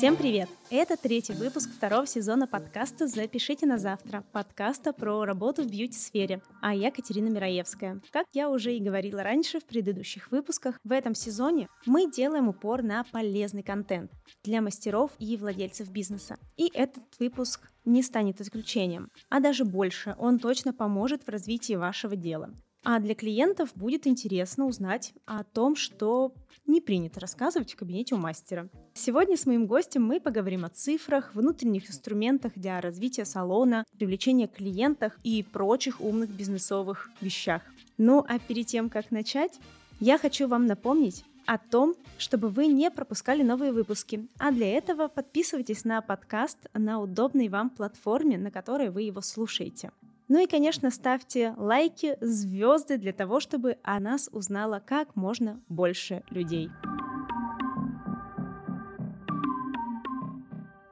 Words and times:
Всем 0.00 0.16
привет! 0.16 0.48
Это 0.70 0.96
третий 0.96 1.34
выпуск 1.34 1.68
второго 1.76 2.06
сезона 2.06 2.46
подкаста 2.46 3.06
«Запишите 3.06 3.66
на 3.66 3.76
завтра», 3.76 4.24
подкаста 4.32 4.94
про 4.94 5.26
работу 5.26 5.62
в 5.62 5.66
бьюти-сфере, 5.66 6.40
а 6.62 6.74
я 6.74 6.90
Катерина 6.90 7.28
Мираевская. 7.28 8.00
Как 8.10 8.24
я 8.32 8.48
уже 8.48 8.74
и 8.74 8.80
говорила 8.80 9.22
раньше 9.22 9.60
в 9.60 9.66
предыдущих 9.66 10.30
выпусках, 10.30 10.80
в 10.84 10.92
этом 10.92 11.14
сезоне 11.14 11.68
мы 11.84 12.10
делаем 12.10 12.48
упор 12.48 12.82
на 12.82 13.04
полезный 13.12 13.62
контент 13.62 14.10
для 14.42 14.62
мастеров 14.62 15.10
и 15.18 15.36
владельцев 15.36 15.90
бизнеса. 15.90 16.38
И 16.56 16.70
этот 16.72 17.04
выпуск 17.18 17.68
не 17.84 18.02
станет 18.02 18.40
исключением, 18.40 19.10
а 19.28 19.38
даже 19.38 19.66
больше, 19.66 20.16
он 20.18 20.38
точно 20.38 20.72
поможет 20.72 21.24
в 21.24 21.28
развитии 21.28 21.74
вашего 21.74 22.16
дела. 22.16 22.54
А 22.82 22.98
для 22.98 23.14
клиентов 23.14 23.72
будет 23.74 24.06
интересно 24.06 24.66
узнать 24.66 25.12
о 25.26 25.44
том, 25.44 25.76
что 25.76 26.32
не 26.66 26.80
принято 26.80 27.20
рассказывать 27.20 27.72
в 27.72 27.76
кабинете 27.76 28.14
у 28.14 28.18
мастера. 28.18 28.68
Сегодня 28.94 29.36
с 29.36 29.44
моим 29.44 29.66
гостем 29.66 30.02
мы 30.02 30.18
поговорим 30.18 30.64
о 30.64 30.70
цифрах, 30.70 31.34
внутренних 31.34 31.90
инструментах 31.90 32.52
для 32.56 32.80
развития 32.80 33.26
салона, 33.26 33.84
привлечения 33.98 34.46
клиентов 34.46 35.12
и 35.24 35.42
прочих 35.42 36.00
умных 36.00 36.30
бизнесовых 36.30 37.10
вещах. 37.20 37.62
Ну 37.98 38.24
а 38.26 38.38
перед 38.38 38.66
тем, 38.66 38.88
как 38.88 39.10
начать, 39.10 39.60
я 39.98 40.16
хочу 40.16 40.48
вам 40.48 40.66
напомнить 40.66 41.24
о 41.44 41.58
том, 41.58 41.94
чтобы 42.16 42.48
вы 42.48 42.66
не 42.66 42.90
пропускали 42.90 43.42
новые 43.42 43.72
выпуски. 43.72 44.28
А 44.38 44.52
для 44.52 44.68
этого 44.68 45.08
подписывайтесь 45.08 45.84
на 45.84 46.00
подкаст 46.00 46.58
на 46.72 47.00
удобной 47.00 47.48
вам 47.48 47.70
платформе, 47.70 48.38
на 48.38 48.50
которой 48.50 48.90
вы 48.90 49.02
его 49.02 49.20
слушаете. 49.20 49.90
Ну 50.30 50.38
и, 50.38 50.46
конечно, 50.46 50.92
ставьте 50.92 51.54
лайки, 51.56 52.16
звезды 52.20 52.98
для 52.98 53.12
того, 53.12 53.40
чтобы 53.40 53.78
о 53.82 53.98
нас 53.98 54.28
узнало 54.30 54.78
как 54.78 55.16
можно 55.16 55.60
больше 55.68 56.22
людей. 56.30 56.70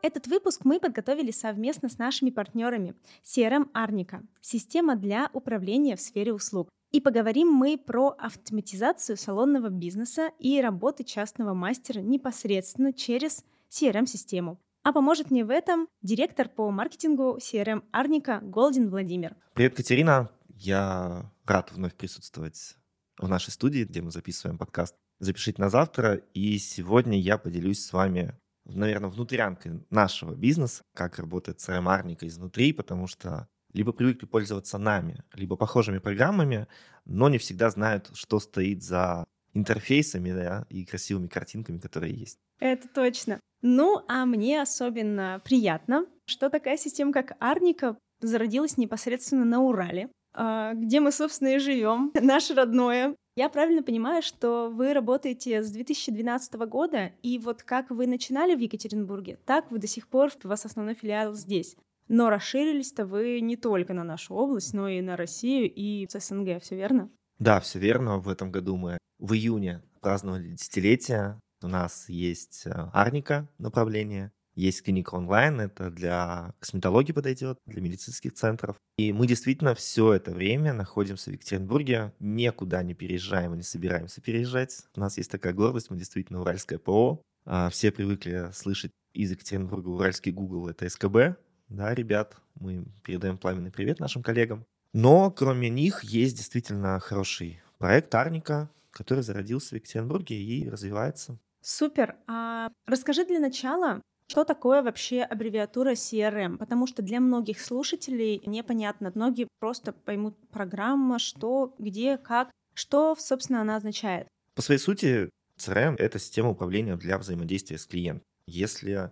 Этот 0.02 0.26
выпуск 0.26 0.62
мы 0.64 0.80
подготовили 0.80 1.30
совместно 1.30 1.88
с 1.88 1.98
нашими 1.98 2.30
партнерами 2.30 2.96
CRM 3.22 3.70
Арника– 3.72 4.24
система 4.40 4.96
для 4.96 5.30
управления 5.32 5.94
в 5.94 6.00
сфере 6.00 6.32
услуг. 6.32 6.68
И 6.90 7.00
поговорим 7.00 7.46
мы 7.46 7.78
про 7.78 8.16
автоматизацию 8.18 9.16
салонного 9.16 9.68
бизнеса 9.68 10.32
и 10.40 10.60
работы 10.60 11.04
частного 11.04 11.54
мастера 11.54 12.00
непосредственно 12.00 12.92
через 12.92 13.44
CRM-систему. 13.70 14.58
А 14.88 14.92
поможет 14.94 15.30
мне 15.30 15.44
в 15.44 15.50
этом 15.50 15.86
директор 16.00 16.48
по 16.48 16.70
маркетингу 16.70 17.36
CRM 17.36 17.82
Арника 17.92 18.40
Голдин 18.42 18.88
Владимир. 18.88 19.36
Привет, 19.52 19.76
Катерина. 19.76 20.30
Я 20.48 21.30
рад 21.44 21.72
вновь 21.72 21.94
присутствовать 21.94 22.74
в 23.18 23.28
нашей 23.28 23.50
студии, 23.50 23.84
где 23.84 24.00
мы 24.00 24.10
записываем 24.10 24.56
подкаст 24.56 24.94
«Запишите 25.18 25.60
на 25.60 25.68
завтра». 25.68 26.14
И 26.32 26.56
сегодня 26.56 27.20
я 27.20 27.36
поделюсь 27.36 27.84
с 27.84 27.92
вами, 27.92 28.34
наверное, 28.64 29.10
внутрянкой 29.10 29.84
нашего 29.90 30.34
бизнеса, 30.34 30.82
как 30.94 31.18
работает 31.18 31.58
CRM 31.58 31.86
Арника 31.86 32.26
изнутри, 32.26 32.72
потому 32.72 33.08
что 33.08 33.46
либо 33.74 33.92
привыкли 33.92 34.24
пользоваться 34.24 34.78
нами, 34.78 35.22
либо 35.34 35.56
похожими 35.56 35.98
программами, 35.98 36.66
но 37.04 37.28
не 37.28 37.36
всегда 37.36 37.68
знают, 37.68 38.08
что 38.14 38.40
стоит 38.40 38.82
за 38.82 39.26
интерфейсами 39.52 40.32
да, 40.32 40.64
и 40.70 40.86
красивыми 40.86 41.26
картинками, 41.26 41.78
которые 41.78 42.14
есть. 42.14 42.38
Это 42.58 42.88
точно. 42.88 43.38
Ну, 43.62 44.02
а 44.08 44.24
мне 44.24 44.62
особенно 44.62 45.40
приятно, 45.44 46.06
что 46.26 46.50
такая 46.50 46.76
система, 46.76 47.12
как 47.12 47.36
Арника, 47.40 47.96
зародилась 48.20 48.76
непосредственно 48.76 49.44
на 49.44 49.60
Урале, 49.60 50.10
а, 50.34 50.74
где 50.74 51.00
мы, 51.00 51.12
собственно, 51.12 51.48
и 51.48 51.58
живем, 51.58 52.12
наше 52.20 52.54
родное. 52.54 53.14
Я 53.36 53.48
правильно 53.48 53.82
понимаю, 53.82 54.22
что 54.22 54.68
вы 54.68 54.92
работаете 54.92 55.62
с 55.62 55.70
2012 55.70 56.54
года, 56.66 57.12
и 57.22 57.38
вот 57.38 57.62
как 57.62 57.90
вы 57.90 58.06
начинали 58.06 58.54
в 58.54 58.58
Екатеринбурге, 58.58 59.38
так 59.44 59.70
вы 59.70 59.78
до 59.78 59.86
сих 59.86 60.08
пор, 60.08 60.30
у 60.42 60.48
вас 60.48 60.64
основной 60.64 60.94
филиал 60.94 61.34
здесь. 61.34 61.76
Но 62.08 62.30
расширились-то 62.30 63.06
вы 63.06 63.40
не 63.40 63.56
только 63.56 63.94
на 63.94 64.02
нашу 64.02 64.34
область, 64.34 64.72
но 64.74 64.88
и 64.88 65.00
на 65.00 65.16
Россию 65.16 65.70
и 65.72 66.08
СНГ, 66.10 66.62
все 66.62 66.74
верно? 66.74 67.10
Да, 67.38 67.60
все 67.60 67.78
верно. 67.78 68.18
В 68.18 68.28
этом 68.28 68.50
году 68.50 68.76
мы 68.76 68.98
в 69.18 69.34
июне 69.34 69.82
праздновали 70.00 70.48
десятилетие 70.48 71.38
у 71.62 71.68
нас 71.68 72.08
есть 72.08 72.62
э, 72.66 72.70
Арника 72.92 73.48
направление, 73.58 74.32
есть 74.54 74.82
клиника 74.82 75.14
онлайн, 75.14 75.60
это 75.60 75.88
для 75.90 76.52
косметологии 76.58 77.12
подойдет, 77.12 77.58
для 77.66 77.80
медицинских 77.80 78.34
центров. 78.34 78.76
И 78.96 79.12
мы 79.12 79.28
действительно 79.28 79.74
все 79.74 80.14
это 80.14 80.32
время 80.32 80.72
находимся 80.72 81.30
в 81.30 81.32
Екатеринбурге, 81.34 82.12
никуда 82.18 82.82
не 82.82 82.94
переезжаем 82.94 83.54
и 83.54 83.58
не 83.58 83.62
собираемся 83.62 84.20
переезжать. 84.20 84.82
У 84.96 85.00
нас 85.00 85.16
есть 85.16 85.30
такая 85.30 85.52
гордость, 85.52 85.90
мы 85.90 85.96
действительно 85.96 86.40
уральское 86.40 86.78
ПО. 86.78 87.22
А, 87.44 87.70
все 87.70 87.92
привыкли 87.92 88.50
слышать 88.52 88.90
из 89.12 89.30
Екатеринбурга 89.30 89.88
уральский 89.88 90.32
Google— 90.32 90.68
это 90.70 90.88
СКБ. 90.88 91.38
Да, 91.68 91.94
ребят, 91.94 92.36
мы 92.56 92.84
передаем 93.04 93.38
пламенный 93.38 93.70
привет 93.70 94.00
нашим 94.00 94.22
коллегам. 94.22 94.64
Но 94.92 95.30
кроме 95.30 95.68
них 95.68 96.02
есть 96.02 96.36
действительно 96.36 96.98
хороший 96.98 97.60
проект 97.78 98.14
Арника, 98.14 98.70
который 98.90 99.22
зародился 99.22 99.70
в 99.70 99.72
Екатеринбурге 99.74 100.36
и 100.36 100.68
развивается. 100.68 101.38
Супер. 101.60 102.16
А 102.26 102.70
расскажи 102.86 103.24
для 103.24 103.40
начала, 103.40 104.00
что 104.30 104.44
такое 104.44 104.82
вообще 104.82 105.22
аббревиатура 105.22 105.92
CRM? 105.92 106.58
Потому 106.58 106.86
что 106.86 107.02
для 107.02 107.20
многих 107.20 107.60
слушателей 107.60 108.42
непонятно. 108.44 109.10
Многие 109.14 109.48
просто 109.58 109.92
поймут 109.92 110.36
программа, 110.50 111.18
что, 111.18 111.74
где, 111.78 112.18
как. 112.18 112.50
Что, 112.74 113.16
собственно, 113.18 113.62
она 113.62 113.76
означает? 113.76 114.28
По 114.54 114.62
своей 114.62 114.78
сути, 114.78 115.30
CRM— 115.58 115.96
это 115.98 116.18
система 116.18 116.50
управления 116.50 116.96
для 116.96 117.18
взаимодействия 117.18 117.78
с 117.78 117.86
клиентом. 117.86 118.24
Если 118.46 119.10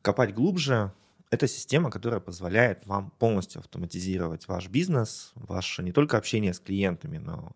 копать 0.00 0.32
глубже, 0.32 0.92
это 1.30 1.48
система, 1.48 1.90
которая 1.90 2.20
позволяет 2.20 2.86
вам 2.86 3.10
полностью 3.18 3.58
автоматизировать 3.58 4.46
ваш 4.48 4.68
бизнес, 4.68 5.32
ваше 5.34 5.82
не 5.82 5.92
только 5.92 6.16
общение 6.16 6.54
с 6.54 6.60
клиентами, 6.60 7.18
но 7.18 7.52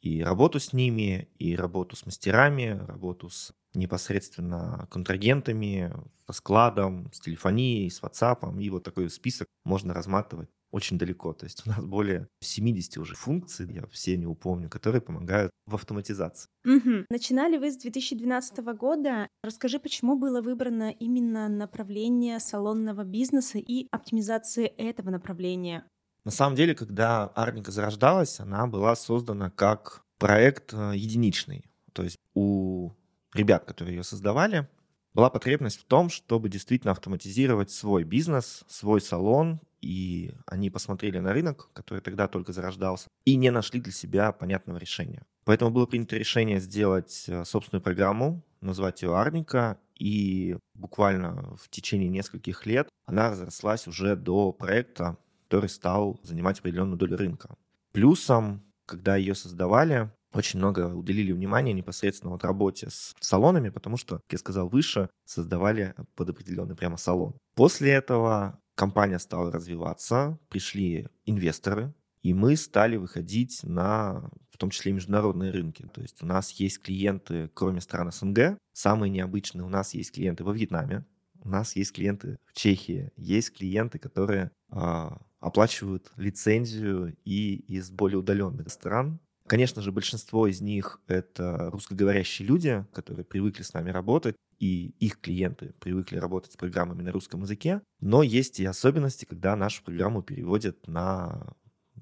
и 0.00 0.22
работу 0.22 0.60
с 0.60 0.72
ними, 0.72 1.28
и 1.38 1.56
работу 1.56 1.96
с 1.96 2.06
мастерами, 2.06 2.80
работу 2.86 3.30
с 3.30 3.52
непосредственно 3.74 4.88
контрагентами, 4.90 5.92
со 6.26 6.32
складом, 6.32 7.10
с 7.12 7.20
телефонией, 7.20 7.90
с 7.90 8.02
WhatsApp. 8.02 8.60
И 8.60 8.70
вот 8.70 8.84
такой 8.84 9.10
список 9.10 9.46
можно 9.64 9.94
разматывать 9.94 10.50
очень 10.70 10.98
далеко. 10.98 11.32
То 11.32 11.46
есть 11.46 11.66
у 11.66 11.70
нас 11.70 11.84
более 11.84 12.28
70 12.40 12.98
уже 12.98 13.14
функций, 13.14 13.72
я 13.72 13.86
все 13.86 14.16
не 14.16 14.26
упомню, 14.26 14.68
которые 14.68 15.00
помогают 15.00 15.50
в 15.66 15.74
автоматизации. 15.74 16.48
Угу. 16.64 17.06
Начинали 17.10 17.56
вы 17.56 17.70
с 17.70 17.76
2012 17.76 18.58
года. 18.74 19.28
Расскажи, 19.42 19.78
почему 19.78 20.18
было 20.18 20.42
выбрано 20.42 20.90
именно 20.90 21.48
направление 21.48 22.38
салонного 22.40 23.04
бизнеса 23.04 23.58
и 23.58 23.88
оптимизации 23.90 24.66
этого 24.66 25.10
направления? 25.10 25.88
На 26.24 26.30
самом 26.30 26.56
деле, 26.56 26.74
когда 26.74 27.26
Арника 27.34 27.70
зарождалась, 27.70 28.40
она 28.40 28.66
была 28.66 28.96
создана 28.96 29.50
как 29.50 30.02
проект 30.18 30.74
э, 30.74 30.92
единичный. 30.94 31.64
То 31.92 32.02
есть 32.02 32.18
у 32.34 32.92
ребят, 33.34 33.64
которые 33.64 33.96
ее 33.96 34.04
создавали, 34.04 34.68
была 35.14 35.30
потребность 35.30 35.80
в 35.80 35.84
том, 35.84 36.10
чтобы 36.10 36.48
действительно 36.48 36.92
автоматизировать 36.92 37.70
свой 37.70 38.04
бизнес, 38.04 38.64
свой 38.68 39.00
салон, 39.00 39.60
и 39.80 40.32
они 40.46 40.70
посмотрели 40.70 41.18
на 41.18 41.32
рынок, 41.32 41.70
который 41.72 42.00
тогда 42.00 42.28
только 42.28 42.52
зарождался, 42.52 43.08
и 43.24 43.36
не 43.36 43.50
нашли 43.50 43.80
для 43.80 43.92
себя 43.92 44.32
понятного 44.32 44.78
решения. 44.78 45.24
Поэтому 45.44 45.70
было 45.70 45.86
принято 45.86 46.16
решение 46.16 46.60
сделать 46.60 47.24
э, 47.28 47.44
собственную 47.44 47.82
программу, 47.82 48.42
назвать 48.60 49.02
ее 49.02 49.16
Арника, 49.16 49.78
и 49.96 50.56
буквально 50.74 51.56
в 51.56 51.68
течение 51.70 52.08
нескольких 52.08 52.66
лет 52.66 52.88
она 53.06 53.30
разрослась 53.30 53.86
уже 53.88 54.14
до 54.14 54.52
проекта, 54.52 55.16
который 55.48 55.70
стал 55.70 56.20
занимать 56.22 56.60
определенную 56.60 56.98
долю 56.98 57.16
рынка. 57.16 57.56
Плюсом, 57.92 58.62
когда 58.84 59.16
ее 59.16 59.34
создавали, 59.34 60.12
очень 60.34 60.58
много 60.58 60.94
уделили 60.94 61.32
внимания 61.32 61.72
непосредственно 61.72 62.32
вот 62.32 62.44
работе 62.44 62.90
с 62.90 63.14
салонами, 63.20 63.70
потому 63.70 63.96
что, 63.96 64.16
как 64.16 64.32
я 64.32 64.38
сказал 64.38 64.68
выше, 64.68 65.08
создавали 65.24 65.94
под 66.16 66.28
определенный 66.30 66.76
прямо 66.76 66.98
салон. 66.98 67.38
После 67.54 67.92
этого 67.92 68.60
компания 68.74 69.18
стала 69.18 69.50
развиваться, 69.50 70.38
пришли 70.50 71.08
инвесторы, 71.24 71.94
и 72.22 72.34
мы 72.34 72.56
стали 72.56 72.96
выходить 72.96 73.60
на, 73.62 74.30
в 74.50 74.58
том 74.58 74.68
числе, 74.68 74.92
международные 74.92 75.50
рынки. 75.50 75.88
То 75.94 76.02
есть 76.02 76.22
у 76.22 76.26
нас 76.26 76.50
есть 76.50 76.82
клиенты, 76.82 77.50
кроме 77.54 77.80
стран 77.80 78.12
СНГ. 78.12 78.58
Самые 78.74 79.08
необычные 79.08 79.64
у 79.64 79.70
нас 79.70 79.94
есть 79.94 80.12
клиенты 80.12 80.44
во 80.44 80.52
Вьетнаме, 80.52 81.06
у 81.40 81.48
нас 81.48 81.74
есть 81.76 81.92
клиенты 81.92 82.38
в 82.44 82.52
Чехии, 82.52 83.10
есть 83.16 83.56
клиенты, 83.56 83.98
которые 83.98 84.50
э, 84.70 85.08
оплачивают 85.40 86.12
лицензию 86.16 87.16
и 87.24 87.56
из 87.68 87.90
более 87.90 88.18
удаленных 88.18 88.70
стран. 88.70 89.20
Конечно 89.46 89.80
же, 89.80 89.92
большинство 89.92 90.46
из 90.46 90.60
них— 90.60 91.00
это 91.06 91.70
русскоговорящие 91.70 92.46
люди, 92.46 92.84
которые 92.92 93.24
привыкли 93.24 93.62
с 93.62 93.72
нами 93.72 93.90
работать, 93.90 94.36
и 94.58 94.94
их 94.98 95.20
клиенты 95.20 95.72
привыкли 95.80 96.18
работать 96.18 96.52
с 96.52 96.56
программами 96.56 97.02
на 97.02 97.12
русском 97.12 97.42
языке. 97.42 97.80
Но 98.00 98.22
есть 98.22 98.60
и 98.60 98.66
особенности, 98.66 99.24
когда 99.24 99.56
нашу 99.56 99.82
программу 99.84 100.22
переводят 100.22 100.86
на 100.86 101.54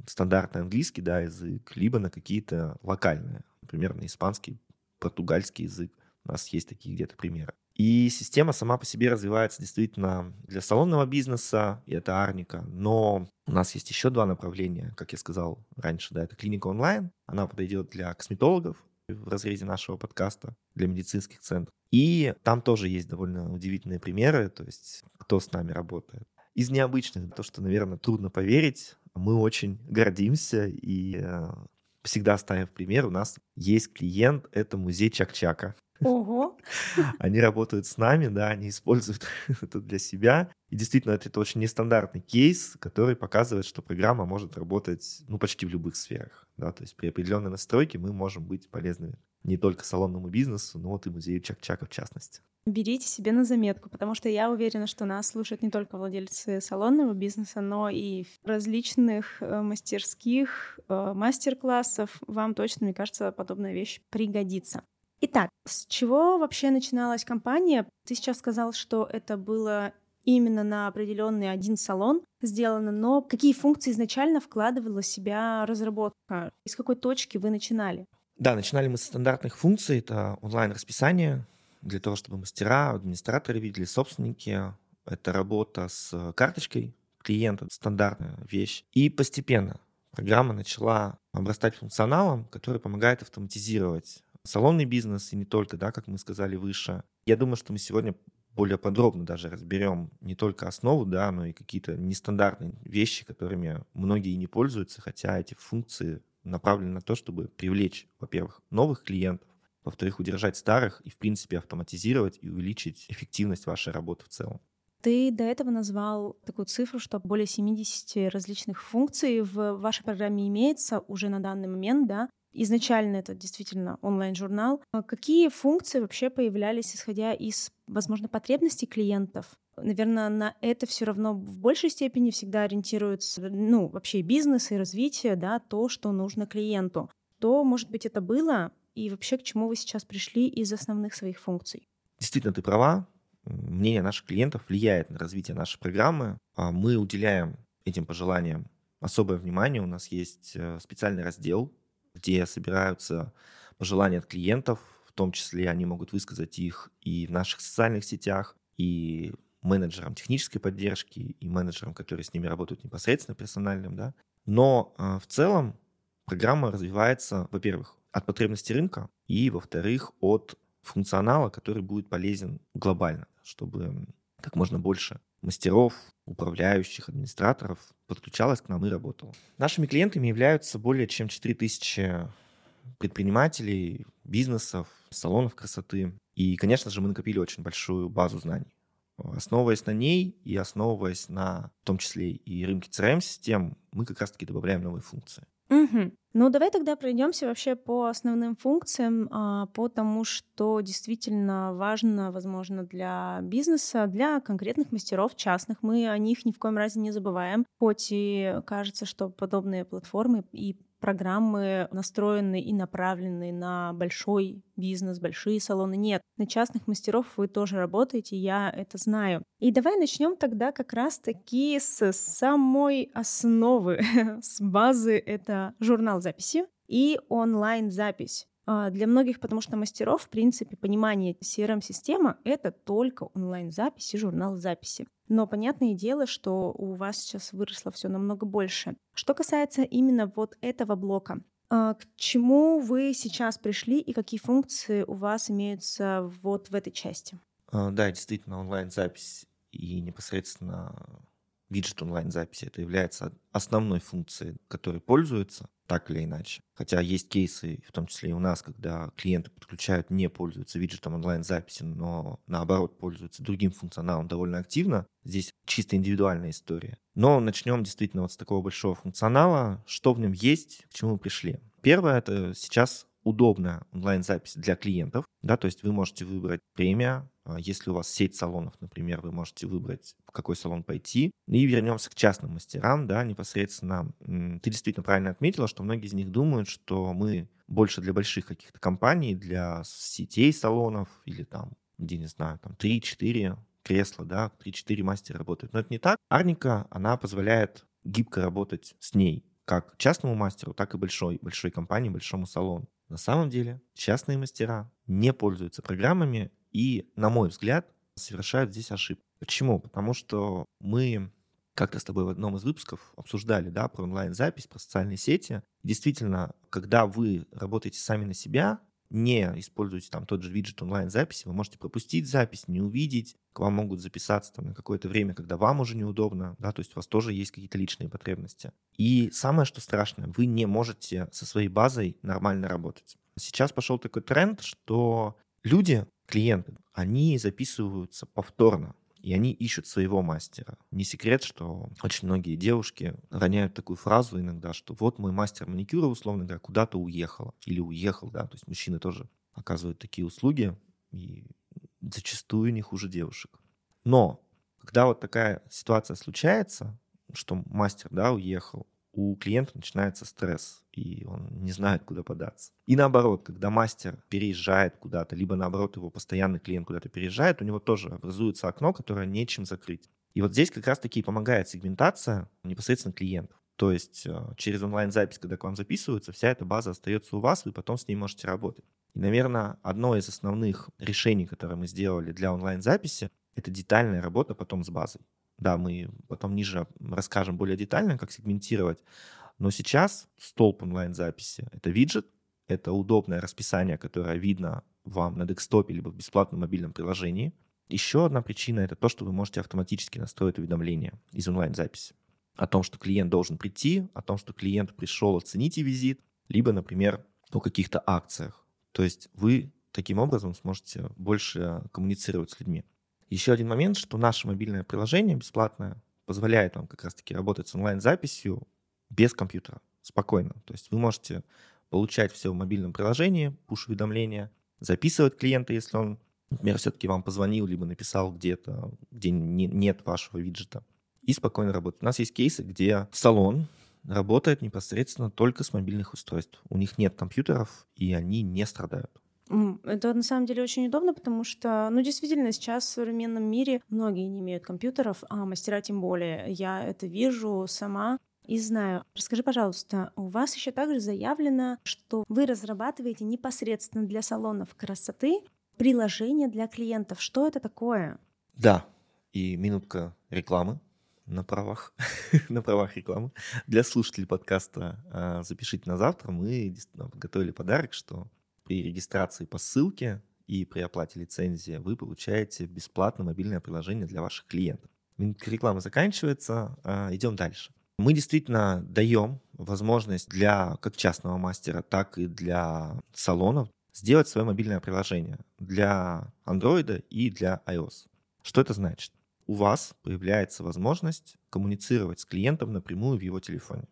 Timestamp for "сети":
315.17-315.63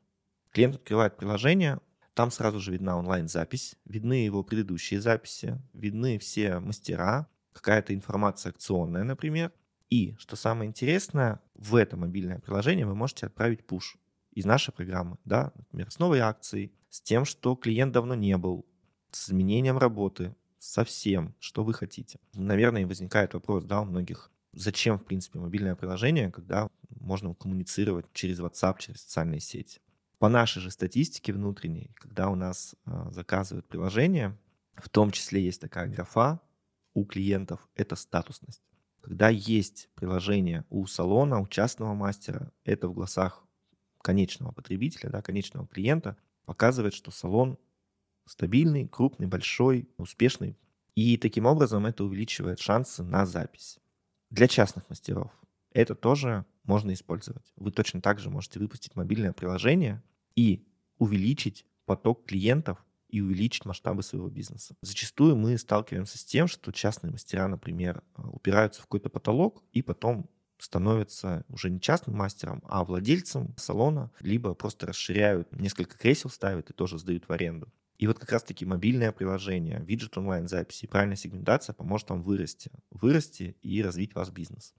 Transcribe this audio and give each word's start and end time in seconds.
Клиент 0.50 0.74
открывает 0.74 1.16
приложение, 1.16 1.80
там 2.14 2.30
сразу 2.30 2.60
же 2.60 2.72
видна 2.72 2.96
онлайн-запись, 2.96 3.76
видны 3.84 4.24
его 4.24 4.42
предыдущие 4.42 5.00
записи, 5.00 5.60
видны 5.72 6.18
все 6.18 6.60
мастера, 6.60 7.26
какая-то 7.52 7.94
информация 7.94 8.50
акционная, 8.50 9.04
например. 9.04 9.52
И, 9.90 10.14
что 10.18 10.36
самое 10.36 10.68
интересное, 10.68 11.40
в 11.54 11.76
это 11.76 11.96
мобильное 11.96 12.38
приложение 12.38 12.86
вы 12.86 12.94
можете 12.94 13.26
отправить 13.26 13.66
пуш 13.66 13.96
из 14.32 14.44
нашей 14.44 14.72
программы, 14.72 15.18
да, 15.24 15.52
например, 15.56 15.90
с 15.90 15.98
новой 15.98 16.20
акцией, 16.20 16.72
с 16.88 17.00
тем, 17.00 17.24
что 17.24 17.54
клиент 17.54 17.92
давно 17.92 18.14
не 18.14 18.36
был, 18.36 18.66
с 19.10 19.28
изменением 19.28 19.78
работы, 19.78 20.34
со 20.58 20.84
всем, 20.84 21.34
что 21.38 21.62
вы 21.62 21.74
хотите. 21.74 22.18
Наверное, 22.32 22.86
возникает 22.86 23.34
вопрос, 23.34 23.64
да, 23.64 23.82
у 23.82 23.84
многих, 23.84 24.32
зачем, 24.52 24.98
в 24.98 25.04
принципе, 25.04 25.38
мобильное 25.38 25.74
приложение, 25.76 26.30
когда 26.30 26.68
можно 26.88 27.34
коммуницировать 27.34 28.06
через 28.12 28.40
WhatsApp, 28.40 28.76
через 28.78 29.02
социальные 29.02 29.40
сети. 29.40 29.80
По 30.18 30.28
нашей 30.28 30.60
же 30.60 30.70
статистике 30.70 31.32
внутренней, 31.32 31.90
когда 31.94 32.28
у 32.28 32.34
нас 32.34 32.74
а, 32.84 33.10
заказывают 33.10 33.66
приложение, 33.66 34.38
в 34.76 34.88
том 34.88 35.10
числе 35.10 35.44
есть 35.44 35.60
такая 35.60 35.88
графа 35.88 36.40
у 36.94 37.04
клиентов, 37.04 37.68
это 37.74 37.96
статусность. 37.96 38.62
Когда 39.00 39.28
есть 39.28 39.90
приложение 39.94 40.64
у 40.70 40.86
салона, 40.86 41.40
у 41.40 41.46
частного 41.46 41.94
мастера, 41.94 42.52
это 42.64 42.88
в 42.88 42.94
глазах 42.94 43.44
конечного 44.02 44.52
потребителя, 44.52 45.10
да, 45.10 45.20
конечного 45.20 45.66
клиента, 45.66 46.16
показывает, 46.46 46.94
что 46.94 47.10
салон 47.10 47.58
стабильный, 48.26 48.88
крупный, 48.88 49.26
большой, 49.26 49.88
успешный. 49.98 50.56
И 50.94 51.16
таким 51.16 51.46
образом 51.46 51.86
это 51.86 52.04
увеличивает 52.04 52.60
шансы 52.60 53.02
на 53.02 53.26
запись. 53.26 53.78
Для 54.30 54.48
частных 54.48 54.88
мастеров 54.88 55.32
это 55.70 55.94
тоже 55.94 56.46
можно 56.64 56.92
использовать. 56.92 57.52
Вы 57.56 57.70
точно 57.70 58.00
так 58.00 58.18
же 58.18 58.30
можете 58.30 58.58
выпустить 58.58 58.96
мобильное 58.96 59.32
приложение 59.32 60.02
и 60.34 60.66
увеличить 60.98 61.66
поток 61.86 62.24
клиентов 62.26 62.84
и 63.08 63.20
увеличить 63.20 63.64
масштабы 63.64 64.02
своего 64.02 64.28
бизнеса. 64.28 64.74
Зачастую 64.82 65.36
мы 65.36 65.56
сталкиваемся 65.56 66.18
с 66.18 66.24
тем, 66.24 66.48
что 66.48 66.72
частные 66.72 67.12
мастера, 67.12 67.46
например, 67.46 68.02
упираются 68.16 68.80
в 68.80 68.84
какой-то 68.86 69.08
потолок 69.08 69.62
и 69.72 69.82
потом 69.82 70.28
становятся 70.58 71.44
уже 71.48 71.70
не 71.70 71.80
частным 71.80 72.16
мастером, 72.16 72.62
а 72.66 72.84
владельцем 72.84 73.54
салона, 73.56 74.10
либо 74.20 74.54
просто 74.54 74.86
расширяют, 74.86 75.52
несколько 75.52 75.96
кресел 75.96 76.30
ставят 76.30 76.70
и 76.70 76.72
тоже 76.72 76.98
сдают 76.98 77.28
в 77.28 77.32
аренду. 77.32 77.72
И 77.98 78.06
вот 78.06 78.18
как 78.18 78.32
раз-таки 78.32 78.66
мобильное 78.66 79.12
приложение, 79.12 79.80
виджет 79.86 80.18
онлайн-записи, 80.18 80.86
правильная 80.86 81.16
сегментация 81.16 81.74
поможет 81.74 82.10
вам 82.10 82.22
вырасти, 82.22 82.70
вырасти 82.90 83.56
и 83.62 83.82
развить 83.82 84.14
ваш 84.14 84.30
бизнес. 84.30 84.74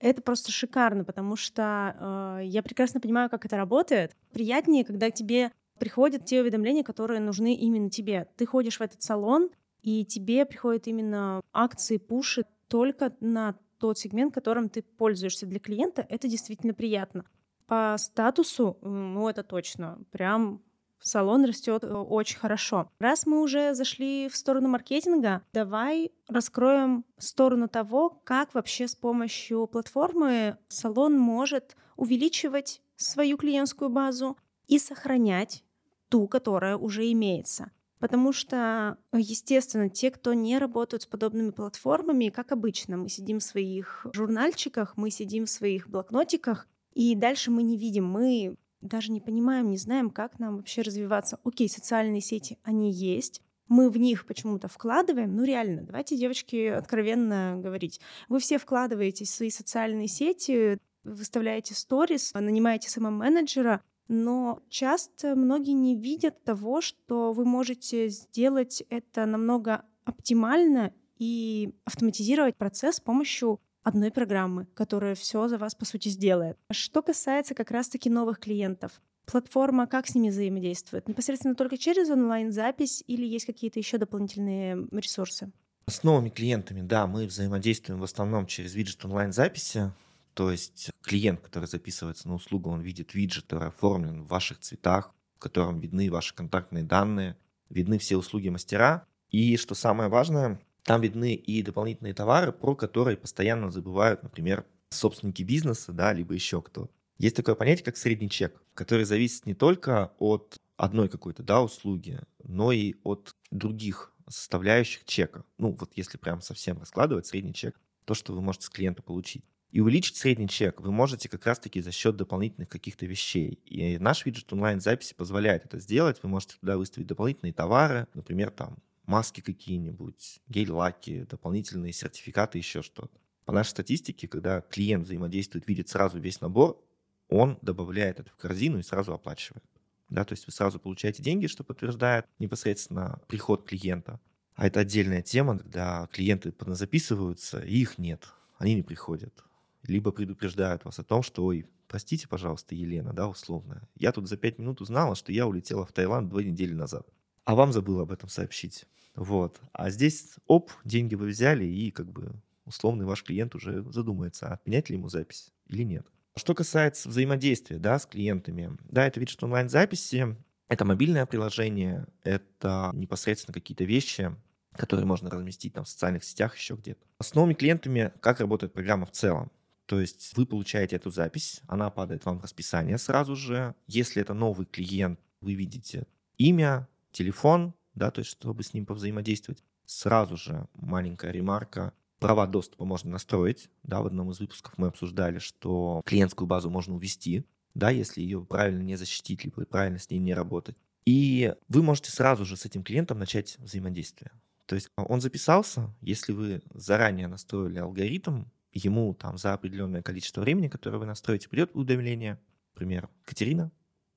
Это 0.00 0.22
просто 0.22 0.52
шикарно, 0.52 1.04
потому 1.04 1.36
что 1.36 2.38
э, 2.40 2.44
я 2.44 2.62
прекрасно 2.62 3.00
понимаю, 3.00 3.28
как 3.28 3.44
это 3.44 3.56
работает. 3.56 4.16
Приятнее, 4.32 4.84
когда 4.84 5.10
к 5.10 5.14
тебе 5.14 5.50
приходят 5.78 6.24
те 6.24 6.40
уведомления, 6.40 6.84
которые 6.84 7.20
нужны 7.20 7.54
именно 7.54 7.90
тебе. 7.90 8.28
Ты 8.36 8.46
ходишь 8.46 8.78
в 8.78 8.82
этот 8.82 9.02
салон, 9.02 9.50
и 9.82 10.04
тебе 10.04 10.44
приходят 10.44 10.86
именно 10.86 11.40
акции, 11.52 11.98
пуши 11.98 12.44
только 12.68 13.12
на 13.20 13.56
тот 13.78 13.98
сегмент, 13.98 14.34
которым 14.34 14.68
ты 14.68 14.82
пользуешься 14.82 15.46
для 15.46 15.60
клиента. 15.60 16.04
Это 16.08 16.28
действительно 16.28 16.74
приятно. 16.74 17.24
По 17.66 17.96
статусу, 17.98 18.78
ну 18.82 19.28
это 19.28 19.42
точно, 19.42 19.98
прям 20.10 20.62
салон 21.00 21.44
растет 21.44 21.84
э, 21.84 21.92
очень 21.92 22.38
хорошо. 22.38 22.90
Раз 22.98 23.26
мы 23.26 23.40
уже 23.40 23.74
зашли 23.74 24.28
в 24.28 24.36
сторону 24.36 24.68
маркетинга, 24.68 25.42
давай 25.52 26.12
раскроем 26.28 27.04
сторону 27.18 27.68
того, 27.68 28.20
как 28.24 28.54
вообще 28.54 28.88
с 28.88 28.94
помощью 28.94 29.66
платформы 29.66 30.58
салон 30.68 31.18
может 31.18 31.76
увеличивать 31.96 32.82
свою 32.96 33.36
клиентскую 33.36 33.90
базу 33.90 34.36
и 34.66 34.78
сохранять 34.78 35.64
ту, 36.08 36.26
которая 36.28 36.76
уже 36.76 37.10
имеется. 37.12 37.70
Потому 37.98 38.32
что, 38.32 38.96
естественно, 39.12 39.88
те, 39.88 40.10
кто 40.10 40.32
не 40.32 40.58
работают 40.58 41.02
с 41.02 41.06
подобными 41.06 41.50
платформами, 41.50 42.28
как 42.28 42.52
обычно, 42.52 42.96
мы 42.96 43.08
сидим 43.08 43.40
в 43.40 43.42
своих 43.42 44.06
журнальчиках, 44.12 44.96
мы 44.96 45.10
сидим 45.10 45.46
в 45.46 45.50
своих 45.50 45.88
блокнотиках, 45.88 46.68
и 46.94 47.14
дальше 47.16 47.50
мы 47.50 47.62
не 47.62 47.76
видим, 47.76 48.06
мы 48.06 48.56
даже 48.80 49.12
не 49.12 49.20
понимаем, 49.20 49.70
не 49.70 49.78
знаем, 49.78 50.10
как 50.10 50.38
нам 50.38 50.56
вообще 50.56 50.82
развиваться. 50.82 51.38
Окей, 51.44 51.68
социальные 51.68 52.20
сети, 52.20 52.58
они 52.62 52.92
есть, 52.92 53.42
мы 53.68 53.90
в 53.90 53.98
них 53.98 54.26
почему-то 54.26 54.68
вкладываем, 54.68 55.36
ну 55.36 55.44
реально, 55.44 55.82
давайте, 55.82 56.16
девочки, 56.16 56.66
откровенно 56.66 57.58
говорить. 57.58 58.00
Вы 58.28 58.40
все 58.40 58.58
вкладываете 58.58 59.24
в 59.24 59.28
свои 59.28 59.50
социальные 59.50 60.08
сети, 60.08 60.78
выставляете 61.04 61.74
сторис, 61.74 62.32
нанимаете 62.34 62.88
SMM 62.88 63.07
-менеджера, 63.07 63.82
но 64.08 64.62
часто 64.70 65.36
многие 65.36 65.72
не 65.72 65.96
видят 65.96 66.42
того, 66.44 66.80
что 66.80 67.32
вы 67.32 67.44
можете 67.44 68.08
сделать 68.08 68.82
это 68.88 69.26
намного 69.26 69.84
оптимально 70.04 70.94
и 71.18 71.74
автоматизировать 71.84 72.56
процесс 72.56 72.96
с 72.96 73.00
помощью 73.00 73.60
одной 73.88 74.10
программы, 74.10 74.66
которая 74.74 75.14
все 75.14 75.48
за 75.48 75.58
вас, 75.58 75.74
по 75.74 75.84
сути, 75.84 76.08
сделает. 76.08 76.58
Что 76.70 77.02
касается 77.02 77.54
как 77.54 77.70
раз-таки 77.70 78.10
новых 78.10 78.38
клиентов, 78.38 78.92
платформа 79.24 79.86
как 79.86 80.06
с 80.06 80.14
ними 80.14 80.30
взаимодействует? 80.30 81.08
Непосредственно 81.08 81.54
только 81.54 81.76
через 81.76 82.10
онлайн-запись 82.10 83.02
или 83.06 83.26
есть 83.26 83.46
какие-то 83.46 83.78
еще 83.78 83.98
дополнительные 83.98 84.86
ресурсы? 84.92 85.50
С 85.86 86.02
новыми 86.02 86.28
клиентами, 86.28 86.82
да, 86.82 87.06
мы 87.06 87.26
взаимодействуем 87.26 88.00
в 88.00 88.04
основном 88.04 88.46
через 88.46 88.74
виджет 88.74 89.04
онлайн-записи. 89.04 89.92
То 90.34 90.52
есть 90.52 90.90
клиент, 91.02 91.40
который 91.40 91.66
записывается 91.66 92.28
на 92.28 92.34
услугу, 92.34 92.70
он 92.70 92.82
видит 92.82 93.14
виджет, 93.14 93.44
который 93.44 93.68
оформлен 93.68 94.22
в 94.22 94.28
ваших 94.28 94.60
цветах, 94.60 95.14
в 95.36 95.40
котором 95.40 95.80
видны 95.80 96.10
ваши 96.10 96.34
контактные 96.34 96.84
данные, 96.84 97.36
видны 97.70 97.98
все 97.98 98.16
услуги 98.16 98.48
мастера. 98.50 99.06
И 99.30 99.56
что 99.56 99.74
самое 99.74 100.08
важное, 100.08 100.60
там 100.84 101.00
видны 101.00 101.34
и 101.34 101.62
дополнительные 101.62 102.14
товары, 102.14 102.52
про 102.52 102.74
которые 102.74 103.16
постоянно 103.16 103.70
забывают, 103.70 104.22
например, 104.22 104.64
собственники 104.90 105.42
бизнеса, 105.42 105.92
да, 105.92 106.12
либо 106.12 106.34
еще 106.34 106.62
кто. 106.62 106.90
Есть 107.18 107.36
такое 107.36 107.54
понятие, 107.54 107.84
как 107.84 107.96
средний 107.96 108.30
чек, 108.30 108.62
который 108.74 109.04
зависит 109.04 109.44
не 109.46 109.54
только 109.54 110.12
от 110.18 110.56
одной 110.76 111.08
какой-то 111.08 111.42
да, 111.42 111.62
услуги, 111.62 112.20
но 112.44 112.72
и 112.72 112.94
от 113.02 113.34
других 113.50 114.12
составляющих 114.28 115.04
чека. 115.04 115.44
Ну, 115.58 115.76
вот 115.78 115.92
если 115.96 116.16
прям 116.16 116.40
совсем 116.40 116.78
раскладывать 116.78 117.26
средний 117.26 117.54
чек, 117.54 117.78
то, 118.04 118.14
что 118.14 118.32
вы 118.32 118.40
можете 118.40 118.66
с 118.66 118.70
клиента 118.70 119.02
получить. 119.02 119.44
И 119.70 119.80
увеличить 119.80 120.16
средний 120.16 120.48
чек 120.48 120.80
вы 120.80 120.90
можете 120.92 121.28
как 121.28 121.44
раз-таки 121.44 121.82
за 121.82 121.92
счет 121.92 122.16
дополнительных 122.16 122.68
каких-то 122.68 123.04
вещей. 123.04 123.60
И 123.66 123.98
наш 123.98 124.24
виджет 124.24 124.50
онлайн-записи 124.52 125.14
позволяет 125.14 125.66
это 125.66 125.78
сделать. 125.78 126.18
Вы 126.22 126.30
можете 126.30 126.54
туда 126.58 126.78
выставить 126.78 127.06
дополнительные 127.06 127.52
товары, 127.52 128.06
например, 128.14 128.50
там 128.50 128.78
маски 129.08 129.40
какие-нибудь, 129.40 130.40
гель-лаки, 130.48 131.26
дополнительные 131.28 131.92
сертификаты, 131.92 132.58
еще 132.58 132.82
что-то. 132.82 133.18
По 133.46 133.52
нашей 133.52 133.70
статистике, 133.70 134.28
когда 134.28 134.60
клиент 134.60 135.06
взаимодействует, 135.06 135.66
видит 135.66 135.88
сразу 135.88 136.20
весь 136.20 136.42
набор, 136.42 136.80
он 137.28 137.58
добавляет 137.62 138.20
это 138.20 138.30
в 138.30 138.36
корзину 138.36 138.78
и 138.78 138.82
сразу 138.82 139.14
оплачивает. 139.14 139.64
Да, 140.10 140.24
то 140.24 140.34
есть 140.34 140.46
вы 140.46 140.52
сразу 140.52 140.78
получаете 140.78 141.22
деньги, 141.22 141.46
что 141.46 141.64
подтверждает 141.64 142.26
непосредственно 142.38 143.20
приход 143.28 143.66
клиента. 143.66 144.20
А 144.54 144.66
это 144.66 144.80
отдельная 144.80 145.22
тема, 145.22 145.58
когда 145.58 146.06
клиенты 146.12 146.52
записываются, 146.74 147.60
и 147.60 147.78
их 147.78 147.96
нет, 147.96 148.28
они 148.58 148.74
не 148.74 148.82
приходят. 148.82 149.44
Либо 149.84 150.10
предупреждают 150.10 150.84
вас 150.84 150.98
о 150.98 151.04
том, 151.04 151.22
что, 151.22 151.44
ой, 151.44 151.66
простите, 151.86 152.28
пожалуйста, 152.28 152.74
Елена, 152.74 153.12
да, 153.14 153.28
условно, 153.28 153.88
я 153.94 154.12
тут 154.12 154.28
за 154.28 154.36
пять 154.36 154.58
минут 154.58 154.80
узнала, 154.80 155.14
что 155.14 155.32
я 155.32 155.46
улетела 155.46 155.86
в 155.86 155.92
Таиланд 155.92 156.28
две 156.28 156.44
недели 156.44 156.74
назад, 156.74 157.06
а 157.44 157.54
вам 157.54 157.72
забыла 157.72 158.02
об 158.02 158.12
этом 158.12 158.28
сообщить. 158.28 158.86
Вот. 159.14 159.60
А 159.72 159.90
здесь, 159.90 160.36
оп, 160.46 160.70
деньги 160.84 161.14
вы 161.14 161.28
взяли, 161.28 161.64
и 161.64 161.90
как 161.90 162.10
бы 162.10 162.32
условный 162.64 163.06
ваш 163.06 163.24
клиент 163.24 163.54
уже 163.54 163.82
задумается, 163.90 164.48
отменять 164.48 164.90
ли 164.90 164.96
ему 164.96 165.08
запись 165.08 165.52
или 165.66 165.82
нет. 165.82 166.06
Что 166.36 166.54
касается 166.54 167.08
взаимодействия 167.08 167.78
да, 167.78 167.98
с 167.98 168.06
клиентами, 168.06 168.76
да, 168.84 169.06
это 169.06 169.18
видит, 169.18 169.32
что 169.32 169.46
онлайн-записи, 169.46 170.36
это 170.68 170.84
мобильное 170.84 171.26
приложение, 171.26 172.06
это 172.22 172.90
непосредственно 172.94 173.54
какие-то 173.54 173.84
вещи, 173.84 174.36
которые 174.72 175.06
можно 175.06 175.30
разместить 175.30 175.72
там 175.72 175.84
в 175.84 175.88
социальных 175.88 176.22
сетях, 176.22 176.56
еще 176.56 176.74
где-то. 176.74 177.04
С 177.20 177.34
новыми 177.34 177.54
клиентами 177.54 178.12
как 178.20 178.40
работает 178.40 178.72
программа 178.72 179.06
в 179.06 179.10
целом? 179.10 179.50
То 179.86 180.00
есть 180.00 180.36
вы 180.36 180.44
получаете 180.44 180.96
эту 180.96 181.10
запись, 181.10 181.62
она 181.66 181.90
падает 181.90 182.24
вам 182.26 182.38
в 182.38 182.42
расписание 182.42 182.98
сразу 182.98 183.34
же. 183.34 183.74
Если 183.86 184.20
это 184.20 184.34
новый 184.34 184.66
клиент, 184.66 185.18
вы 185.40 185.54
видите 185.54 186.06
имя, 186.36 186.86
телефон, 187.10 187.74
да, 187.98 188.10
то 188.10 188.20
есть 188.20 188.30
чтобы 188.30 188.62
с 188.62 188.72
ним 188.72 188.86
повзаимодействовать. 188.86 189.62
Сразу 189.86 190.36
же 190.36 190.68
маленькая 190.74 191.30
ремарка. 191.30 191.92
Права 192.18 192.46
доступа 192.46 192.84
можно 192.84 193.10
настроить. 193.10 193.70
Да, 193.82 194.02
в 194.02 194.06
одном 194.06 194.30
из 194.30 194.40
выпусков 194.40 194.76
мы 194.76 194.88
обсуждали, 194.88 195.38
что 195.38 196.02
клиентскую 196.04 196.48
базу 196.48 196.70
можно 196.70 196.94
увести, 196.94 197.44
да, 197.74 197.90
если 197.90 198.20
ее 198.20 198.44
правильно 198.44 198.82
не 198.82 198.96
защитить, 198.96 199.44
либо 199.44 199.64
правильно 199.64 199.98
с 199.98 200.10
ней 200.10 200.18
не 200.18 200.34
работать. 200.34 200.76
И 201.04 201.54
вы 201.68 201.82
можете 201.82 202.10
сразу 202.10 202.44
же 202.44 202.56
с 202.56 202.66
этим 202.66 202.82
клиентом 202.82 203.18
начать 203.18 203.56
взаимодействие. 203.58 204.32
То 204.66 204.74
есть 204.74 204.90
он 204.96 205.20
записался, 205.20 205.94
если 206.02 206.32
вы 206.32 206.60
заранее 206.74 207.28
настроили 207.28 207.78
алгоритм, 207.78 208.44
ему 208.72 209.14
там 209.14 209.38
за 209.38 209.54
определенное 209.54 210.02
количество 210.02 210.42
времени, 210.42 210.68
которое 210.68 210.98
вы 210.98 211.06
настроите, 211.06 211.48
придет 211.48 211.70
уведомление. 211.74 212.38
Например, 212.74 213.08
Катерина, 213.24 213.72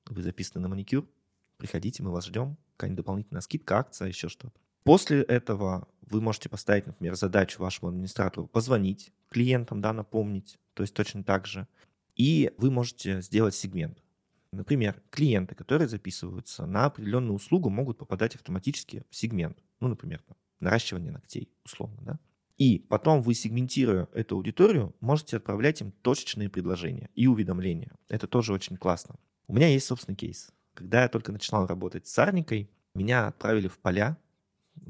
вы 0.06 0.22
записаны 0.22 0.60
на 0.60 0.68
маникюр, 0.68 1.08
приходите, 1.56 2.02
мы 2.02 2.10
вас 2.10 2.26
ждем, 2.26 2.58
какая-нибудь 2.76 3.04
дополнительная 3.04 3.40
скидка, 3.40 3.78
акция, 3.78 4.08
еще 4.08 4.28
что-то. 4.28 4.58
После 4.84 5.22
этого 5.22 5.88
вы 6.02 6.20
можете 6.20 6.48
поставить, 6.48 6.86
например, 6.86 7.14
задачу 7.14 7.62
вашему 7.62 7.88
администратору 7.88 8.46
позвонить 8.46 9.12
клиентам, 9.30 9.80
да, 9.80 9.92
напомнить, 9.92 10.58
то 10.74 10.82
есть 10.82 10.94
точно 10.94 11.22
так 11.22 11.46
же. 11.46 11.68
И 12.16 12.52
вы 12.58 12.70
можете 12.70 13.22
сделать 13.22 13.54
сегмент. 13.54 14.02
Например, 14.52 15.00
клиенты, 15.10 15.54
которые 15.54 15.88
записываются 15.88 16.66
на 16.66 16.86
определенную 16.86 17.34
услугу, 17.34 17.70
могут 17.70 17.98
попадать 17.98 18.34
автоматически 18.34 19.04
в 19.08 19.16
сегмент. 19.16 19.58
Ну, 19.80 19.88
например, 19.88 20.20
там, 20.26 20.36
наращивание 20.60 21.10
ногтей, 21.10 21.48
условно, 21.64 21.98
да. 22.02 22.18
И 22.58 22.78
потом 22.78 23.22
вы, 23.22 23.34
сегментируя 23.34 24.08
эту 24.12 24.36
аудиторию, 24.36 24.94
можете 25.00 25.38
отправлять 25.38 25.80
им 25.80 25.90
точечные 26.02 26.50
предложения 26.50 27.08
и 27.14 27.26
уведомления. 27.26 27.92
Это 28.08 28.26
тоже 28.26 28.52
очень 28.52 28.76
классно. 28.76 29.16
У 29.46 29.54
меня 29.54 29.68
есть 29.68 29.86
собственный 29.86 30.16
кейс. 30.16 30.50
Когда 30.74 31.02
я 31.02 31.08
только 31.08 31.32
начинал 31.32 31.66
работать 31.66 32.06
с 32.06 32.18
Арникой, 32.18 32.70
меня 32.94 33.28
отправили 33.28 33.68
в 33.68 33.78
поля 33.78 34.16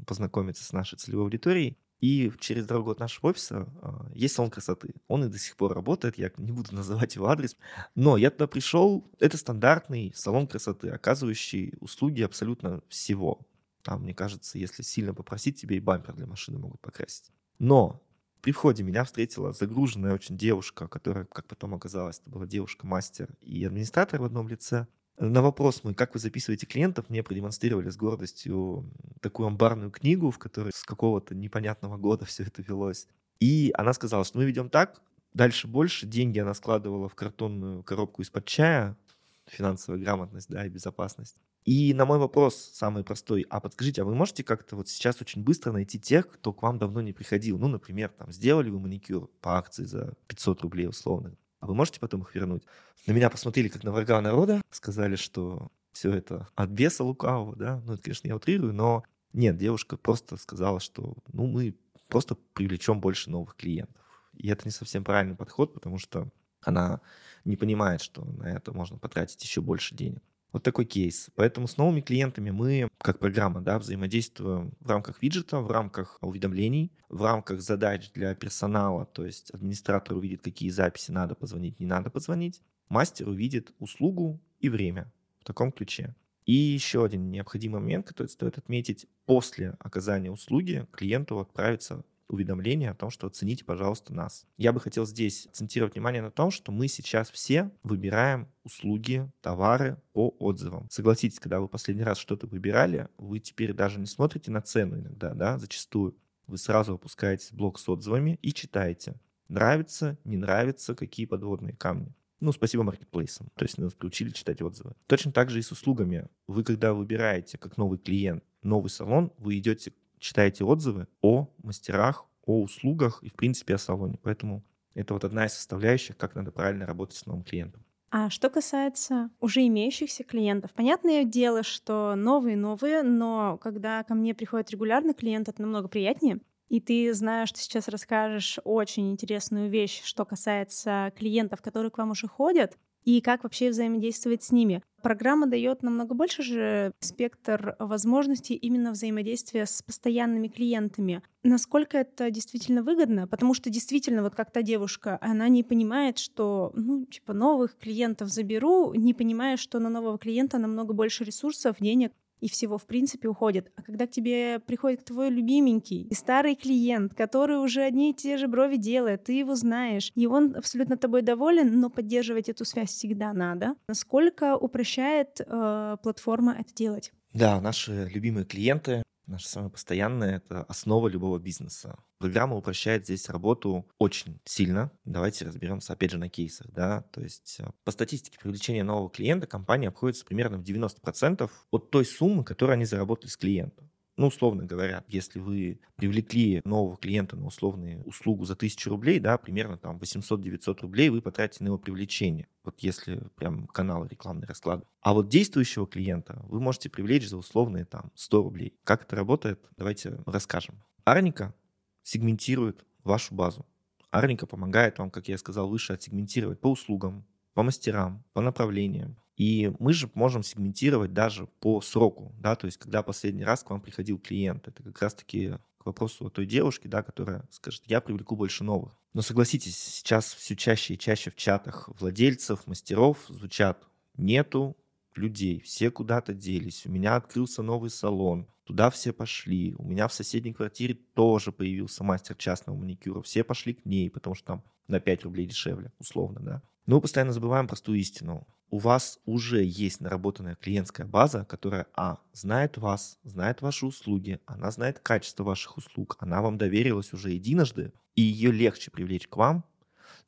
познакомиться 0.07 0.63
с 0.63 0.73
нашей 0.73 0.97
целевой 0.97 1.25
аудиторией. 1.25 1.77
И 1.99 2.33
через 2.39 2.65
дорогу 2.65 2.91
от 2.91 2.99
нашего 2.99 3.29
офиса 3.29 3.65
э, 3.81 3.89
есть 4.13 4.35
салон 4.35 4.51
красоты. 4.51 4.93
Он 5.07 5.23
и 5.23 5.29
до 5.29 5.39
сих 5.39 5.55
пор 5.55 5.73
работает, 5.73 6.17
я 6.17 6.31
не 6.35 6.51
буду 6.51 6.75
называть 6.75 7.15
его 7.15 7.27
адрес. 7.29 7.55
Но 7.95 8.17
я 8.17 8.29
туда 8.29 8.47
пришел, 8.47 9.09
это 9.19 9.37
стандартный 9.37 10.11
салон 10.13 10.47
красоты, 10.47 10.89
оказывающий 10.89 11.75
услуги 11.79 12.21
абсолютно 12.21 12.81
всего. 12.89 13.47
Там, 13.83 14.03
мне 14.03 14.13
кажется, 14.13 14.57
если 14.57 14.81
сильно 14.81 15.13
попросить, 15.13 15.61
тебе 15.61 15.77
и 15.77 15.79
бампер 15.79 16.13
для 16.13 16.25
машины 16.25 16.59
могут 16.59 16.81
покрасить. 16.81 17.31
Но 17.59 18.01
при 18.41 18.51
входе 18.51 18.83
меня 18.83 19.05
встретила 19.05 19.53
загруженная 19.53 20.13
очень 20.13 20.37
девушка, 20.37 20.89
которая, 20.89 21.23
как 21.23 21.47
потом 21.47 21.73
оказалось, 21.75 22.19
это 22.19 22.29
была 22.29 22.45
девушка-мастер 22.45 23.29
и 23.39 23.63
администратор 23.63 24.19
в 24.19 24.25
одном 24.25 24.49
лице. 24.49 24.87
На 25.19 25.41
вопрос 25.43 25.83
мой, 25.83 25.93
как 25.93 26.15
вы 26.15 26.19
записываете 26.19 26.65
клиентов, 26.65 27.09
мне 27.09 27.21
продемонстрировали 27.21 27.89
с 27.89 27.97
гордостью 27.97 28.89
такую 29.21 29.47
амбарную 29.47 29.91
книгу, 29.91 30.31
в 30.31 30.39
которой 30.39 30.71
с 30.73 30.83
какого-то 30.83 31.35
непонятного 31.35 31.97
года 31.97 32.25
все 32.25 32.43
это 32.43 32.61
велось. 32.63 33.07
И 33.39 33.71
она 33.75 33.93
сказала, 33.93 34.25
что 34.25 34.39
мы 34.39 34.45
ведем 34.45 34.69
так, 34.69 35.01
дальше 35.33 35.67
больше. 35.67 36.07
Деньги 36.07 36.39
она 36.39 36.53
складывала 36.53 37.09
в 37.09 37.15
картонную 37.15 37.83
коробку 37.83 38.21
из-под 38.23 38.45
чая, 38.45 38.97
финансовая 39.45 39.99
грамотность, 39.99 40.49
да, 40.49 40.65
и 40.65 40.69
безопасность. 40.69 41.35
И 41.63 41.93
на 41.93 42.05
мой 42.05 42.17
вопрос 42.17 42.71
самый 42.73 43.03
простой, 43.03 43.45
а 43.49 43.61
подскажите, 43.61 44.01
а 44.01 44.05
вы 44.05 44.15
можете 44.15 44.43
как-то 44.43 44.75
вот 44.75 44.89
сейчас 44.89 45.21
очень 45.21 45.43
быстро 45.43 45.71
найти 45.71 45.99
тех, 45.99 46.29
кто 46.29 46.51
к 46.51 46.61
вам 46.61 46.77
давно 46.77 47.01
не 47.01 47.13
приходил? 47.13 47.57
Ну, 47.57 47.67
например, 47.67 48.09
там, 48.09 48.31
сделали 48.31 48.69
вы 48.69 48.79
маникюр 48.79 49.29
по 49.41 49.57
акции 49.57 49.85
за 49.85 50.15
500 50.27 50.61
рублей 50.61 50.87
условно 50.87 51.35
а 51.63 51.65
вы 51.65 51.75
можете 51.75 52.01
потом 52.01 52.23
их 52.23 52.35
вернуть? 52.35 52.63
На 53.07 53.13
меня 53.13 53.29
посмотрели 53.29 53.69
как 53.69 53.85
на 53.85 53.93
врага 53.93 54.19
народа, 54.19 54.61
сказали, 54.69 55.15
что 55.15 55.71
все 55.93 56.11
это 56.11 56.49
от 56.55 56.69
беса 56.69 57.05
лукавого, 57.05 57.55
да, 57.55 57.81
ну, 57.85 57.93
это, 57.93 58.03
конечно, 58.03 58.27
я 58.27 58.35
утрирую, 58.35 58.73
но 58.73 59.05
нет, 59.31 59.55
девушка 59.55 59.95
просто 59.95 60.35
сказала, 60.35 60.81
что, 60.81 61.15
ну, 61.31 61.47
мы 61.47 61.77
просто 62.09 62.35
привлечем 62.53 62.99
больше 62.99 63.29
новых 63.29 63.55
клиентов. 63.55 64.03
И 64.33 64.49
это 64.49 64.63
не 64.65 64.71
совсем 64.71 65.05
правильный 65.05 65.37
подход, 65.37 65.73
потому 65.73 65.99
что 65.99 66.27
она 66.59 66.99
не 67.45 67.55
понимает, 67.55 68.01
что 68.01 68.25
на 68.25 68.43
это 68.43 68.73
можно 68.73 68.97
потратить 68.97 69.41
еще 69.41 69.61
больше 69.61 69.95
денег. 69.95 70.21
Вот 70.53 70.61
такой 70.61 70.85
кейс. 70.85 71.31
Поэтому 71.35 71.67
с 71.67 71.77
новыми 71.77 72.01
клиентами 72.01 72.51
мы, 72.51 72.87
как 72.99 73.17
программа, 73.17 73.61
да, 73.61 73.79
взаимодействуем 73.79 74.73
в 74.79 74.87
рамках 74.87 75.21
виджета, 75.21 75.59
в 75.59 75.71
рамках 75.71 76.19
уведомлений, 76.21 76.91
в 77.09 77.23
рамках 77.23 77.59
задач 77.59 78.11
для 78.13 78.35
персонала, 78.35 79.05
то 79.07 79.25
есть 79.25 79.49
администратор 79.51 80.15
увидит, 80.15 80.43
какие 80.43 80.69
записи 80.69 81.11
надо 81.11 81.33
позвонить, 81.33 81.79
не 81.79 81.87
надо 81.87 82.11
позвонить. 82.11 82.61
Мастер 82.87 83.27
увидит 83.27 83.73
услугу 83.79 84.39
и 84.59 84.69
время 84.69 85.11
в 85.39 85.43
таком 85.43 85.71
ключе. 85.71 86.15
И 86.45 86.53
еще 86.53 87.03
один 87.03 87.31
необходимый 87.31 87.81
момент, 87.81 88.05
который 88.05 88.27
стоит 88.27 88.57
отметить. 88.57 89.07
После 89.25 89.75
оказания 89.79 90.29
услуги 90.29 90.85
клиенту 90.91 91.39
отправится 91.39 92.03
уведомление 92.33 92.89
о 92.89 92.95
том, 92.95 93.09
что 93.09 93.27
оцените, 93.27 93.63
пожалуйста, 93.63 94.13
нас. 94.13 94.45
Я 94.57 94.73
бы 94.73 94.79
хотел 94.79 95.05
здесь 95.05 95.45
акцентировать 95.45 95.93
внимание 95.93 96.21
на 96.21 96.31
том, 96.31 96.51
что 96.51 96.71
мы 96.71 96.87
сейчас 96.87 97.29
все 97.29 97.71
выбираем 97.83 98.47
услуги, 98.63 99.31
товары 99.41 100.01
по 100.13 100.35
отзывам. 100.39 100.87
Согласитесь, 100.89 101.39
когда 101.39 101.59
вы 101.59 101.67
последний 101.67 102.03
раз 102.03 102.17
что-то 102.17 102.47
выбирали, 102.47 103.07
вы 103.17 103.39
теперь 103.39 103.73
даже 103.73 103.99
не 103.99 104.07
смотрите 104.07 104.51
на 104.51 104.61
цену 104.61 104.99
иногда, 104.99 105.33
да, 105.33 105.57
зачастую. 105.57 106.17
Вы 106.47 106.57
сразу 106.57 106.95
опускаетесь 106.95 107.51
в 107.51 107.55
блок 107.55 107.79
с 107.79 107.87
отзывами 107.87 108.39
и 108.41 108.51
читаете. 108.51 109.15
Нравится, 109.47 110.17
не 110.23 110.37
нравится, 110.37 110.95
какие 110.95 111.25
подводные 111.25 111.75
камни. 111.75 112.13
Ну, 112.39 112.51
спасибо 112.51 112.83
маркетплейсам. 112.83 113.47
То 113.55 113.63
есть 113.63 113.77
нас 113.77 113.93
приучили 113.93 114.31
читать 114.31 114.61
отзывы. 114.61 114.95
Точно 115.07 115.31
так 115.31 115.49
же 115.49 115.59
и 115.59 115.61
с 115.61 115.71
услугами. 115.71 116.27
Вы, 116.47 116.63
когда 116.63 116.93
выбираете 116.93 117.57
как 117.57 117.77
новый 117.77 117.97
клиент 117.97 118.43
новый 118.63 118.89
салон, 118.89 119.31
вы 119.37 119.57
идете 119.57 119.93
читаете 120.23 120.63
отзывы 120.63 121.07
о 121.21 121.49
мастерах, 121.61 122.25
о 122.45 122.61
услугах 122.61 123.21
и, 123.21 123.29
в 123.29 123.33
принципе, 123.33 123.75
о 123.75 123.77
салоне. 123.77 124.17
Поэтому 124.23 124.63
это 124.95 125.13
вот 125.13 125.23
одна 125.23 125.45
из 125.45 125.53
составляющих, 125.53 126.17
как 126.17 126.35
надо 126.35 126.51
правильно 126.51 126.85
работать 126.85 127.17
с 127.17 127.25
новым 127.25 127.43
клиентом. 127.43 127.83
А 128.09 128.29
что 128.29 128.49
касается 128.49 129.31
уже 129.39 129.65
имеющихся 129.65 130.23
клиентов, 130.23 130.71
понятное 130.73 131.23
дело, 131.23 131.63
что 131.63 132.13
новые-новые, 132.15 133.01
но 133.01 133.57
когда 133.57 134.03
ко 134.03 134.13
мне 134.13 134.35
приходит 134.35 134.69
регулярный 134.69 135.15
клиент, 135.15 135.49
это 135.49 135.61
намного 135.61 135.87
приятнее. 135.87 136.39
И 136.69 136.79
ты 136.79 137.13
знаешь, 137.13 137.49
что 137.49 137.59
сейчас 137.59 137.87
расскажешь 137.87 138.59
очень 138.63 139.11
интересную 139.11 139.69
вещь, 139.69 140.01
что 140.03 140.25
касается 140.25 141.11
клиентов, 141.17 141.61
которые 141.61 141.91
к 141.91 141.97
вам 141.97 142.11
уже 142.11 142.27
ходят, 142.27 142.77
и 143.03 143.19
как 143.19 143.43
вообще 143.43 143.69
взаимодействовать 143.69 144.43
с 144.43 144.51
ними. 144.51 144.81
Программа 145.03 145.47
дает 145.47 145.83
намного 145.83 146.15
больше 146.15 146.43
же 146.43 146.93
спектр 147.01 147.75
возможностей 147.77 148.55
именно 148.55 148.91
взаимодействия 148.91 149.65
с 149.65 149.81
постоянными 149.81 150.47
клиентами. 150.47 151.21
Насколько 151.43 151.97
это 151.97 152.31
действительно 152.31 152.83
выгодно? 152.83 153.27
Потому 153.27 153.53
что 153.53 153.69
действительно, 153.69 154.23
вот 154.23 154.33
как 154.33 154.49
та 154.51 154.61
девушка, 154.61 155.17
она 155.19 155.49
не 155.49 155.61
понимает, 155.61 156.19
что, 156.19 156.71
ну, 156.73 157.05
типа, 157.05 157.33
новых 157.33 157.77
клиентов 157.77 158.29
заберу, 158.29 158.93
не 158.93 159.13
понимая, 159.13 159.57
что 159.57 159.79
на 159.79 159.89
нового 159.89 160.17
клиента 160.17 160.57
намного 160.57 160.93
больше 160.93 161.25
ресурсов, 161.25 161.75
денег, 161.81 162.13
и 162.43 162.49
всего, 162.49 162.77
в 162.77 162.85
принципе, 162.85 163.29
уходит. 163.29 163.71
А 163.77 163.81
когда 163.81 164.05
к 164.05 164.11
тебе 164.11 164.59
приходит 164.59 165.05
твой 165.05 165.29
любименький 165.29 166.07
и 166.09 166.13
старый 166.13 166.55
клиент, 166.55 167.13
который 167.13 167.57
уже 167.57 167.81
одни 167.81 168.11
и 168.11 168.13
те 168.13 168.37
же 168.37 168.47
брови 168.47 168.75
делает, 168.75 169.23
ты 169.23 169.33
его 169.33 169.55
знаешь, 169.55 170.11
и 170.13 170.27
он 170.27 170.55
абсолютно 170.55 170.97
тобой 170.97 171.21
доволен, 171.21 171.79
но 171.79 171.89
поддерживать 171.89 172.49
эту 172.49 172.65
связь 172.65 172.89
всегда 172.89 173.31
надо. 173.31 173.75
Насколько 173.87 174.57
упрощает 174.57 175.39
э, 175.39 175.97
платформа 176.03 176.57
это 176.59 176.73
делать? 176.75 177.13
Да, 177.33 177.61
наши 177.61 178.09
любимые 178.13 178.45
клиенты 178.45 179.03
Наша 179.25 179.47
самая 179.47 179.69
постоянная— 179.69 180.35
это 180.37 180.63
основа 180.63 181.07
любого 181.07 181.39
бизнеса. 181.39 181.97
Программа 182.17 182.57
упрощает 182.57 183.05
здесь 183.05 183.29
работу 183.29 183.87
очень 183.97 184.39
сильно. 184.43 184.91
Давайте 185.05 185.45
разберемся, 185.45 185.93
опять 185.93 186.11
же, 186.11 186.17
на 186.17 186.29
кейсах. 186.29 186.67
Да? 186.71 187.01
То 187.11 187.21
есть 187.21 187.57
э, 187.59 187.71
по 187.85 187.91
статистике 187.91 188.37
привлечения 188.37 188.83
нового 188.83 189.09
клиента 189.09 189.47
компания 189.47 189.87
обходится 189.87 190.25
примерно 190.25 190.57
в 190.57 190.63
90% 190.63 191.49
от 191.71 191.91
той 191.91 192.05
суммы, 192.05 192.43
которую 192.43 192.73
они 192.73 192.85
заработали 192.85 193.29
с 193.29 193.37
клиента. 193.37 193.89
Ну, 194.15 194.27
условно 194.27 194.63
говоря, 194.63 195.03
если 195.07 195.39
вы 195.39 195.79
привлекли 195.95 196.61
нового 196.65 196.97
клиента 196.97 197.35
на 197.35 197.47
условную 197.47 198.03
услугу 198.03 198.45
за 198.45 198.53
1000 198.53 198.89
рублей, 198.89 199.19
да, 199.19 199.37
примерно 199.39 199.77
там 199.77 199.97
800-900 199.97 200.81
рублей 200.81 201.09
вы 201.09 201.21
потратите 201.21 201.63
на 201.63 201.69
его 201.69 201.79
привлечение. 201.79 202.47
Вот 202.63 202.79
если 202.81 203.23
прям 203.35 203.65
канал 203.67 204.05
рекламный 204.05 204.45
расклад. 204.45 204.85
А 205.01 205.13
вот 205.13 205.29
действующего 205.29 205.87
клиента 205.87 206.39
вы 206.47 206.59
можете 206.59 206.89
привлечь 206.89 207.27
за 207.27 207.37
условные 207.37 207.85
там 207.85 208.11
100 208.13 208.43
рублей. 208.43 208.73
Как 208.83 209.03
это 209.03 209.15
работает, 209.15 209.67
давайте 209.77 210.19
расскажем. 210.27 210.75
Арника 211.05 211.55
сегментирует 212.03 212.85
вашу 213.03 213.33
базу. 213.33 213.65
Арника 214.11 214.45
помогает 214.45 214.99
вам, 214.99 215.09
как 215.09 215.27
я 215.27 215.39
сказал 215.39 215.67
выше, 215.67 215.93
отсегментировать 215.93 216.59
по 216.59 216.67
услугам, 216.67 217.25
по 217.55 217.63
мастерам, 217.63 218.23
по 218.33 218.41
направлениям. 218.41 219.17
И 219.35 219.71
мы 219.79 219.93
же 219.93 220.09
можем 220.13 220.43
сегментировать 220.43 221.13
даже 221.13 221.47
по 221.59 221.81
сроку, 221.81 222.33
да, 222.39 222.55
то 222.55 222.67
есть 222.67 222.77
когда 222.77 223.01
последний 223.01 223.43
раз 223.43 223.63
к 223.63 223.69
вам 223.69 223.81
приходил 223.81 224.19
клиент. 224.19 224.67
Это 224.67 224.83
как 224.83 225.01
раз-таки 225.01 225.53
к 225.77 225.85
вопросу 225.85 226.27
о 226.27 226.29
той 226.29 226.45
девушке, 226.45 226.87
да, 226.87 227.03
которая 227.03 227.45
скажет, 227.49 227.83
я 227.87 227.99
привлеку 227.99 228.35
больше 228.35 228.63
новых. 228.63 228.93
Но 229.13 229.21
согласитесь, 229.21 229.77
сейчас 229.77 230.33
все 230.33 230.55
чаще 230.55 230.93
и 230.93 230.99
чаще 230.99 231.29
в 231.29 231.35
чатах 231.35 231.89
владельцев, 231.99 232.65
мастеров 232.67 233.25
звучат 233.27 233.87
«нету 234.15 234.77
людей, 235.15 235.59
все 235.59 235.91
куда-то 235.91 236.33
делись, 236.33 236.85
у 236.85 236.91
меня 236.91 237.15
открылся 237.15 237.61
новый 237.61 237.89
салон, 237.89 238.47
туда 238.63 238.89
все 238.89 239.13
пошли, 239.13 239.75
у 239.77 239.83
меня 239.83 240.07
в 240.07 240.13
соседней 240.13 240.53
квартире 240.53 240.95
тоже 241.13 241.51
появился 241.51 242.03
мастер 242.03 242.35
частного 242.35 242.77
маникюра, 242.77 243.21
все 243.21 243.43
пошли 243.43 243.73
к 243.73 243.85
ней, 243.85 244.09
потому 244.09 244.35
что 244.35 244.45
там 244.45 244.63
на 244.87 244.99
5 244.99 245.23
рублей 245.23 245.45
дешевле, 245.45 245.91
условно, 245.99 246.39
да. 246.39 246.61
Но 246.85 246.95
мы 246.95 247.01
постоянно 247.01 247.33
забываем 247.33 247.67
простую 247.67 247.99
истину. 247.99 248.47
У 248.69 248.79
вас 248.79 249.19
уже 249.25 249.63
есть 249.63 250.01
наработанная 250.01 250.55
клиентская 250.55 251.05
база, 251.05 251.45
которая, 251.45 251.87
а, 251.95 252.17
знает 252.33 252.77
вас, 252.77 253.19
знает 253.23 253.61
ваши 253.61 253.85
услуги, 253.85 254.39
она 254.45 254.71
знает 254.71 254.99
качество 254.99 255.43
ваших 255.43 255.77
услуг, 255.77 256.17
она 256.19 256.41
вам 256.41 256.57
доверилась 256.57 257.13
уже 257.13 257.31
единожды, 257.31 257.93
и 258.15 258.21
ее 258.21 258.51
легче 258.51 258.89
привлечь 258.89 259.27
к 259.27 259.37
вам, 259.37 259.63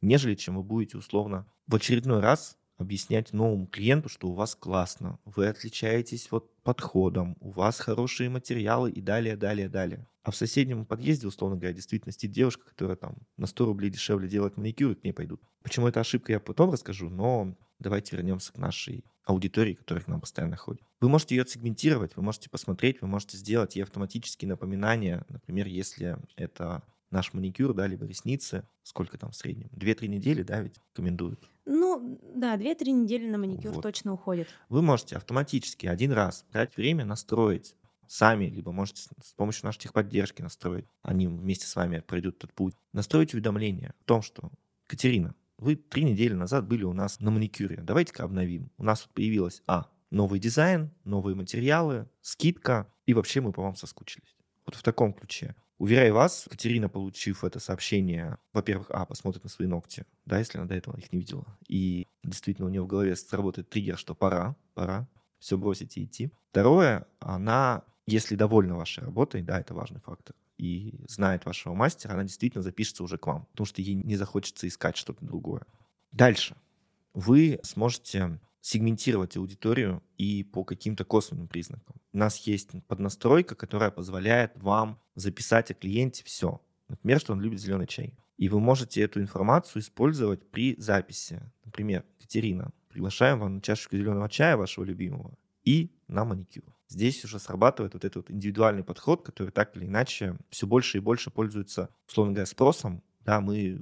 нежели 0.01 0.35
чем 0.35 0.57
вы 0.57 0.63
будете 0.63 0.97
условно 0.97 1.47
в 1.67 1.75
очередной 1.75 2.19
раз 2.19 2.57
объяснять 2.77 3.33
новому 3.33 3.67
клиенту, 3.67 4.09
что 4.09 4.27
у 4.29 4.33
вас 4.33 4.55
классно, 4.55 5.19
вы 5.25 5.47
отличаетесь 5.47 6.29
вот 6.31 6.55
подходом, 6.61 7.35
у 7.39 7.51
вас 7.51 7.79
хорошие 7.79 8.29
материалы 8.29 8.91
и 8.91 9.01
далее, 9.01 9.35
далее, 9.35 9.69
далее. 9.69 10.07
А 10.25 10.31
в 10.31 10.35
соседнем 10.35 10.85
подъезде, 10.85 11.27
условно 11.27 11.55
говоря, 11.55 11.71
действительно 11.71 12.11
сидит 12.11 12.31
девушка, 12.31 12.65
которая 12.65 12.97
там 12.97 13.15
на 13.37 13.45
100 13.45 13.65
рублей 13.65 13.91
дешевле 13.91 14.27
делает 14.27 14.57
маникюр, 14.57 14.93
и 14.93 14.95
к 14.95 15.03
ней 15.03 15.13
пойдут. 15.13 15.39
Почему 15.61 15.87
это 15.87 15.99
ошибка, 15.99 16.31
я 16.31 16.39
потом 16.39 16.71
расскажу, 16.71 17.11
но 17.11 17.55
давайте 17.77 18.15
вернемся 18.15 18.51
к 18.51 18.57
нашей 18.57 19.05
аудитории, 19.25 19.75
которая 19.75 20.03
к 20.03 20.07
нам 20.07 20.19
постоянно 20.19 20.57
ходит. 20.57 20.81
Вы 20.99 21.09
можете 21.09 21.35
ее 21.35 21.45
сегментировать, 21.45 22.15
вы 22.15 22.23
можете 22.23 22.49
посмотреть, 22.49 23.01
вы 23.01 23.07
можете 23.07 23.37
сделать 23.37 23.75
ей 23.75 23.83
автоматические 23.83 24.49
напоминания. 24.49 25.23
Например, 25.29 25.67
если 25.67 26.17
это 26.37 26.81
наш 27.11 27.31
маникюр, 27.33 27.75
да, 27.75 27.85
либо 27.85 28.07
ресницы, 28.07 28.67
сколько 28.81 29.19
там 29.19 29.29
в 29.29 29.35
среднем? 29.35 29.69
Две-три 29.73 30.07
недели, 30.07 30.41
да, 30.41 30.59
ведь 30.59 30.79
рекомендуют? 30.89 31.47
Ну, 31.65 32.19
да, 32.35 32.57
две-три 32.57 32.91
недели 32.91 33.29
на 33.29 33.37
маникюр 33.37 33.73
вот. 33.73 33.83
точно 33.83 34.13
уходит. 34.13 34.47
Вы 34.69 34.81
можете 34.81 35.17
автоматически 35.17 35.85
один 35.85 36.11
раз 36.13 36.45
брать 36.51 36.75
время 36.75 37.05
настроить 37.05 37.75
сами, 38.07 38.45
либо 38.45 38.71
можете 38.71 39.01
с 39.23 39.33
помощью 39.33 39.65
нашей 39.65 39.79
техподдержки 39.79 40.41
настроить. 40.41 40.85
Они 41.01 41.27
вместе 41.27 41.67
с 41.67 41.75
вами 41.75 41.99
пройдут 41.99 42.37
этот 42.37 42.53
путь. 42.53 42.75
Настроить 42.93 43.33
уведомление 43.33 43.93
о 43.99 44.03
том, 44.05 44.21
что 44.21 44.51
Катерина, 44.87 45.35
вы 45.57 45.75
три 45.75 46.03
недели 46.03 46.33
назад 46.33 46.67
были 46.67 46.83
у 46.83 46.93
нас 46.93 47.19
на 47.19 47.31
маникюре. 47.31 47.77
Давайте-ка 47.81 48.23
обновим. 48.23 48.71
У 48.77 48.83
нас 48.83 49.07
появилась, 49.13 49.63
а, 49.67 49.89
новый 50.11 50.39
дизайн, 50.39 50.91
новые 51.03 51.35
материалы, 51.35 52.09
скидка, 52.21 52.91
и 53.05 53.13
вообще 53.13 53.41
мы 53.41 53.51
по 53.51 53.61
вам 53.61 53.75
соскучились. 53.75 54.35
Вот 54.65 54.75
в 54.75 54.83
таком 54.83 55.13
ключе. 55.13 55.55
Уверяю 55.77 56.13
вас, 56.13 56.47
Катерина, 56.49 56.87
получив 56.87 57.43
это 57.43 57.59
сообщение, 57.59 58.37
во-первых, 58.53 58.87
а, 58.91 59.05
посмотрит 59.05 59.43
на 59.43 59.49
свои 59.49 59.67
ногти, 59.67 60.05
да, 60.25 60.39
если 60.39 60.57
она 60.57 60.67
до 60.67 60.75
этого 60.75 60.97
их 60.97 61.11
не 61.11 61.19
видела, 61.19 61.45
и 61.67 62.07
действительно 62.23 62.67
у 62.67 62.69
нее 62.69 62.81
в 62.81 62.87
голове 62.87 63.15
сработает 63.15 63.69
триггер, 63.69 63.97
что 63.97 64.15
пора, 64.15 64.55
пора 64.73 65.09
все 65.39 65.57
бросить 65.57 65.97
и 65.97 66.05
идти. 66.05 66.31
Второе, 66.51 67.05
она, 67.19 67.83
если 68.07 68.35
довольна 68.35 68.75
вашей 68.75 69.03
работой, 69.03 69.41
да, 69.41 69.59
это 69.59 69.73
важный 69.73 69.99
фактор, 69.99 70.35
и 70.57 70.99
знает 71.07 71.45
вашего 71.45 71.73
мастера, 71.73 72.13
она 72.13 72.23
действительно 72.23 72.63
запишется 72.63 73.03
уже 73.03 73.17
к 73.17 73.27
вам, 73.27 73.45
потому 73.51 73.65
что 73.65 73.81
ей 73.81 73.95
не 73.95 74.15
захочется 74.15 74.67
искать 74.67 74.95
что-то 74.95 75.25
другое. 75.25 75.63
Дальше. 76.11 76.55
Вы 77.13 77.59
сможете 77.63 78.39
сегментировать 78.61 79.37
аудиторию 79.37 80.01
и 80.17 80.43
по 80.43 80.63
каким-то 80.63 81.05
косвенным 81.05 81.47
признакам. 81.47 81.95
У 82.13 82.17
нас 82.17 82.37
есть 82.47 82.71
поднастройка, 82.87 83.55
которая 83.55 83.91
позволяет 83.91 84.51
вам 84.55 84.99
записать 85.15 85.71
о 85.71 85.75
клиенте 85.75 86.23
все. 86.23 86.61
Например, 86.87 87.19
что 87.19 87.33
он 87.33 87.41
любит 87.41 87.59
зеленый 87.59 87.87
чай. 87.87 88.13
И 88.37 88.49
вы 88.49 88.59
можете 88.59 89.01
эту 89.01 89.21
информацию 89.21 89.81
использовать 89.81 90.49
при 90.49 90.75
записи. 90.79 91.41
Например, 91.63 92.03
Катерина, 92.19 92.71
приглашаем 92.89 93.39
вам 93.39 93.55
на 93.55 93.61
чашечку 93.61 93.97
зеленого 93.97 94.29
чая 94.29 94.57
вашего 94.57 94.83
любимого 94.83 95.37
и 95.65 95.91
на 96.07 96.23
маникюр. 96.23 96.63
Здесь 96.87 97.25
уже 97.25 97.39
срабатывает 97.39 97.93
вот 97.93 98.05
этот 98.05 98.15
вот 98.15 98.31
индивидуальный 98.31 98.83
подход, 98.83 99.23
который 99.23 99.49
так 99.49 99.75
или 99.75 99.85
иначе 99.85 100.37
все 100.49 100.67
больше 100.67 100.97
и 100.97 101.01
больше 101.01 101.31
пользуется, 101.31 101.89
условно 102.07 102.33
говоря, 102.33 102.45
спросом. 102.45 103.03
Да, 103.21 103.41
мы 103.41 103.81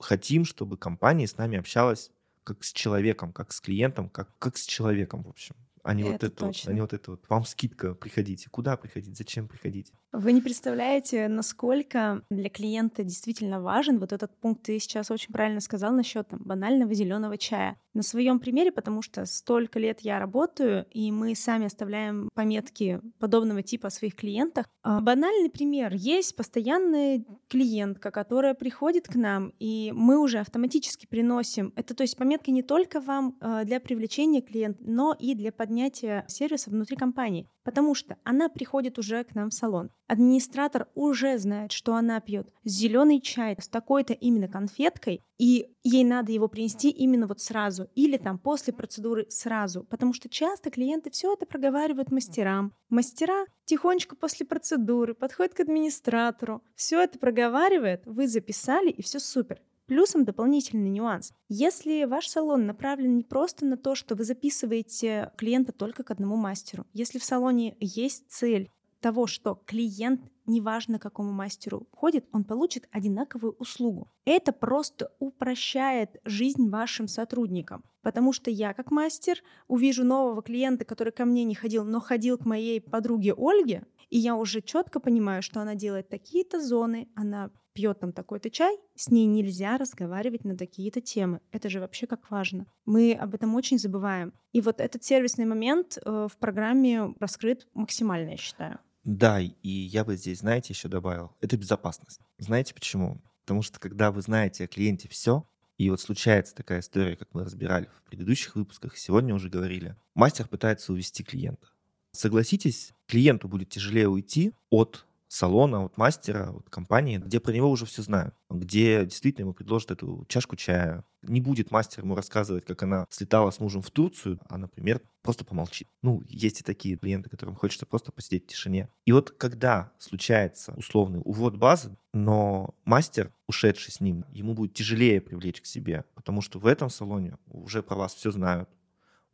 хотим, 0.00 0.44
чтобы 0.44 0.76
компания 0.76 1.26
с 1.26 1.36
нами 1.36 1.56
общалась 1.56 2.10
как 2.44 2.64
с 2.64 2.72
человеком, 2.72 3.32
как 3.32 3.52
с 3.52 3.60
клиентом, 3.60 4.08
как, 4.08 4.28
как 4.38 4.56
с 4.56 4.66
человеком, 4.66 5.22
в 5.22 5.28
общем. 5.28 5.54
А 5.82 5.94
вот 5.94 6.14
Это 6.14 6.26
это 6.26 6.26
вот, 6.26 6.42
а 6.42 6.46
точно. 6.52 6.70
не 6.72 6.80
вот 6.80 6.92
это 6.92 7.10
вот. 7.12 7.24
Вам 7.28 7.44
скидка, 7.44 7.94
приходите. 7.94 8.48
Куда 8.50 8.76
приходить, 8.76 9.16
зачем 9.16 9.48
приходить? 9.48 9.92
Вы 10.12 10.32
не 10.32 10.40
представляете, 10.40 11.26
насколько 11.26 12.22
для 12.30 12.50
клиента 12.50 13.02
действительно 13.02 13.60
важен 13.60 13.98
вот 13.98 14.12
этот 14.12 14.38
пункт. 14.38 14.62
Ты 14.62 14.78
сейчас 14.78 15.10
очень 15.10 15.32
правильно 15.32 15.60
сказал 15.60 15.92
насчет 15.92 16.28
там, 16.28 16.40
банального 16.44 16.92
зеленого 16.94 17.36
чая. 17.36 17.76
На 17.94 18.02
своем 18.02 18.38
примере, 18.38 18.72
потому 18.72 19.02
что 19.02 19.26
столько 19.26 19.78
лет 19.78 20.00
я 20.00 20.18
работаю, 20.18 20.86
и 20.90 21.10
мы 21.10 21.34
сами 21.34 21.66
оставляем 21.66 22.28
пометки 22.34 23.00
подобного 23.18 23.62
типа 23.62 23.88
о 23.88 23.90
своих 23.90 24.14
клиентах. 24.14 24.66
А, 24.82 25.00
Банальный 25.00 25.50
пример. 25.50 25.92
Есть 25.94 26.36
постоянная 26.36 27.24
клиентка, 27.48 28.10
которая 28.10 28.54
приходит 28.54 29.08
к 29.08 29.14
нам, 29.14 29.52
и 29.58 29.92
мы 29.94 30.18
уже 30.18 30.38
автоматически 30.38 31.06
приносим. 31.06 31.72
Это 31.76 31.94
то 31.94 32.02
есть 32.02 32.16
пометки 32.16 32.50
не 32.50 32.62
только 32.62 33.00
вам 33.00 33.36
для 33.64 33.80
привлечения 33.80 34.40
клиента, 34.40 34.78
но 34.82 35.16
и 35.18 35.34
для 35.34 35.52
поднятия 35.52 35.71
сервиса 36.28 36.70
внутри 36.70 36.96
компании. 36.96 37.48
Потому 37.64 37.94
что 37.94 38.16
она 38.24 38.48
приходит 38.48 38.98
уже 38.98 39.24
к 39.24 39.34
нам 39.34 39.50
в 39.50 39.54
салон. 39.54 39.90
Администратор 40.06 40.88
уже 40.94 41.38
знает, 41.38 41.72
что 41.72 41.94
она 41.94 42.20
пьет 42.20 42.48
зеленый 42.64 43.20
чай 43.20 43.56
с 43.58 43.68
такой-то 43.68 44.12
именно 44.12 44.48
конфеткой, 44.48 45.22
и 45.38 45.68
ей 45.82 46.04
надо 46.04 46.32
его 46.32 46.48
принести 46.48 46.90
именно 46.90 47.26
вот 47.26 47.40
сразу, 47.40 47.88
или 47.94 48.16
там 48.16 48.38
после 48.38 48.72
процедуры 48.72 49.26
сразу. 49.30 49.84
Потому 49.84 50.12
что 50.12 50.28
часто 50.28 50.70
клиенты 50.70 51.10
все 51.10 51.32
это 51.32 51.46
проговаривают 51.46 52.10
мастерам. 52.10 52.72
Мастера 52.88 53.46
тихонечко 53.64 54.16
после 54.16 54.44
процедуры 54.44 55.14
подходят 55.14 55.54
к 55.54 55.60
администратору, 55.60 56.62
все 56.74 57.00
это 57.02 57.18
проговаривает, 57.18 58.02
вы 58.06 58.28
записали, 58.28 58.90
и 58.90 59.02
все 59.02 59.18
супер. 59.18 59.62
Плюсом 59.86 60.24
дополнительный 60.24 60.90
нюанс. 60.90 61.32
Если 61.48 62.04
ваш 62.04 62.28
салон 62.28 62.66
направлен 62.66 63.16
не 63.16 63.24
просто 63.24 63.66
на 63.66 63.76
то, 63.76 63.94
что 63.94 64.14
вы 64.14 64.24
записываете 64.24 65.32
клиента 65.36 65.72
только 65.72 66.04
к 66.04 66.10
одному 66.10 66.36
мастеру, 66.36 66.86
если 66.92 67.18
в 67.18 67.24
салоне 67.24 67.76
есть 67.80 68.30
цель 68.30 68.70
того, 69.00 69.26
что 69.26 69.60
клиент, 69.66 70.22
неважно 70.46 70.98
какому 70.98 71.32
мастеру 71.32 71.88
ходит, 71.92 72.24
он 72.32 72.44
получит 72.44 72.88
одинаковую 72.92 73.54
услугу. 73.58 74.08
Это 74.24 74.52
просто 74.52 75.12
упрощает 75.18 76.20
жизнь 76.24 76.70
вашим 76.70 77.08
сотрудникам. 77.08 77.84
Потому 78.02 78.32
что 78.32 78.50
я, 78.50 78.72
как 78.74 78.90
мастер, 78.90 79.42
увижу 79.68 80.04
нового 80.04 80.42
клиента, 80.42 80.84
который 80.84 81.12
ко 81.12 81.24
мне 81.24 81.44
не 81.44 81.54
ходил, 81.54 81.84
но 81.84 82.00
ходил 82.00 82.38
к 82.38 82.46
моей 82.46 82.80
подруге 82.80 83.34
Ольге, 83.36 83.84
и 84.08 84.18
я 84.18 84.36
уже 84.36 84.60
четко 84.60 85.00
понимаю, 85.00 85.42
что 85.42 85.60
она 85.60 85.74
делает 85.74 86.08
такие-то 86.08 86.60
зоны, 86.60 87.08
она 87.14 87.50
пьет 87.72 88.00
там 88.00 88.12
такой-то 88.12 88.50
чай, 88.50 88.76
с 88.94 89.10
ней 89.10 89.26
нельзя 89.26 89.78
разговаривать 89.78 90.44
на 90.44 90.56
такие-то 90.56 91.00
темы. 91.00 91.40
Это 91.50 91.68
же 91.68 91.80
вообще 91.80 92.06
как 92.06 92.30
важно. 92.30 92.66
Мы 92.84 93.14
об 93.14 93.34
этом 93.34 93.54
очень 93.54 93.78
забываем. 93.78 94.32
И 94.52 94.60
вот 94.60 94.80
этот 94.80 95.04
сервисный 95.04 95.44
момент 95.44 95.98
э, 96.04 96.28
в 96.30 96.36
программе 96.38 97.14
раскрыт 97.18 97.66
максимально, 97.74 98.30
я 98.30 98.36
считаю. 98.36 98.78
Да, 99.04 99.40
и 99.40 99.68
я 99.68 100.04
бы 100.04 100.16
здесь, 100.16 100.40
знаете, 100.40 100.72
еще 100.72 100.88
добавил, 100.88 101.32
это 101.40 101.56
безопасность. 101.56 102.20
Знаете 102.38 102.72
почему? 102.74 103.20
Потому 103.40 103.62
что 103.62 103.80
когда 103.80 104.12
вы 104.12 104.22
знаете 104.22 104.64
о 104.64 104.68
клиенте 104.68 105.08
все, 105.08 105.44
и 105.78 105.90
вот 105.90 106.00
случается 106.00 106.54
такая 106.54 106.80
история, 106.80 107.16
как 107.16 107.34
мы 107.34 107.44
разбирали 107.44 107.86
в 107.86 108.08
предыдущих 108.08 108.54
выпусках, 108.54 108.96
сегодня 108.96 109.34
уже 109.34 109.48
говорили, 109.48 109.96
мастер 110.14 110.46
пытается 110.46 110.92
увести 110.92 111.24
клиента. 111.24 111.66
Согласитесь, 112.12 112.92
клиенту 113.06 113.48
будет 113.48 113.70
тяжелее 113.70 114.08
уйти 114.08 114.52
от 114.70 115.06
салона, 115.32 115.86
от 115.86 115.96
мастера, 115.96 116.50
от 116.50 116.68
компании, 116.68 117.16
где 117.16 117.40
про 117.40 117.52
него 117.52 117.70
уже 117.70 117.86
все 117.86 118.02
знают, 118.02 118.34
где 118.50 119.06
действительно 119.06 119.44
ему 119.44 119.54
предложат 119.54 119.90
эту 119.92 120.26
чашку 120.28 120.56
чая. 120.56 121.06
Не 121.22 121.40
будет 121.40 121.70
мастер 121.70 122.02
ему 122.02 122.14
рассказывать, 122.14 122.66
как 122.66 122.82
она 122.82 123.06
слетала 123.08 123.50
с 123.50 123.58
мужем 123.58 123.80
в 123.80 123.90
Турцию, 123.90 124.38
а, 124.50 124.58
например, 124.58 125.00
просто 125.22 125.46
помолчит. 125.46 125.88
Ну, 126.02 126.22
есть 126.28 126.60
и 126.60 126.64
такие 126.64 126.98
клиенты, 126.98 127.30
которым 127.30 127.54
хочется 127.54 127.86
просто 127.86 128.12
посидеть 128.12 128.44
в 128.44 128.48
тишине. 128.48 128.90
И 129.06 129.12
вот 129.12 129.30
когда 129.30 129.92
случается 129.98 130.74
условный 130.76 131.22
увод 131.24 131.56
базы, 131.56 131.96
но 132.12 132.74
мастер, 132.84 133.32
ушедший 133.48 133.92
с 133.92 134.00
ним, 134.00 134.26
ему 134.32 134.52
будет 134.52 134.74
тяжелее 134.74 135.22
привлечь 135.22 135.62
к 135.62 135.66
себе, 135.66 136.04
потому 136.14 136.42
что 136.42 136.58
в 136.58 136.66
этом 136.66 136.90
салоне 136.90 137.38
уже 137.46 137.82
про 137.82 137.96
вас 137.96 138.12
все 138.14 138.32
знают, 138.32 138.68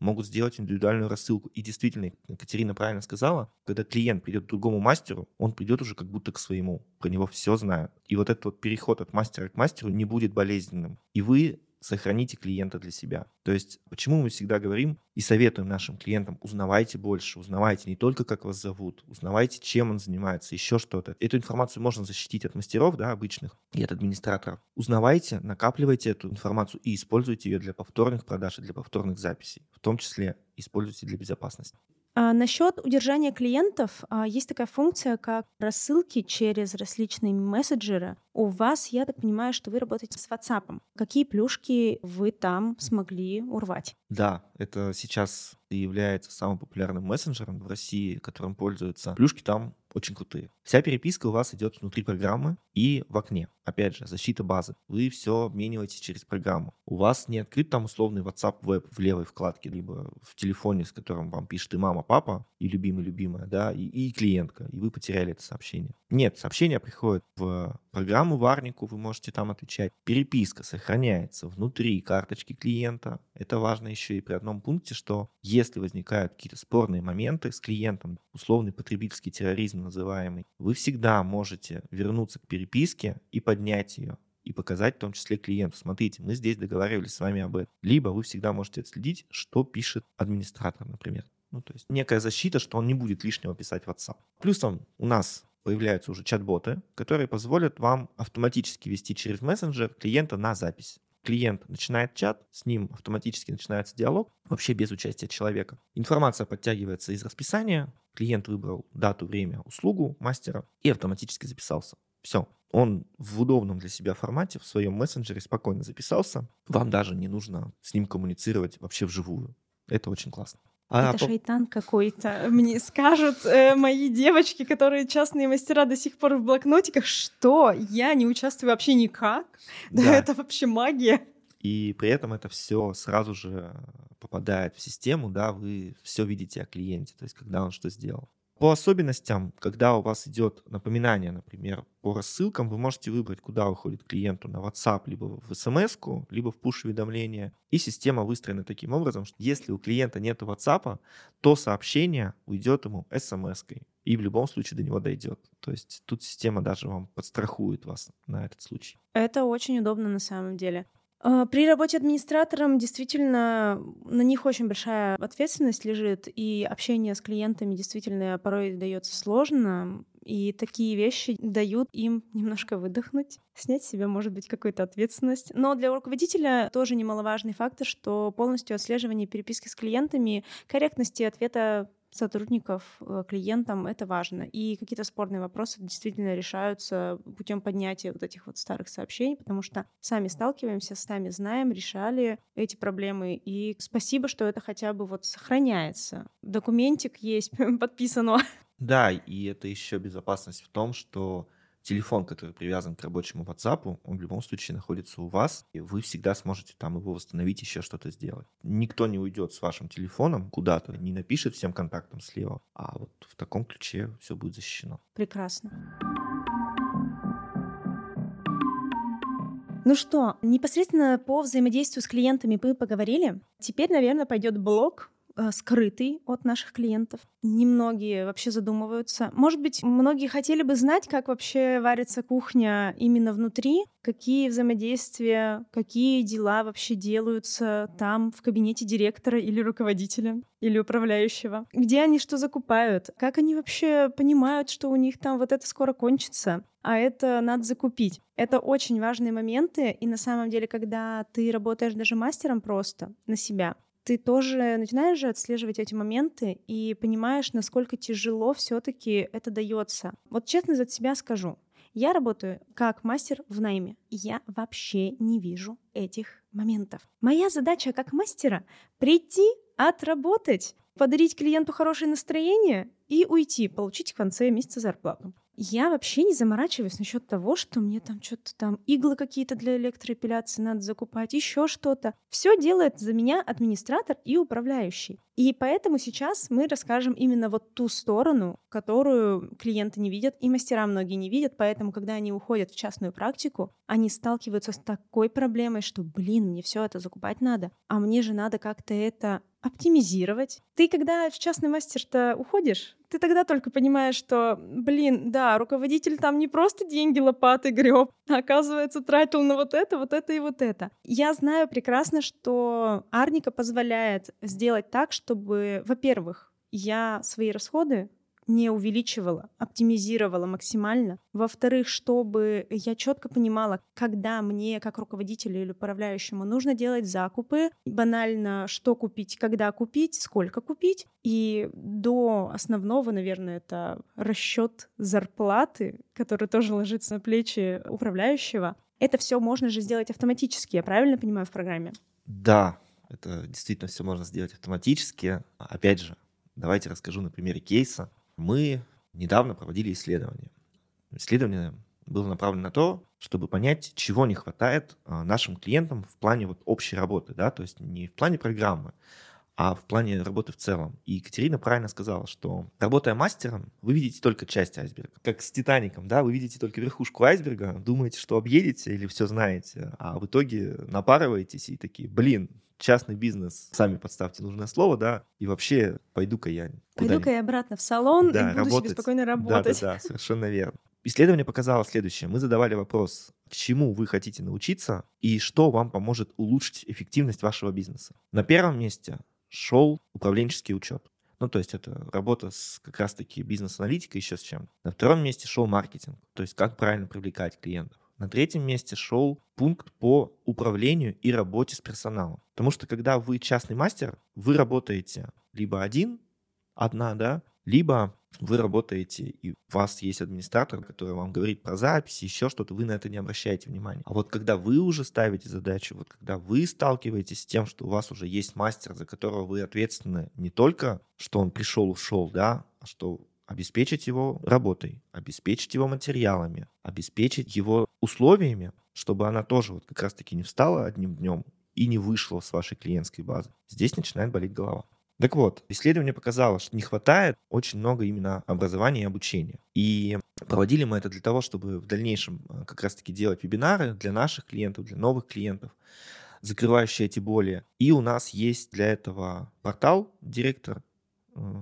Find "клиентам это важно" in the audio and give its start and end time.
183.29-184.43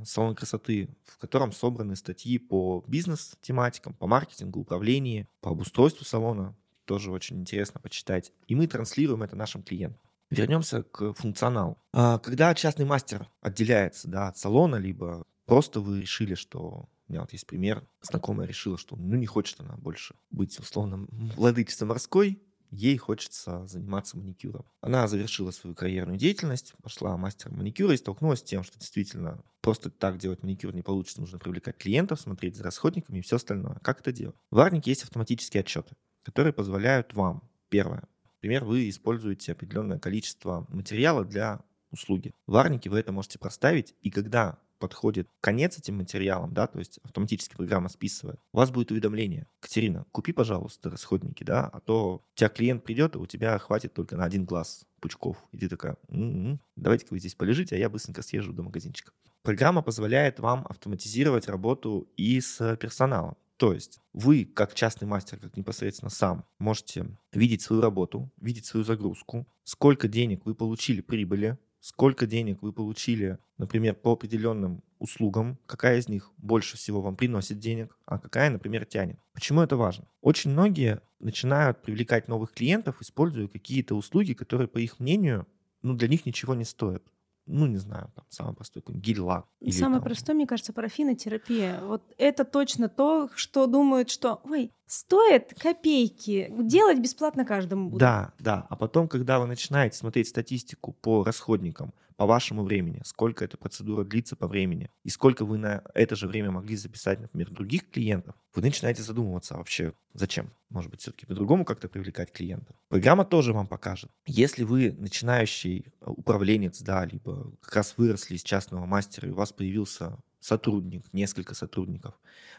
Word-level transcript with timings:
салон 0.05 0.35
красоты, 0.35 0.89
в 1.05 1.19
котором 1.19 1.53
собраны 1.53 1.97
статьи 1.97 2.39
по 2.39 2.85
бизнес-тематикам, 2.87 3.95
по 3.95 4.07
маркетингу, 4.07 4.61
управлению, 4.61 5.29
по 5.41 5.51
обустройству 5.51 6.05
салона, 6.05 6.57
тоже 6.85 7.11
очень 7.11 7.41
интересно 7.41 7.81
почитать. 7.81 8.33
И 8.47 8.55
мы 8.55 8.67
транслируем 8.67 9.23
это 9.23 9.37
нашим 9.37 9.63
клиентам. 9.63 10.01
Вернемся 10.31 10.83
к 10.83 11.15
функционалу. 11.15 11.79
А, 11.93 12.19
когда 12.19 12.55
частный 12.55 12.85
мастер 12.85 13.29
отделяется 13.41 14.09
да, 14.09 14.29
от 14.29 14.39
салона, 14.39 14.77
либо 14.77 15.25
просто 15.45 15.81
вы 15.81 16.01
решили, 16.01 16.35
что 16.35 16.89
у 17.09 17.13
меня 17.13 17.21
вот 17.21 17.33
есть 17.33 17.47
пример. 17.47 17.87
Знакомая 18.03 18.49
решила, 18.49 18.77
что 18.77 18.97
ну 18.97 19.17
не 19.17 19.27
хочет 19.27 19.61
она 19.61 19.77
больше 19.77 20.17
быть 20.31 20.59
условно 20.59 21.07
владычицей 21.11 21.87
морской, 21.87 22.43
ей 22.71 22.97
хочется 22.97 23.67
заниматься 23.67 24.17
маникюром. 24.17 24.65
Она 24.81 25.09
завершила 25.09 25.51
свою 25.51 25.75
карьерную 25.75 26.19
деятельность, 26.19 26.75
пошла 26.83 27.17
мастером 27.17 27.59
маникюра 27.59 27.95
и 27.95 27.97
столкнулась 27.97 28.41
с 28.41 28.45
тем, 28.45 28.63
что 28.63 28.79
действительно 28.79 29.43
просто 29.61 29.91
так 29.91 30.19
делать 30.19 30.43
маникюр 30.43 30.75
не 30.75 30.83
получится, 30.83 31.21
нужно 31.21 31.39
привлекать 31.39 31.77
клиентов, 31.77 32.21
смотреть 32.21 32.57
за 32.57 32.65
расходниками 32.65 33.19
и 33.19 33.23
все 33.23 33.37
остальное. 33.37 33.77
Как 33.83 34.01
это 34.01 34.13
делать? 34.13 34.37
В 34.51 34.59
Арнике 34.59 34.91
есть 34.91 35.05
автоматические 35.05 35.61
отчеты, 35.63 35.97
которые 36.23 36.53
позволяют 36.53 37.15
вам, 37.15 37.49
первое, 37.69 38.05
например, 38.37 38.65
вы 38.65 38.89
используете 38.89 39.53
определенное 39.53 39.99
количество 39.99 40.67
материала 40.69 41.25
для 41.25 41.61
услуги. 41.91 42.35
В 42.47 42.57
Арнике 42.57 42.91
вы 42.91 42.99
это 42.99 43.13
можете 43.13 43.39
проставить, 43.39 43.95
и 44.03 44.11
когда 44.11 44.59
подходит 44.79 45.29
конец 45.41 45.79
этим 45.79 45.97
материалам, 45.97 46.53
да, 46.53 46.67
то 46.67 46.79
есть 46.79 46.99
автоматически 47.03 47.57
программа 47.57 47.89
списывает, 47.89 48.41
у 48.53 48.59
вас 48.59 48.71
будет 48.71 48.91
уведомление. 48.91 49.47
Катерина, 49.61 50.07
купи, 50.13 50.33
пожалуйста, 50.33 50.91
расходники, 50.91 51.45
да, 51.45 51.67
а 51.67 51.81
то 51.81 52.23
у 52.33 52.37
тебя 52.37 52.49
клиент 52.49 52.85
придет, 52.85 53.15
и 53.15 53.19
у 53.19 53.27
тебя 53.27 53.59
хватит 53.59 53.95
только 53.95 54.17
на 54.17 54.25
один 54.25 54.45
глаз 54.45 54.85
пучков. 55.01 55.37
И 55.53 55.59
ты 55.59 55.69
такая, 55.69 55.97
м-м, 56.09 56.61
давайте-ка 56.77 57.13
вы 57.13 57.19
здесь 57.19 57.35
полежите, 57.35 57.77
а 57.77 57.79
я 57.79 57.89
быстренько 57.89 58.23
съезжу 58.23 58.53
до 58.53 58.63
магазинчика. 58.63 59.13
Программа 59.43 59.83
позволяет 59.83 60.41
вам 60.41 60.67
автоматизировать 60.69 61.49
работу 61.49 62.09
и 62.17 62.41
с 62.41 62.77
персоналом. 62.77 63.37
То 63.57 63.73
есть 63.73 64.01
вы, 64.13 64.45
как 64.45 64.75
частный 64.75 65.09
мастер, 65.09 65.39
как 65.39 65.57
непосредственно 65.57 66.11
сам, 66.11 66.45
можете 66.59 67.17
видеть 67.33 67.63
свою 67.63 67.81
работу, 67.81 68.31
видеть 68.39 68.67
свою 68.67 68.85
загрузку, 68.85 69.47
сколько 69.65 70.09
денег 70.09 70.45
вы 70.45 70.55
получили 70.55 71.01
прибыли, 71.01 71.59
сколько 71.87 72.27
денег 72.27 72.63
вы 72.63 72.73
получили, 72.73 73.39
например, 73.59 73.95
по 73.95 74.11
определенным 74.15 74.83
услугам, 74.99 75.57
какая 75.67 75.99
из 75.99 76.09
них 76.09 76.33
больше 76.37 76.77
всего 76.77 77.01
вам 77.01 77.15
приносит 77.15 77.61
денег, 77.61 77.97
а 78.07 78.19
какая, 78.19 78.51
например, 78.51 78.85
тянет. 78.87 79.21
Почему 79.35 79.61
это 79.61 79.77
важно? 79.77 80.09
Очень 80.21 80.51
многие 80.51 81.01
начинают 81.21 81.81
привлекать 81.83 82.27
новых 82.27 82.53
клиентов, 82.53 83.01
используя 83.01 83.47
какие-то 83.47 83.95
услуги, 83.95 84.33
которые, 84.33 84.67
по 84.67 84.79
их 84.79 84.99
мнению, 84.99 85.47
ну, 85.83 85.95
для 85.95 86.09
них 86.09 86.27
ничего 86.27 86.57
не 86.57 86.65
стоят 86.65 87.05
ну, 87.47 87.67
не 87.67 87.77
знаю, 87.77 88.11
там, 88.15 88.25
самый 88.29 88.55
простой 88.55 88.83
гель-лак. 88.89 89.47
Самый 89.71 89.97
там... 89.97 90.03
простой, 90.03 90.35
мне 90.35 90.47
кажется, 90.47 90.73
парафинотерапия. 90.73 91.81
Вот 91.81 92.03
это 92.19 92.45
точно 92.45 92.89
то, 92.89 93.31
что 93.35 93.67
думают, 93.67 94.11
что, 94.11 94.41
ой, 94.45 94.73
стоит 94.87 95.55
копейки, 95.59 96.53
делать 96.59 96.99
бесплатно 96.99 97.45
каждому 97.45 97.89
буду. 97.89 98.01
Да, 98.01 98.33
да. 98.39 98.67
А 98.69 98.77
потом, 98.77 99.09
когда 99.09 99.39
вы 99.39 99.47
начинаете 99.47 99.97
смотреть 99.97 100.29
статистику 100.29 100.93
по 100.93 101.25
расходникам, 101.25 101.95
по 102.17 102.27
вашему 102.27 102.65
времени, 102.65 103.03
сколько 103.05 103.45
эта 103.45 103.57
процедура 103.57 104.05
длится 104.05 104.37
по 104.37 104.49
времени, 104.49 104.91
и 105.05 105.11
сколько 105.11 105.45
вы 105.45 105.59
на 105.59 105.83
это 105.95 106.17
же 106.17 106.27
время 106.27 106.51
могли 106.51 106.77
записать, 106.77 107.21
например, 107.21 107.51
других 107.51 107.91
клиентов, 107.91 108.35
вы 108.55 108.63
начинаете 108.63 109.03
задумываться 109.03 109.55
а 109.55 109.59
вообще, 109.59 109.93
зачем? 110.15 110.51
Может 110.71 110.91
быть, 110.91 111.01
все-таки 111.01 111.27
по-другому 111.27 111.65
как-то 111.65 111.89
привлекать 111.89 112.33
клиентов. 112.33 112.75
Программа 112.89 113.25
тоже 113.25 113.53
вам 113.53 113.67
покажет. 113.67 114.11
Если 114.27 114.65
вы 114.65 114.93
начинающий 114.93 115.87
э, 115.87 116.05
управленец, 116.07 116.81
да, 116.81 117.05
либо 117.05 117.53
как 117.61 117.77
раз 117.77 117.95
выросли 117.97 118.35
из 118.35 118.43
частного 118.43 118.87
мастера, 118.87 119.29
и 119.29 119.33
у 119.33 119.35
вас 119.35 119.53
появился 119.53 120.19
сотрудник, 120.47 121.13
несколько 121.13 121.55
сотрудников. 121.55 122.15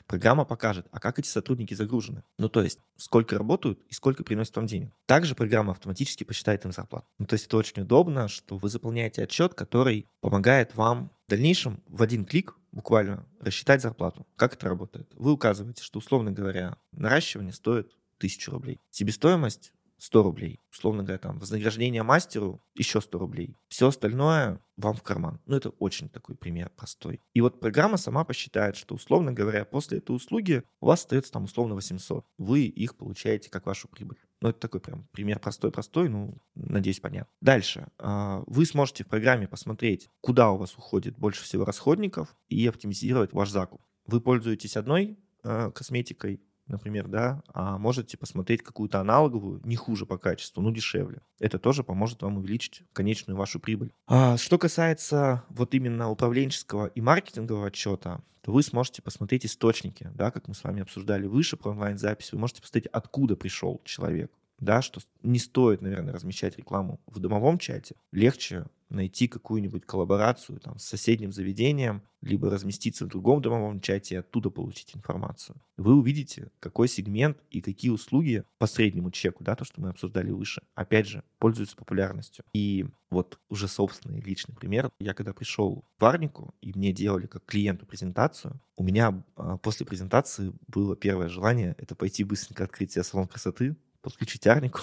Программа 0.07 0.43
покажет, 0.43 0.85
а 0.91 0.99
как 0.99 1.19
эти 1.19 1.27
сотрудники 1.27 1.73
загружены. 1.73 2.23
Ну, 2.37 2.49
то 2.49 2.61
есть, 2.61 2.79
сколько 2.97 3.37
работают 3.37 3.79
и 3.87 3.93
сколько 3.93 4.23
приносят 4.25 4.57
вам 4.57 4.67
денег. 4.67 4.91
Также 5.05 5.35
программа 5.35 5.71
автоматически 5.71 6.25
посчитает 6.25 6.65
им 6.65 6.73
зарплату. 6.73 7.07
Ну, 7.17 7.25
то 7.25 7.33
есть, 7.33 7.45
это 7.47 7.55
очень 7.55 7.83
удобно, 7.83 8.27
что 8.27 8.57
вы 8.57 8.69
заполняете 8.69 9.23
отчет, 9.23 9.53
который 9.53 10.09
помогает 10.19 10.75
вам 10.75 11.11
в 11.27 11.29
дальнейшем 11.29 11.81
в 11.87 12.01
один 12.01 12.25
клик 12.25 12.55
буквально 12.73 13.25
рассчитать 13.39 13.81
зарплату. 13.81 14.27
Как 14.35 14.55
это 14.55 14.67
работает? 14.67 15.09
Вы 15.15 15.31
указываете, 15.31 15.81
что, 15.81 15.99
условно 15.99 16.31
говоря, 16.31 16.77
наращивание 16.91 17.53
стоит 17.53 17.95
1000 18.17 18.51
рублей. 18.51 18.81
Себестоимость 18.89 19.71
100 19.97 20.23
рублей. 20.23 20.59
Условно 20.71 21.03
говоря, 21.03 21.19
там, 21.19 21.39
вознаграждение 21.39 22.03
мастеру 22.03 22.61
еще 22.75 23.01
100 23.01 23.17
рублей. 23.17 23.57
Все 23.67 23.87
остальное 23.87 24.61
вам 24.75 24.95
в 24.95 25.01
карман. 25.01 25.39
Ну, 25.45 25.55
это 25.55 25.69
очень 25.69 26.07
такой 26.09 26.35
пример 26.35 26.69
простой. 26.75 27.21
И 27.33 27.41
вот 27.41 27.59
программа 27.59 27.97
сама 27.97 28.23
посчитает, 28.23 28.75
что, 28.75 28.95
условно 28.95 29.33
говоря, 29.33 29.65
после 29.65 29.97
этой 29.97 30.15
услуги 30.15 30.63
у 30.79 30.87
вас 30.87 31.01
остается 31.01 31.31
там 31.31 31.45
условно 31.45 31.75
800. 31.75 32.25
Вы 32.37 32.65
их 32.65 32.95
получаете 32.95 33.49
как 33.49 33.65
вашу 33.65 33.87
прибыль. 33.87 34.19
Ну, 34.39 34.49
это 34.49 34.59
такой 34.59 34.81
прям 34.81 35.07
пример 35.11 35.39
простой-простой, 35.39 36.09
ну, 36.09 36.37
надеюсь, 36.53 36.99
понятно. 36.99 37.33
Дальше. 37.41 37.87
А, 37.97 38.43
вы 38.45 38.65
сможете 38.67 39.03
в 39.03 39.07
программе 39.07 39.47
посмотреть, 39.47 40.09
куда 40.21 40.51
у 40.51 40.57
вас 40.57 40.77
уходит 40.77 41.17
больше 41.17 41.43
всего 41.43 41.65
расходников 41.65 42.35
и 42.47 42.67
оптимизировать 42.67 43.33
ваш 43.33 43.49
закуп. 43.49 43.81
Вы 44.05 44.21
пользуетесь 44.21 44.77
одной 44.77 45.17
а, 45.43 45.71
косметикой, 45.71 46.41
например, 46.67 47.07
да, 47.07 47.41
а 47.53 47.77
можете 47.77 48.17
посмотреть 48.17 48.63
какую-то 48.63 48.99
аналоговую, 48.99 49.61
не 49.63 49.75
хуже 49.75 50.05
по 50.05 50.17
качеству, 50.17 50.61
но 50.61 50.71
дешевле. 50.71 51.21
Это 51.39 51.59
тоже 51.59 51.83
поможет 51.83 52.21
вам 52.21 52.37
увеличить 52.37 52.83
конечную 52.93 53.37
вашу 53.37 53.59
прибыль. 53.59 53.93
А 54.07 54.37
что 54.37 54.57
касается 54.57 55.43
вот 55.49 55.73
именно 55.73 56.09
управленческого 56.09 56.87
и 56.87 57.01
маркетингового 57.01 57.67
отчета, 57.67 58.21
то 58.41 58.53
вы 58.53 58.63
сможете 58.63 59.01
посмотреть 59.01 59.45
источники, 59.45 60.09
да, 60.15 60.31
как 60.31 60.47
мы 60.47 60.53
с 60.53 60.63
вами 60.63 60.81
обсуждали 60.81 61.27
выше 61.27 61.57
про 61.57 61.71
онлайн-запись, 61.71 62.31
вы 62.31 62.39
можете 62.39 62.61
посмотреть, 62.61 62.87
откуда 62.93 63.35
пришел 63.35 63.81
человек, 63.83 64.31
да, 64.59 64.81
что 64.81 65.01
не 65.23 65.39
стоит, 65.39 65.81
наверное, 65.81 66.13
размещать 66.13 66.57
рекламу 66.57 66.99
в 67.05 67.19
домовом 67.19 67.57
чате. 67.57 67.95
Легче 68.11 68.65
найти 68.89 69.27
какую-нибудь 69.27 69.85
коллаборацию 69.85 70.59
там, 70.59 70.79
с 70.79 70.85
соседним 70.85 71.31
заведением, 71.31 72.03
либо 72.21 72.49
разместиться 72.49 73.05
в 73.05 73.09
другом 73.09 73.41
домовом 73.41 73.81
чате 73.81 74.15
и 74.15 74.17
оттуда 74.17 74.49
получить 74.49 74.95
информацию. 74.95 75.57
Вы 75.75 75.95
увидите, 75.95 76.51
какой 76.59 76.87
сегмент 76.87 77.37
и 77.49 77.61
какие 77.61 77.91
услуги 77.91 78.43
по 78.57 78.65
среднему 78.65 79.11
чеку, 79.11 79.43
да, 79.43 79.55
то, 79.55 79.65
что 79.65 79.81
мы 79.81 79.89
обсуждали 79.89 80.31
выше, 80.31 80.61
опять 80.73 81.07
же, 81.07 81.23
пользуются 81.37 81.75
популярностью. 81.75 82.45
И 82.53 82.85
вот 83.09 83.39
уже 83.49 83.67
собственный 83.67 84.21
личный 84.21 84.55
пример. 84.55 84.89
Я 84.99 85.13
когда 85.13 85.33
пришел 85.33 85.85
в 85.97 86.01
Варнику, 86.01 86.53
и 86.61 86.71
мне 86.73 86.91
делали 86.91 87.27
как 87.27 87.45
клиенту 87.45 87.85
презентацию, 87.85 88.59
у 88.75 88.83
меня 88.83 89.23
а, 89.35 89.57
после 89.57 89.85
презентации 89.85 90.53
было 90.67 90.95
первое 90.95 91.29
желание— 91.29 91.75
это 91.77 91.95
пойти 91.95 92.23
быстренько 92.23 92.63
открыть 92.63 92.93
себе 92.93 93.03
салон 93.03 93.27
красоты, 93.27 93.75
подключить 94.09 94.47
Арнику 94.47 94.79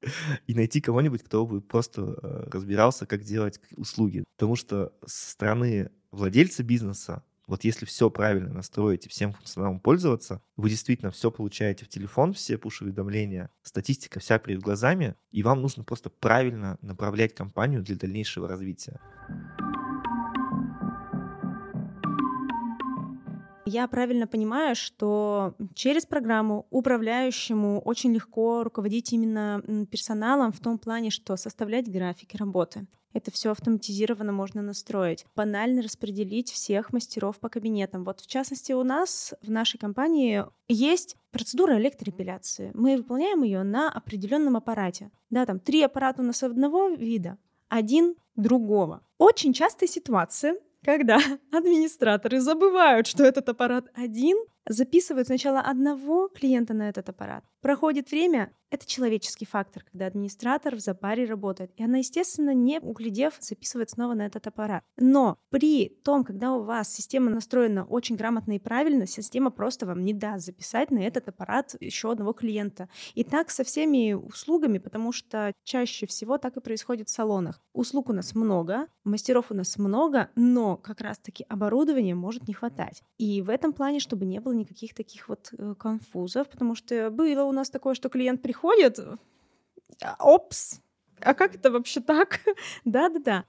и 0.46 0.54
найти 0.54 0.80
кого-нибудь, 0.80 1.22
кто 1.22 1.46
бы 1.46 1.60
просто 1.60 2.02
э, 2.02 2.48
разбирался, 2.50 3.06
как 3.06 3.22
делать 3.22 3.60
услуги. 3.76 4.24
Потому 4.36 4.56
что 4.56 4.92
со 5.06 5.30
стороны 5.30 5.90
владельца 6.10 6.62
бизнеса, 6.62 7.22
вот 7.46 7.62
если 7.62 7.84
все 7.84 8.10
правильно 8.10 8.52
настроить 8.52 9.06
и 9.06 9.08
всем 9.08 9.32
функционалом 9.32 9.78
пользоваться, 9.78 10.42
вы 10.56 10.68
действительно 10.68 11.12
все 11.12 11.30
получаете 11.30 11.84
в 11.84 11.88
телефон, 11.88 12.32
все 12.32 12.58
пуш-уведомления, 12.58 13.50
статистика 13.62 14.18
вся 14.18 14.38
перед 14.38 14.60
глазами, 14.60 15.14
и 15.30 15.42
вам 15.42 15.62
нужно 15.62 15.84
просто 15.84 16.10
правильно 16.10 16.76
направлять 16.80 17.34
компанию 17.34 17.82
для 17.82 17.94
дальнейшего 17.94 18.48
развития. 18.48 19.00
Я 23.66 23.88
правильно 23.88 24.28
понимаю, 24.28 24.76
что 24.76 25.54
через 25.74 26.06
программу 26.06 26.66
управляющему 26.70 27.80
очень 27.80 28.14
легко 28.14 28.62
руководить 28.62 29.12
именно 29.12 29.60
персоналом 29.90 30.52
в 30.52 30.60
том 30.60 30.78
плане, 30.78 31.10
что 31.10 31.36
составлять 31.36 31.90
графики 31.90 32.36
работы. 32.36 32.86
Это 33.12 33.32
все 33.32 33.50
автоматизированно 33.50 34.30
можно 34.30 34.62
настроить. 34.62 35.26
Банально 35.34 35.82
распределить 35.82 36.52
всех 36.52 36.92
мастеров 36.92 37.40
по 37.40 37.48
кабинетам. 37.48 38.04
Вот 38.04 38.20
в 38.20 38.26
частности 38.28 38.72
у 38.72 38.84
нас 38.84 39.34
в 39.42 39.50
нашей 39.50 39.78
компании 39.78 40.44
есть 40.68 41.16
процедура 41.32 41.76
электроэпиляции. 41.76 42.70
Мы 42.72 42.96
выполняем 42.96 43.42
ее 43.42 43.64
на 43.64 43.90
определенном 43.90 44.56
аппарате. 44.56 45.10
Да, 45.30 45.44
там 45.44 45.58
три 45.58 45.82
аппарата 45.82 46.22
у 46.22 46.24
нас 46.24 46.42
одного 46.44 46.90
вида, 46.90 47.36
один 47.68 48.14
другого. 48.36 49.02
Очень 49.18 49.54
частая 49.54 49.88
ситуация, 49.88 50.56
когда 50.86 51.18
администраторы 51.52 52.40
забывают, 52.40 53.06
что 53.06 53.24
этот 53.24 53.48
аппарат 53.48 53.86
один, 53.94 54.36
записывают 54.68 55.26
сначала 55.26 55.60
одного 55.60 56.28
клиента 56.28 56.74
на 56.74 56.88
этот 56.88 57.08
аппарат. 57.08 57.44
Проходит 57.66 58.12
время, 58.12 58.52
это 58.70 58.86
человеческий 58.86 59.46
фактор, 59.46 59.84
когда 59.84 60.06
администратор 60.06 60.74
в 60.74 60.80
запаре 60.80 61.24
работает. 61.24 61.70
И 61.76 61.84
она, 61.84 61.98
естественно, 61.98 62.52
не 62.52 62.80
углядев, 62.80 63.34
записывает 63.40 63.90
снова 63.90 64.14
на 64.14 64.26
этот 64.26 64.46
аппарат. 64.46 64.84
Но 64.96 65.38
при 65.50 65.88
том, 66.04 66.24
когда 66.24 66.52
у 66.52 66.62
вас 66.62 66.92
система 66.92 67.30
настроена 67.30 67.84
очень 67.84 68.16
грамотно 68.16 68.56
и 68.56 68.58
правильно, 68.58 69.06
система 69.06 69.50
просто 69.50 69.86
вам 69.86 70.04
не 70.04 70.12
даст 70.12 70.46
записать 70.46 70.90
на 70.90 70.98
этот 70.98 71.28
аппарат 71.28 71.76
еще 71.80 72.12
одного 72.12 72.32
клиента. 72.32 72.88
И 73.14 73.22
так 73.22 73.50
со 73.50 73.62
всеми 73.62 74.14
услугами, 74.14 74.78
потому 74.78 75.12
что 75.12 75.52
чаще 75.62 76.06
всего 76.06 76.38
так 76.38 76.56
и 76.56 76.60
происходит 76.60 77.08
в 77.08 77.12
салонах. 77.12 77.60
Услуг 77.72 78.10
у 78.10 78.12
нас 78.12 78.34
много, 78.34 78.88
мастеров 79.04 79.50
у 79.50 79.54
нас 79.54 79.76
много, 79.78 80.30
но 80.34 80.76
как 80.76 81.00
раз-таки 81.00 81.44
оборудования 81.48 82.14
может 82.14 82.48
не 82.48 82.54
хватать. 82.54 83.02
И 83.18 83.42
в 83.42 83.50
этом 83.50 83.72
плане, 83.72 84.00
чтобы 84.00 84.24
не 84.24 84.40
было 84.40 84.52
никаких 84.52 84.94
таких 84.94 85.28
вот 85.28 85.50
э, 85.56 85.74
конфузов, 85.78 86.48
потому 86.48 86.74
что 86.74 87.10
было 87.10 87.44
у 87.44 87.52
нас 87.56 87.70
такое, 87.70 87.94
что 87.94 88.08
клиент 88.08 88.42
приходит, 88.42 88.98
опс, 90.18 90.80
а 91.20 91.34
как 91.34 91.54
это 91.54 91.70
вообще 91.70 92.00
так? 92.00 92.40
Да-да-да. 92.84 93.44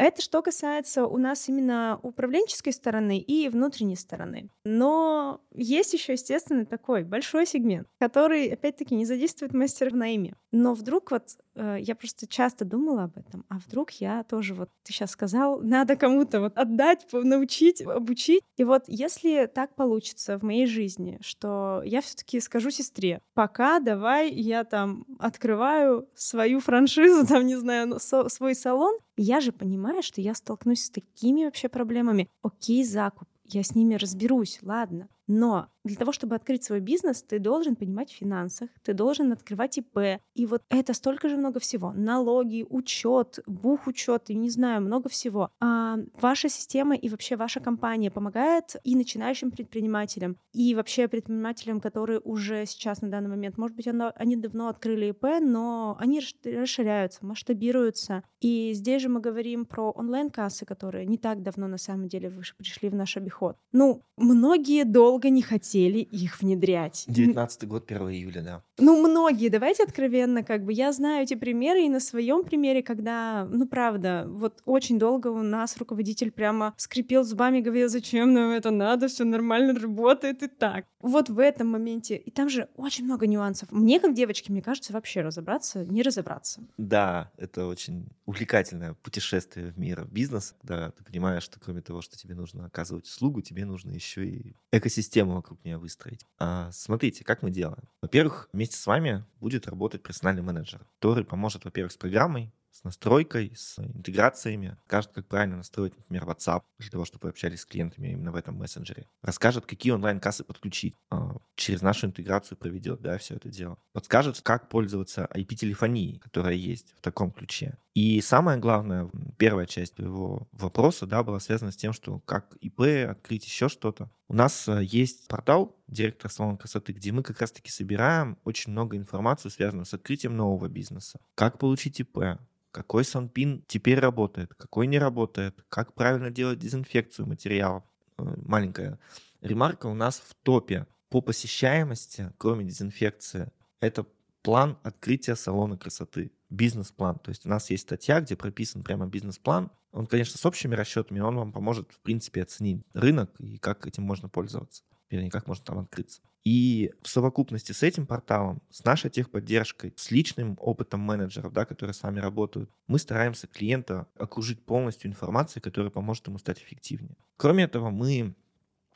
Это 0.00 0.22
что 0.22 0.40
касается 0.40 1.04
у 1.04 1.18
нас 1.18 1.46
именно 1.50 2.00
управленческой 2.02 2.72
стороны 2.72 3.18
и 3.18 3.50
внутренней 3.50 3.96
стороны. 3.96 4.48
Но 4.64 5.42
есть 5.54 5.92
еще, 5.92 6.12
естественно, 6.12 6.64
такой 6.64 7.04
большой 7.04 7.44
сегмент, 7.44 7.86
который, 7.98 8.48
опять-таки, 8.48 8.94
не 8.94 9.04
задействует 9.04 9.52
мастера 9.52 9.90
в 9.90 9.96
найме. 9.96 10.34
Но 10.52 10.72
вдруг 10.72 11.10
вот 11.10 11.36
э, 11.54 11.76
я 11.80 11.94
просто 11.94 12.26
часто 12.26 12.64
думала 12.64 13.04
об 13.04 13.18
этом, 13.18 13.44
а 13.50 13.58
вдруг 13.58 13.90
я 13.90 14.24
тоже, 14.24 14.54
вот 14.54 14.70
ты 14.84 14.94
сейчас 14.94 15.10
сказал, 15.10 15.60
надо 15.62 15.96
кому-то 15.96 16.40
вот 16.40 16.56
отдать, 16.56 17.06
научить, 17.12 17.82
обучить. 17.82 18.42
И 18.56 18.64
вот 18.64 18.84
если 18.86 19.50
так 19.52 19.74
получится 19.74 20.38
в 20.38 20.42
моей 20.42 20.64
жизни, 20.64 21.18
что 21.20 21.82
я 21.84 22.00
все-таки 22.00 22.40
скажу 22.40 22.70
сестре, 22.70 23.20
пока 23.34 23.80
давай 23.80 24.30
я 24.30 24.64
там 24.64 25.04
открываю 25.18 26.08
свою 26.14 26.60
франшизу, 26.60 27.26
там, 27.28 27.46
не 27.46 27.56
знаю, 27.56 27.98
свой 28.00 28.54
салон, 28.54 28.96
я 29.22 29.40
же 29.40 29.52
понимаю, 29.52 30.02
что 30.02 30.20
я 30.20 30.34
столкнусь 30.34 30.84
с 30.84 30.90
такими 30.90 31.44
вообще 31.44 31.68
проблемами. 31.68 32.28
Окей, 32.42 32.84
закуп, 32.84 33.28
я 33.44 33.62
с 33.62 33.74
ними 33.74 33.94
разберусь, 33.94 34.58
ладно. 34.62 35.08
Но 35.32 35.68
для 35.84 35.96
того, 35.96 36.10
чтобы 36.10 36.34
открыть 36.34 36.64
свой 36.64 36.80
бизнес, 36.80 37.22
ты 37.22 37.38
должен 37.38 37.76
понимать 37.76 38.10
в 38.10 38.16
финансах, 38.16 38.68
ты 38.82 38.94
должен 38.94 39.32
открывать 39.32 39.78
ИП. 39.78 40.20
И 40.34 40.44
вот 40.44 40.62
это 40.68 40.92
столько 40.92 41.28
же 41.28 41.36
много 41.36 41.60
всего. 41.60 41.92
Налоги, 41.92 42.66
учет, 42.68 43.38
бухучет, 43.46 44.28
и 44.28 44.34
не 44.34 44.50
знаю, 44.50 44.82
много 44.82 45.08
всего. 45.08 45.50
А 45.60 45.98
ваша 46.20 46.48
система 46.48 46.96
и 46.96 47.08
вообще 47.08 47.36
ваша 47.36 47.60
компания 47.60 48.10
помогает 48.10 48.74
и 48.82 48.96
начинающим 48.96 49.52
предпринимателям, 49.52 50.36
и 50.52 50.74
вообще 50.74 51.06
предпринимателям, 51.06 51.80
которые 51.80 52.18
уже 52.18 52.66
сейчас 52.66 53.00
на 53.00 53.08
данный 53.08 53.30
момент, 53.30 53.56
может 53.56 53.76
быть, 53.76 53.86
они 53.86 54.36
давно 54.36 54.68
открыли 54.68 55.10
ИП, 55.10 55.40
но 55.40 55.96
они 56.00 56.20
расширяются, 56.44 57.24
масштабируются. 57.24 58.24
И 58.40 58.72
здесь 58.72 59.02
же 59.02 59.08
мы 59.08 59.20
говорим 59.20 59.64
про 59.64 59.92
онлайн-кассы, 59.92 60.66
которые 60.66 61.06
не 61.06 61.18
так 61.18 61.42
давно 61.42 61.68
на 61.68 61.78
самом 61.78 62.08
деле 62.08 62.30
пришли 62.58 62.88
в 62.88 62.96
наш 62.96 63.16
обиход. 63.16 63.56
Ну, 63.70 64.02
многие 64.16 64.84
долго 64.84 65.19
не 65.28 65.42
хотели 65.42 65.90
хотели 65.90 65.98
их 66.00 66.40
внедрять. 66.40 67.04
19 67.08 67.68
год, 67.68 67.90
1 67.90 68.08
июля, 68.08 68.42
да. 68.42 68.62
Ну, 68.78 69.08
многие, 69.08 69.48
давайте 69.48 69.84
откровенно, 69.84 70.42
как 70.42 70.64
бы, 70.64 70.72
я 70.72 70.92
знаю 70.92 71.22
эти 71.22 71.34
примеры, 71.34 71.84
и 71.84 71.88
на 71.88 72.00
своем 72.00 72.44
примере, 72.44 72.82
когда, 72.82 73.46
ну, 73.50 73.66
правда, 73.66 74.26
вот 74.28 74.62
очень 74.64 74.98
долго 74.98 75.28
у 75.28 75.42
нас 75.42 75.76
руководитель 75.76 76.30
прямо 76.30 76.74
скрипел 76.76 77.24
зубами, 77.24 77.60
говорил, 77.60 77.88
зачем 77.88 78.32
нам 78.32 78.50
это 78.50 78.70
надо, 78.70 79.08
все 79.08 79.24
нормально 79.24 79.78
работает 79.78 80.42
и 80.42 80.48
так. 80.48 80.84
Вот 81.00 81.28
в 81.28 81.38
этом 81.38 81.68
моменте, 81.68 82.16
и 82.16 82.30
там 82.30 82.48
же 82.48 82.68
очень 82.76 83.04
много 83.04 83.26
нюансов. 83.26 83.70
Мне, 83.72 84.00
как 84.00 84.14
девочке, 84.14 84.52
мне 84.52 84.62
кажется, 84.62 84.92
вообще 84.92 85.22
разобраться, 85.22 85.84
не 85.84 86.02
разобраться. 86.02 86.60
Да, 86.76 87.30
это 87.38 87.66
очень 87.66 88.08
увлекательное 88.30 88.94
путешествие 88.94 89.72
в 89.72 89.78
мир 89.78 90.06
бизнеса, 90.08 90.54
когда 90.60 90.92
ты 90.92 91.02
понимаешь, 91.02 91.42
что 91.42 91.58
кроме 91.58 91.80
того, 91.80 92.00
что 92.00 92.16
тебе 92.16 92.36
нужно 92.36 92.64
оказывать 92.64 93.06
услугу, 93.06 93.42
тебе 93.42 93.64
нужно 93.64 93.90
еще 93.90 94.24
и 94.24 94.54
экосистему 94.70 95.34
вокруг 95.34 95.64
нее 95.64 95.78
выстроить. 95.78 96.24
А, 96.38 96.70
смотрите, 96.70 97.24
как 97.24 97.42
мы 97.42 97.50
делаем. 97.50 97.88
Во-первых, 98.00 98.48
вместе 98.52 98.76
с 98.76 98.86
вами 98.86 99.24
будет 99.40 99.66
работать 99.66 100.04
персональный 100.04 100.42
менеджер, 100.42 100.86
который 101.00 101.24
поможет, 101.24 101.64
во-первых, 101.64 101.90
с 101.90 101.96
программой, 101.96 102.52
с 102.70 102.84
настройкой, 102.84 103.52
с 103.56 103.78
интеграциями, 103.78 104.76
скажет, 104.86 105.10
как 105.12 105.26
правильно 105.26 105.56
настроить, 105.56 105.96
например, 105.96 106.24
WhatsApp, 106.24 106.62
для 106.78 106.90
того, 106.90 107.04
чтобы 107.04 107.24
вы 107.24 107.28
общались 107.30 107.60
с 107.60 107.66
клиентами 107.66 108.08
именно 108.08 108.32
в 108.32 108.36
этом 108.36 108.56
мессенджере. 108.56 109.08
Расскажет, 109.22 109.66
какие 109.66 109.92
онлайн-кассы 109.92 110.44
подключить. 110.44 110.94
А, 111.10 111.36
через 111.56 111.82
нашу 111.82 112.06
интеграцию 112.06 112.56
проведет, 112.56 113.02
да, 113.02 113.18
все 113.18 113.34
это 113.34 113.48
дело. 113.48 113.76
Подскажет, 113.92 114.40
как 114.40 114.68
пользоваться 114.68 115.28
IP-телефонией, 115.34 116.18
которая 116.18 116.54
есть 116.54 116.94
в 116.96 117.02
таком 117.02 117.32
ключе. 117.32 117.76
И 117.94 118.20
самое 118.20 118.58
главное, 118.58 119.10
первая 119.36 119.66
часть 119.66 119.98
его 119.98 120.48
вопроса, 120.52 121.06
да, 121.06 121.24
была 121.24 121.40
связана 121.40 121.72
с 121.72 121.76
тем, 121.76 121.92
что 121.92 122.20
как 122.20 122.54
ИП, 122.60 122.82
открыть 123.10 123.44
еще 123.44 123.68
что-то. 123.68 124.10
У 124.28 124.34
нас 124.34 124.68
э, 124.68 124.84
есть 124.84 125.26
портал 125.26 125.76
директор 125.88 126.30
салона 126.30 126.56
красоты, 126.56 126.92
где 126.92 127.10
мы 127.10 127.24
как 127.24 127.40
раз-таки 127.40 127.70
собираем 127.70 128.38
очень 128.44 128.70
много 128.70 128.96
информации, 128.96 129.48
связанную 129.48 129.86
с 129.86 129.94
открытием 129.94 130.36
нового 130.36 130.68
бизнеса. 130.68 131.18
Как 131.34 131.58
получить 131.58 131.98
ИП, 131.98 132.38
какой 132.70 133.04
санпин 133.04 133.64
теперь 133.66 133.98
работает, 133.98 134.54
какой 134.54 134.86
не 134.86 135.00
работает, 135.00 135.64
как 135.68 135.94
правильно 135.94 136.30
делать 136.30 136.60
дезинфекцию 136.60 137.26
материалов. 137.26 137.82
Э, 138.18 138.22
маленькая 138.44 139.00
ремарка 139.40 139.86
у 139.86 139.94
нас 139.94 140.20
в 140.20 140.34
топе 140.44 140.86
по 141.08 141.20
посещаемости, 141.20 142.32
кроме 142.38 142.64
дезинфекции, 142.64 143.50
это 143.80 144.06
план 144.42 144.78
открытия 144.82 145.36
салона 145.36 145.76
красоты, 145.76 146.32
бизнес-план. 146.48 147.18
То 147.18 147.30
есть 147.30 147.46
у 147.46 147.48
нас 147.48 147.70
есть 147.70 147.84
статья, 147.84 148.20
где 148.20 148.36
прописан 148.36 148.82
прямо 148.82 149.06
бизнес-план. 149.06 149.70
Он, 149.92 150.06
конечно, 150.06 150.38
с 150.38 150.46
общими 150.46 150.74
расчетами, 150.74 151.20
он 151.20 151.36
вам 151.36 151.52
поможет, 151.52 151.92
в 151.92 152.00
принципе, 152.00 152.42
оценить 152.42 152.82
рынок 152.94 153.30
и 153.40 153.58
как 153.58 153.86
этим 153.86 154.04
можно 154.04 154.28
пользоваться 154.28 154.82
вернее, 155.10 155.30
как 155.30 155.46
можно 155.46 155.64
там 155.64 155.78
открыться. 155.78 156.22
И 156.44 156.92
в 157.02 157.08
совокупности 157.08 157.72
с 157.72 157.82
этим 157.82 158.06
порталом, 158.06 158.62
с 158.70 158.84
нашей 158.84 159.10
техподдержкой, 159.10 159.92
с 159.96 160.10
личным 160.10 160.56
опытом 160.58 161.00
менеджеров, 161.00 161.52
да, 161.52 161.66
которые 161.66 161.92
с 161.92 162.02
вами 162.02 162.20
работают, 162.20 162.70
мы 162.86 162.98
стараемся 162.98 163.46
клиента 163.46 164.06
окружить 164.16 164.64
полностью 164.64 165.10
информацией, 165.10 165.60
которая 165.60 165.90
поможет 165.90 166.28
ему 166.28 166.38
стать 166.38 166.60
эффективнее. 166.60 167.16
Кроме 167.36 167.64
этого, 167.64 167.90
мы 167.90 168.34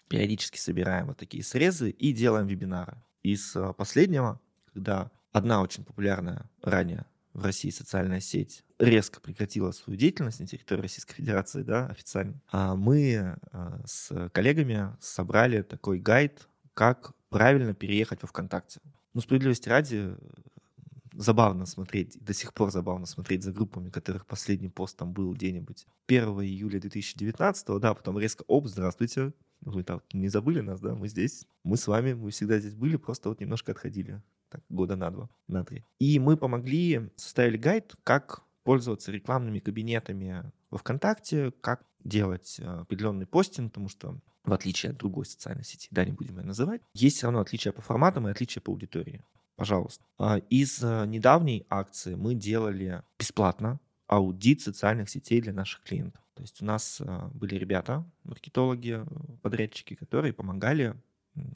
периодически 0.09 0.59
собираем 0.59 1.09
вот 1.09 1.19
такие 1.19 1.43
срезы 1.43 1.91
и 1.91 2.13
делаем 2.13 2.47
вебинары. 2.47 3.03
Из 3.23 3.55
а, 3.57 3.73
последнего, 3.73 4.41
когда 4.73 5.11
одна 5.35 5.61
очень 5.63 5.85
популярная 5.85 6.49
ранее 6.63 7.05
в 7.35 7.45
России 7.45 7.71
социальная 7.71 8.21
сеть 8.21 8.65
резко 8.79 9.21
прекратила 9.21 9.73
свою 9.73 9.99
деятельность 9.99 10.39
на 10.39 10.47
территории 10.47 10.83
Российской 10.83 11.17
Федерации, 11.17 11.63
да, 11.63 11.87
официально, 11.87 12.41
а 12.51 12.77
мы 12.77 13.37
а, 13.51 13.81
с 13.85 14.31
коллегами 14.31 14.97
собрали 15.01 15.63
такой 15.63 15.99
гайд, 15.99 16.49
как 16.73 17.13
правильно 17.31 17.75
переехать 17.75 18.23
во 18.23 18.29
ВКонтакте. 18.29 18.81
Ну, 19.13 19.21
справедливости 19.21 19.69
ради, 19.69 20.17
забавно 21.13 21.67
смотреть, 21.67 22.17
до 22.25 22.33
сих 22.33 22.55
пор 22.55 22.71
забавно 22.71 23.07
смотреть 23.07 23.43
за 23.43 23.53
группами, 23.53 23.91
которых 23.91 24.27
последний 24.27 24.69
пост 24.69 24.97
там 24.97 25.13
был 25.13 25.33
где-нибудь 25.35 25.87
1 26.07 26.25
июля 26.43 26.81
2019, 26.81 27.81
да, 27.81 27.95
потом 27.95 28.21
резко, 28.21 28.45
оп, 28.47 28.69
здравствуйте, 28.69 29.33
вы 29.63 29.83
там 29.83 30.03
не 30.13 30.29
забыли 30.29 30.61
нас, 30.61 30.81
да, 30.81 30.95
мы 30.95 31.09
здесь, 31.09 31.47
мы 31.65 31.77
с 31.77 31.89
вами, 31.89 32.13
мы 32.13 32.31
всегда 32.31 32.61
здесь 32.61 32.75
были, 32.75 32.95
просто 32.95 33.29
вот 33.29 33.41
немножко 33.41 33.73
отходили 33.73 34.23
так, 34.55 34.63
года 34.69 34.95
на 34.95 35.11
два, 35.11 35.29
на 35.49 35.65
три. 35.65 35.85
И 35.99 36.19
мы 36.21 36.37
помогли, 36.37 37.11
составили 37.17 37.57
гайд, 37.57 37.95
как 38.05 38.45
пользоваться 38.63 39.11
рекламными 39.11 39.59
кабинетами 39.59 40.53
во 40.71 40.79
ВКонтакте, 40.79 41.53
как 41.61 41.85
делать 42.05 42.57
э, 42.61 42.65
определенный 42.65 43.27
постинг, 43.27 43.73
потому 43.73 43.89
что 43.89 44.19
в 44.45 44.53
отличие 44.53 44.93
от 44.93 44.99
другой 44.99 45.27
социальной 45.27 45.65
сети, 45.65 45.89
да, 45.91 46.05
не 46.05 46.13
будем 46.13 46.39
ее 46.39 46.45
называть, 46.45 46.83
есть 46.93 47.17
все 47.17 47.27
равно 47.27 47.41
отличия 47.41 47.73
по 47.73 47.83
форматам 47.83 48.29
и 48.29 48.31
отличия 48.31 48.63
по 48.63 48.73
аудитории. 48.73 49.25
Пожалуйста. 49.57 50.05
А 50.19 50.39
из 50.51 50.83
э, 50.83 51.05
недавней 51.07 51.67
акции 51.69 52.15
мы 52.15 52.35
делали 52.35 53.03
бесплатно 53.19 53.81
аудит 54.07 54.61
социальных 54.61 55.11
сетей 55.11 55.41
для 55.41 55.53
наших 55.53 55.83
клиентов. 55.83 56.23
То 56.35 56.43
есть 56.43 56.63
у 56.63 56.65
нас 56.65 57.01
э, 57.01 57.29
были 57.33 57.57
ребята, 57.57 58.05
маркетологи, 58.23 59.05
подрядчики, 59.43 59.95
которые 59.95 60.33
помогали 60.33 60.95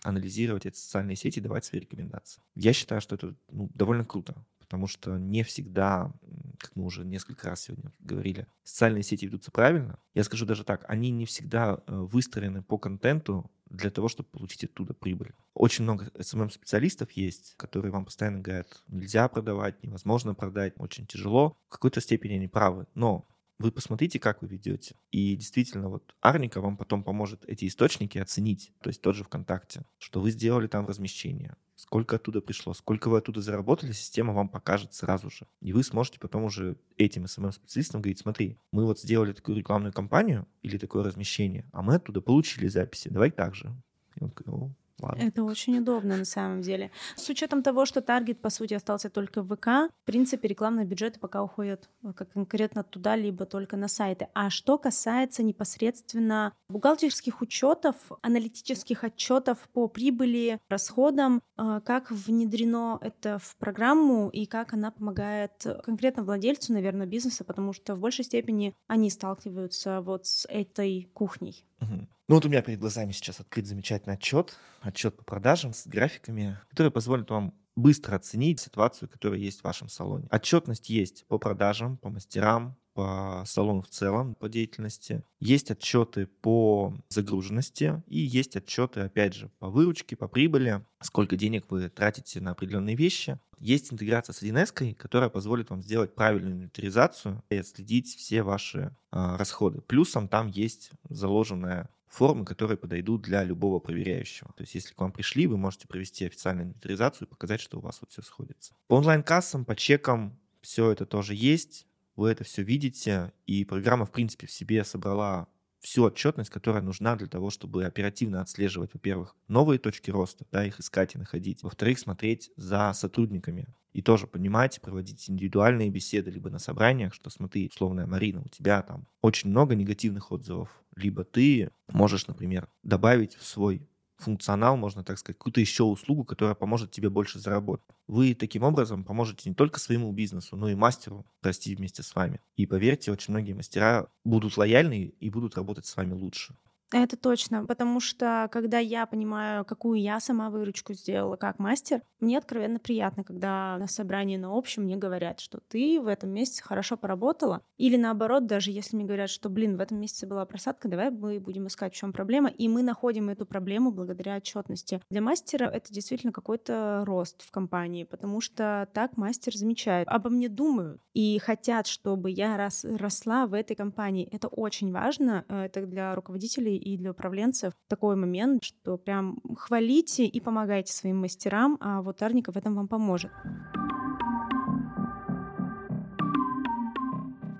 анализировать 0.02 0.66
эти 0.66 0.76
социальные 0.76 1.16
сети 1.16 1.38
и 1.38 1.42
давать 1.42 1.64
свои 1.64 1.80
рекомендации. 1.80 2.42
Я 2.54 2.72
считаю, 2.72 3.00
что 3.00 3.14
это 3.14 3.34
ну, 3.50 3.70
довольно 3.74 4.04
круто, 4.04 4.34
потому 4.58 4.86
что 4.86 5.16
не 5.18 5.42
всегда, 5.42 6.12
как 6.58 6.74
мы 6.76 6.84
уже 6.84 7.04
несколько 7.04 7.48
раз 7.48 7.62
сегодня 7.62 7.92
говорили, 8.00 8.46
социальные 8.64 9.02
сети 9.02 9.24
ведутся 9.24 9.50
правильно. 9.50 9.98
Я 10.14 10.24
скажу 10.24 10.46
даже 10.46 10.64
так, 10.64 10.84
они 10.88 11.10
не 11.10 11.24
всегда 11.24 11.82
э, 11.86 11.94
выстроены 11.94 12.62
по 12.62 12.78
контенту 12.78 13.50
для 13.70 13.90
того, 13.90 14.08
чтобы 14.08 14.28
получить 14.28 14.64
оттуда 14.64 14.94
прибыль. 14.94 15.34
Очень 15.54 15.84
много 15.84 16.06
SMM-специалистов 16.14 17.10
есть, 17.12 17.54
которые 17.56 17.92
вам 17.92 18.04
постоянно 18.04 18.40
говорят, 18.40 18.82
нельзя 18.88 19.28
продавать, 19.28 19.82
невозможно 19.82 20.34
продать, 20.34 20.74
очень 20.76 21.06
тяжело. 21.06 21.56
В 21.68 21.72
какой-то 21.72 22.00
степени 22.00 22.34
они 22.34 22.48
правы, 22.48 22.86
но 22.94 23.26
вы 23.58 23.72
посмотрите, 23.72 24.18
как 24.18 24.42
вы 24.42 24.48
ведете. 24.48 24.94
И 25.10 25.34
действительно, 25.36 25.88
вот 25.88 26.14
Арника 26.20 26.60
вам 26.60 26.76
потом 26.76 27.02
поможет 27.02 27.44
эти 27.46 27.66
источники 27.66 28.18
оценить, 28.18 28.72
то 28.80 28.88
есть 28.88 29.02
тот 29.02 29.16
же 29.16 29.24
ВКонтакте, 29.24 29.84
что 29.98 30.20
вы 30.20 30.30
сделали 30.30 30.68
там 30.68 30.86
размещение, 30.86 31.56
сколько 31.74 32.16
оттуда 32.16 32.40
пришло, 32.40 32.74
сколько 32.74 33.08
вы 33.08 33.18
оттуда 33.18 33.40
заработали, 33.40 33.92
система 33.92 34.32
вам 34.32 34.48
покажет 34.48 34.94
сразу 34.94 35.30
же. 35.30 35.46
И 35.60 35.72
вы 35.72 35.82
сможете 35.82 36.18
потом 36.18 36.44
уже 36.44 36.76
этим 36.96 37.24
SMM-специалистам 37.24 38.00
говорить, 38.00 38.20
смотри, 38.20 38.58
мы 38.72 38.84
вот 38.84 39.00
сделали 39.00 39.32
такую 39.32 39.56
рекламную 39.58 39.92
кампанию 39.92 40.46
или 40.62 40.78
такое 40.78 41.04
размещение, 41.04 41.68
а 41.72 41.82
мы 41.82 41.96
оттуда 41.96 42.20
получили 42.20 42.68
записи, 42.68 43.08
давай 43.08 43.30
так 43.30 43.54
же. 43.54 43.74
И 44.16 44.24
он 44.24 44.30
говорит, 44.30 44.76
Ладно. 45.00 45.22
Это 45.22 45.44
очень 45.44 45.78
удобно 45.78 46.16
на 46.16 46.24
самом 46.24 46.60
деле. 46.62 46.90
С 47.16 47.28
учетом 47.28 47.62
того, 47.62 47.86
что 47.86 48.00
таргет, 48.00 48.40
по 48.40 48.50
сути, 48.50 48.74
остался 48.74 49.10
только 49.10 49.42
в 49.42 49.54
ВК, 49.54 49.66
в 49.66 50.04
принципе, 50.04 50.48
рекламные 50.48 50.86
бюджеты 50.86 51.20
пока 51.20 51.42
уходят 51.42 51.88
э, 52.02 52.12
как 52.12 52.32
конкретно 52.32 52.82
туда, 52.82 53.14
либо 53.14 53.46
только 53.46 53.76
на 53.76 53.88
сайты. 53.88 54.28
А 54.34 54.50
что 54.50 54.76
касается 54.76 55.42
непосредственно 55.42 56.52
бухгалтерских 56.68 57.40
учетов, 57.40 57.94
аналитических 58.22 59.04
отчетов 59.04 59.58
по 59.72 59.88
прибыли, 59.88 60.58
расходам, 60.68 61.42
э, 61.56 61.80
как 61.84 62.10
внедрено 62.10 62.98
это 63.00 63.38
в 63.38 63.56
программу 63.56 64.28
и 64.30 64.46
как 64.46 64.72
она 64.72 64.90
помогает 64.90 65.64
конкретно 65.84 66.24
владельцу, 66.24 66.72
наверное, 66.72 67.06
бизнеса, 67.06 67.44
потому 67.44 67.72
что 67.72 67.94
в 67.94 68.00
большей 68.00 68.24
степени 68.24 68.74
они 68.88 69.10
сталкиваются 69.10 70.00
вот 70.00 70.26
с 70.26 70.46
этой 70.48 71.08
кухней. 71.14 71.64
Угу. 71.80 72.08
Ну 72.28 72.34
вот 72.34 72.44
у 72.44 72.50
меня 72.50 72.60
перед 72.60 72.78
глазами 72.78 73.12
сейчас 73.12 73.40
открыт 73.40 73.66
замечательный 73.66 74.16
отчет, 74.16 74.54
отчет 74.82 75.16
по 75.16 75.24
продажам 75.24 75.72
с 75.72 75.86
графиками, 75.86 76.58
который 76.68 76.92
позволит 76.92 77.30
вам 77.30 77.54
быстро 77.74 78.16
оценить 78.16 78.60
ситуацию, 78.60 79.08
которая 79.08 79.40
есть 79.40 79.62
в 79.62 79.64
вашем 79.64 79.88
салоне. 79.88 80.28
Отчетность 80.30 80.90
есть 80.90 81.24
по 81.28 81.38
продажам, 81.38 81.96
по 81.96 82.10
мастерам, 82.10 82.76
по 82.92 83.44
салону 83.46 83.80
в 83.80 83.88
целом, 83.88 84.34
по 84.34 84.50
деятельности. 84.50 85.24
Есть 85.40 85.70
отчеты 85.70 86.26
по 86.26 86.92
загруженности 87.08 88.02
и 88.06 88.18
есть 88.18 88.56
отчеты, 88.56 89.00
опять 89.00 89.32
же, 89.32 89.50
по 89.58 89.70
выручке, 89.70 90.14
по 90.14 90.28
прибыли, 90.28 90.84
сколько 91.00 91.34
денег 91.34 91.64
вы 91.70 91.88
тратите 91.88 92.42
на 92.42 92.50
определенные 92.50 92.94
вещи. 92.94 93.38
Есть 93.58 93.90
интеграция 93.90 94.34
с 94.34 94.42
1С, 94.42 94.94
которая 94.94 95.30
позволит 95.30 95.70
вам 95.70 95.80
сделать 95.80 96.14
правильную 96.14 96.56
инвентаризацию 96.56 97.42
и 97.48 97.56
отследить 97.56 98.14
все 98.16 98.42
ваши 98.42 98.94
э, 99.12 99.36
расходы. 99.36 99.80
Плюсом 99.80 100.28
там 100.28 100.48
есть 100.48 100.90
заложенная 101.08 101.88
формы, 102.08 102.44
которые 102.44 102.76
подойдут 102.76 103.22
для 103.22 103.44
любого 103.44 103.78
проверяющего. 103.78 104.52
То 104.56 104.62
есть, 104.62 104.74
если 104.74 104.94
к 104.94 105.00
вам 105.00 105.12
пришли, 105.12 105.46
вы 105.46 105.56
можете 105.56 105.86
провести 105.86 106.26
официальную 106.26 106.66
инвентаризацию 106.66 107.26
и 107.26 107.30
показать, 107.30 107.60
что 107.60 107.78
у 107.78 107.80
вас 107.80 107.98
вот 108.00 108.10
все 108.10 108.22
сходится. 108.22 108.74
По 108.86 108.94
онлайн-кассам, 108.94 109.64
по 109.64 109.76
чекам 109.76 110.38
все 110.60 110.90
это 110.90 111.06
тоже 111.06 111.34
есть. 111.34 111.86
Вы 112.16 112.30
это 112.30 112.42
все 112.42 112.62
видите, 112.62 113.32
и 113.46 113.64
программа, 113.64 114.04
в 114.04 114.10
принципе, 114.10 114.48
в 114.48 114.50
себе 114.50 114.82
собрала 114.82 115.46
всю 115.80 116.02
отчетность, 116.02 116.50
которая 116.50 116.82
нужна 116.82 117.14
для 117.16 117.28
того, 117.28 117.50
чтобы 117.50 117.84
оперативно 117.84 118.40
отслеживать, 118.40 118.92
во-первых, 118.92 119.36
новые 119.46 119.78
точки 119.78 120.10
роста, 120.10 120.44
да, 120.50 120.64
их 120.64 120.80
искать 120.80 121.14
и 121.14 121.18
находить, 121.18 121.62
во-вторых, 121.62 121.98
смотреть 121.98 122.50
за 122.56 122.92
сотрудниками 122.92 123.68
и 123.98 124.02
тоже 124.02 124.28
понимать, 124.28 124.80
проводить 124.80 125.28
индивидуальные 125.28 125.90
беседы, 125.90 126.30
либо 126.30 126.50
на 126.50 126.60
собраниях, 126.60 127.12
что 127.12 127.30
смотри, 127.30 127.66
условная 127.66 128.06
Марина, 128.06 128.42
у 128.44 128.48
тебя 128.48 128.80
там 128.82 129.08
очень 129.22 129.50
много 129.50 129.74
негативных 129.74 130.30
отзывов, 130.30 130.68
либо 130.94 131.24
ты 131.24 131.72
можешь, 131.88 132.28
например, 132.28 132.68
добавить 132.84 133.34
в 133.34 133.44
свой 133.44 133.88
функционал, 134.16 134.76
можно 134.76 135.02
так 135.02 135.18
сказать, 135.18 135.36
какую-то 135.36 135.60
еще 135.60 135.82
услугу, 135.82 136.22
которая 136.22 136.54
поможет 136.54 136.92
тебе 136.92 137.10
больше 137.10 137.40
заработать. 137.40 137.88
Вы 138.06 138.34
таким 138.34 138.62
образом 138.62 139.02
поможете 139.02 139.48
не 139.48 139.56
только 139.56 139.80
своему 139.80 140.12
бизнесу, 140.12 140.56
но 140.56 140.68
и 140.68 140.76
мастеру 140.76 141.26
расти 141.42 141.74
вместе 141.74 142.04
с 142.04 142.14
вами. 142.14 142.40
И 142.54 142.66
поверьте, 142.66 143.10
очень 143.10 143.32
многие 143.34 143.54
мастера 143.54 144.06
будут 144.22 144.56
лояльны 144.56 145.12
и 145.18 145.28
будут 145.28 145.56
работать 145.56 145.86
с 145.86 145.96
вами 145.96 146.12
лучше. 146.12 146.54
Это 146.90 147.18
точно, 147.18 147.66
потому 147.66 148.00
что 148.00 148.48
когда 148.50 148.78
я 148.78 149.04
понимаю, 149.04 149.64
какую 149.66 150.00
я 150.00 150.20
сама 150.20 150.48
выручку 150.48 150.94
сделала 150.94 151.36
как 151.36 151.58
мастер, 151.58 152.02
мне 152.18 152.38
откровенно 152.38 152.78
приятно, 152.78 153.24
когда 153.24 153.76
на 153.78 153.86
собрании 153.86 154.38
на 154.38 154.56
общем 154.56 154.84
мне 154.84 154.96
говорят, 154.96 155.40
что 155.40 155.60
ты 155.68 156.00
в 156.00 156.06
этом 156.06 156.30
месяце 156.30 156.62
хорошо 156.62 156.96
поработала, 156.96 157.62
или 157.76 157.96
наоборот, 157.96 158.46
даже 158.46 158.70
если 158.70 158.96
мне 158.96 159.04
говорят, 159.04 159.28
что, 159.28 159.50
блин, 159.50 159.76
в 159.76 159.80
этом 159.80 160.00
месяце 160.00 160.26
была 160.26 160.46
просадка, 160.46 160.88
давай 160.88 161.10
мы 161.10 161.38
будем 161.40 161.66
искать, 161.66 161.92
в 161.92 161.96
чем 161.96 162.12
проблема, 162.12 162.48
и 162.48 162.68
мы 162.68 162.82
находим 162.82 163.28
эту 163.28 163.44
проблему 163.44 163.92
благодаря 163.92 164.36
отчетности. 164.36 165.02
Для 165.10 165.20
мастера 165.20 165.66
это 165.66 165.92
действительно 165.92 166.32
какой-то 166.32 167.02
рост 167.04 167.42
в 167.42 167.50
компании, 167.50 168.04
потому 168.04 168.40
что 168.40 168.88
так 168.94 169.18
мастер 169.18 169.54
замечает, 169.54 170.08
обо 170.08 170.30
мне 170.30 170.48
думают 170.48 171.02
и 171.12 171.38
хотят, 171.38 171.86
чтобы 171.86 172.30
я 172.30 172.56
рос, 172.56 172.84
росла 172.84 173.46
в 173.46 173.52
этой 173.52 173.76
компании. 173.76 174.28
Это 174.32 174.48
очень 174.48 174.90
важно, 174.90 175.44
э, 175.48 175.64
это 175.64 175.84
для 175.84 176.14
руководителей 176.14 176.77
и 176.78 176.96
для 176.96 177.10
управленцев 177.10 177.72
такой 177.88 178.16
момент, 178.16 178.64
что 178.64 178.96
прям 178.96 179.38
хвалите 179.56 180.24
и 180.26 180.40
помогайте 180.40 180.92
своим 180.92 181.20
мастерам, 181.20 181.76
а 181.80 182.02
вот 182.02 182.22
Арника 182.22 182.52
в 182.52 182.56
этом 182.56 182.74
вам 182.74 182.88
поможет. 182.88 183.30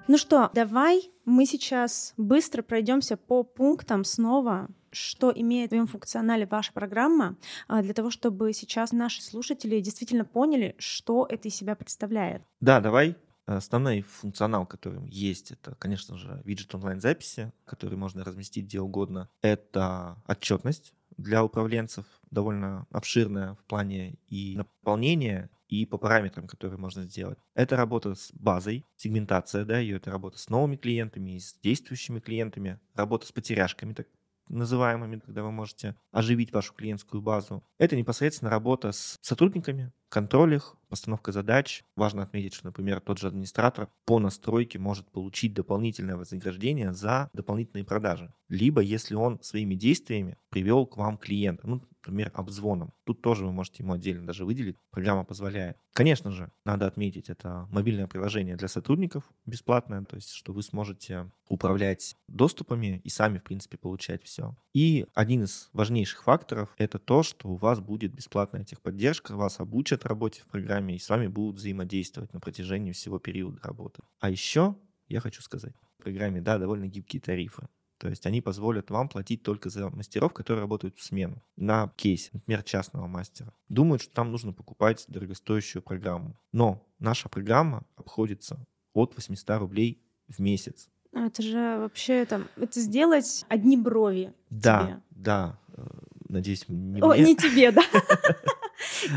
Ну 0.09 0.17
что, 0.17 0.51
давай 0.55 1.11
мы 1.27 1.45
сейчас 1.45 2.15
быстро 2.17 2.63
пройдемся 2.63 3.19
по 3.19 3.43
пунктам 3.43 4.05
снова, 4.05 4.69
что 4.91 5.31
имеет 5.35 5.69
в 5.69 5.73
своем 5.73 5.87
функционале 5.87 6.47
ваша 6.47 6.73
программа, 6.73 7.37
а, 7.67 7.83
для 7.83 7.93
того, 7.93 8.11
чтобы 8.11 8.55
сейчас 8.55 8.93
наши 8.93 9.23
слушатели 9.23 9.81
действительно 9.81 10.25
поняли, 10.25 10.75
что 10.79 11.27
это 11.29 11.49
из 11.49 11.55
себя 11.57 11.77
представляет. 11.77 12.43
Да, 12.61 12.81
давай 12.81 13.17
Основной 13.57 14.03
функционал, 14.03 14.67
который 14.67 15.09
есть, 15.09 15.53
это, 15.53 15.75
конечно 15.77 16.19
же, 16.19 16.43
виджет 16.45 16.75
онлайн-записи, 16.75 17.51
который 17.65 17.97
можно 17.97 18.23
разместить 18.23 18.67
где 18.67 18.79
угодно. 18.79 19.31
Это 19.41 20.23
отчетность 20.27 20.93
для 21.17 21.43
управленцев, 21.43 22.05
довольно 22.31 22.87
обширная 22.91 23.55
в 23.55 23.65
плане 23.65 24.17
и 24.29 24.55
наполнения, 24.55 25.49
и 25.69 25.87
по 25.87 25.97
параметрам, 25.97 26.47
которые 26.47 26.79
можно 26.79 27.05
сделать. 27.05 27.39
Это 27.55 27.77
работа 27.77 28.15
с 28.15 28.31
базой, 28.35 28.85
сегментация, 28.97 29.65
да, 29.65 29.79
ее 29.79 29.97
это 29.97 30.11
работа 30.11 30.39
с 30.39 30.51
новыми 30.51 30.77
клиентами, 30.77 31.39
с 31.39 31.55
действующими 31.63 32.21
клиентами, 32.21 32.79
работа 32.95 33.27
с 33.27 33.33
потеряшками, 33.33 33.95
так 33.95 34.09
называемыми, 34.49 35.21
когда 35.21 35.43
вы 35.43 35.53
можете 35.53 35.95
оживить 36.11 36.53
вашу 36.53 36.75
клиентскую 36.75 37.23
базу. 37.23 37.65
Это 37.79 37.97
непосредственно 37.97 38.51
работа 38.51 38.93
с 38.93 39.19
сотрудниками, 39.21 39.93
контроль 40.09 40.55
их, 40.55 40.77
постановка 40.89 41.33
задач. 41.33 41.85
Важно 41.97 42.23
отметить, 42.23 42.55
что, 42.55 42.67
например, 42.67 43.01
тот 43.01 43.19
же 43.19 43.29
администратор 43.29 43.89
по 44.05 44.19
настройке 44.19 44.79
может 44.79 45.11
получить 45.11 45.55
дополнительное 45.55 46.17
вознаграждение 46.17 46.93
за 46.93 47.31
дополнительные 47.33 47.85
продажи. 47.85 48.33
Либо 48.49 48.81
если 48.81 49.15
он 49.15 49.41
своими 49.43 49.75
действиями 49.75 50.37
привел 50.51 50.87
к 50.87 50.97
вам 50.97 51.19
клиента, 51.19 51.67
ну, 51.67 51.83
например, 52.09 52.31
обзвоном. 52.35 52.93
Тут 53.05 53.23
тоже 53.23 53.45
вы 53.45 53.53
можете 53.53 53.83
ему 53.83 53.93
отдельно 53.93 54.27
даже 54.27 54.45
выделить. 54.45 54.77
Программа 54.91 55.25
позволяет. 55.25 55.77
Конечно 55.93 56.31
же, 56.31 56.51
надо 56.65 56.87
отметить, 56.87 57.29
это 57.29 57.67
мобильное 57.71 58.07
приложение 58.07 58.57
для 58.57 58.69
сотрудников 58.69 59.25
бесплатное, 59.47 60.05
то 60.05 60.17
есть 60.17 60.33
что 60.33 60.53
вы 60.53 60.63
сможете 60.63 61.31
управлять 61.49 62.17
доступами 62.29 63.01
и 63.05 63.09
сами, 63.09 63.39
в 63.39 63.43
принципе, 63.43 63.79
получать 63.79 64.23
все. 64.25 64.57
И 64.75 65.07
один 65.15 65.45
из 65.45 65.71
важнейших 65.73 66.23
факторов— 66.23 66.75
это 66.79 66.99
то, 66.99 67.23
что 67.23 67.49
у 67.49 67.57
вас 67.57 67.81
будет 67.81 68.13
бесплатная 68.13 68.65
техподдержка, 68.65 69.35
вас 69.35 69.61
обучат 69.61 70.07
работе 70.07 70.43
в 70.43 70.47
программе 70.47 70.97
и 70.97 70.99
с 70.99 71.09
вами 71.09 71.27
будут 71.27 71.57
взаимодействовать 71.57 72.33
на 72.33 72.41
протяжении 72.41 72.93
всего 72.93 73.19
периода 73.19 73.59
работы. 73.63 74.03
А 74.21 74.31
еще 74.31 74.77
я 75.09 75.21
хочу 75.21 75.43
сказать, 75.43 75.75
в 75.99 76.03
программе, 76.03 76.41
да, 76.41 76.59
довольно 76.59 76.87
гибкие 76.87 77.21
тарифы. 77.21 77.69
То 77.99 78.09
есть 78.09 78.27
они 78.27 78.41
позволят 78.41 78.91
вам 78.91 79.09
платить 79.09 79.43
только 79.43 79.71
за 79.71 79.91
мастеров, 79.91 80.33
которые 80.33 80.63
работают 80.63 80.97
в 80.97 81.03
смену. 81.03 81.43
На 81.57 81.89
кейсе, 81.97 82.31
например, 82.33 82.63
частного 82.63 83.07
мастера. 83.07 83.53
Думают, 83.69 84.03
что 84.03 84.15
там 84.15 84.31
нужно 84.31 84.53
покупать 84.53 85.05
дорогостоящую 85.09 85.83
программу. 85.83 86.39
Но 86.53 86.87
наша 87.01 87.29
программа 87.29 87.85
обходится 87.97 88.65
от 88.93 89.15
800 89.17 89.59
рублей 89.59 90.01
в 90.29 90.39
месяц. 90.39 90.89
Ну, 91.13 91.27
это 91.27 91.43
же 91.43 91.79
вообще 91.79 92.25
там, 92.25 92.49
это 92.57 92.81
сделать 92.81 93.45
одни 93.49 93.77
брови. 93.77 94.33
Да, 94.51 94.87
тебе. 94.87 95.01
да. 95.11 95.59
Э, 95.77 95.85
надеюсь, 96.29 96.69
не 96.69 97.01
О, 97.01 97.15
мне. 97.15 97.25
не 97.25 97.37
тебе, 97.37 97.73
да. 97.73 97.83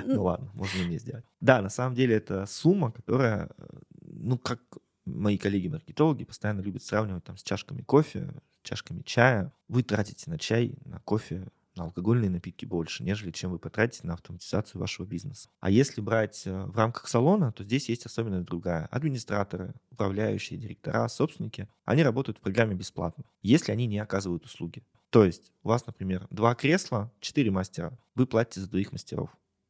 Ну 0.06 0.24
ладно, 0.24 0.50
можно 0.56 0.84
мне 0.84 0.98
сделать. 0.98 1.24
Да, 1.40 1.62
на 1.62 1.70
самом 1.70 1.96
деле 1.96 2.16
это 2.16 2.46
сумма, 2.48 2.92
которая, 2.92 3.50
э, 3.58 3.66
ну 4.02 4.38
как 4.38 4.60
мои 5.06 5.38
коллеги-маркетологи 5.38 6.24
постоянно 6.24 6.62
любят 6.62 6.84
сравнивать 6.84 7.24
там 7.24 7.38
с 7.38 7.44
чашками 7.44 7.82
кофе, 7.82 8.34
чашками 8.64 9.02
чая. 9.02 9.54
Вы 9.68 9.84
тратите 9.84 10.30
на 10.30 10.38
чай, 10.38 10.76
на 10.86 11.00
кофе, 11.00 11.48
на 11.76 11.86
алкогольные 11.86 12.30
напитки 12.30 12.66
больше, 12.66 13.04
нежели 13.04 13.32
чем 13.32 13.52
вы 13.52 13.60
потратите 13.60 14.06
на 14.06 14.14
автоматизацию 14.14 14.80
вашего 14.80 15.06
бизнеса. 15.06 15.50
А 15.60 15.70
если 15.70 16.02
брать 16.02 16.44
э, 16.46 16.66
в 16.66 16.76
рамках 16.76 17.08
салона, 17.08 17.52
то 17.52 17.64
здесь 17.64 17.90
есть 17.90 18.06
особенность 18.06 18.46
другая. 18.46 18.88
Администраторы, 18.88 19.74
управляющие, 19.90 20.60
директора, 20.60 21.08
собственники, 21.08 21.70
они 21.86 22.04
работают 22.04 22.38
в 22.38 22.42
программе 22.42 22.76
бесплатно, 22.76 23.24
если 23.42 23.72
они 23.72 23.88
не 23.88 24.00
оказывают 24.00 24.46
услуги. 24.46 24.84
То 25.10 25.26
есть 25.26 25.52
у 25.64 25.70
вас, 25.70 25.86
например, 25.86 26.28
два 26.30 26.56
кресла, 26.56 27.12
четыре 27.20 27.52
мастера, 27.52 27.98
вы 28.16 28.26
платите 28.26 28.62
за 28.62 28.70
двоих 28.70 28.92
мастеров. 28.92 29.30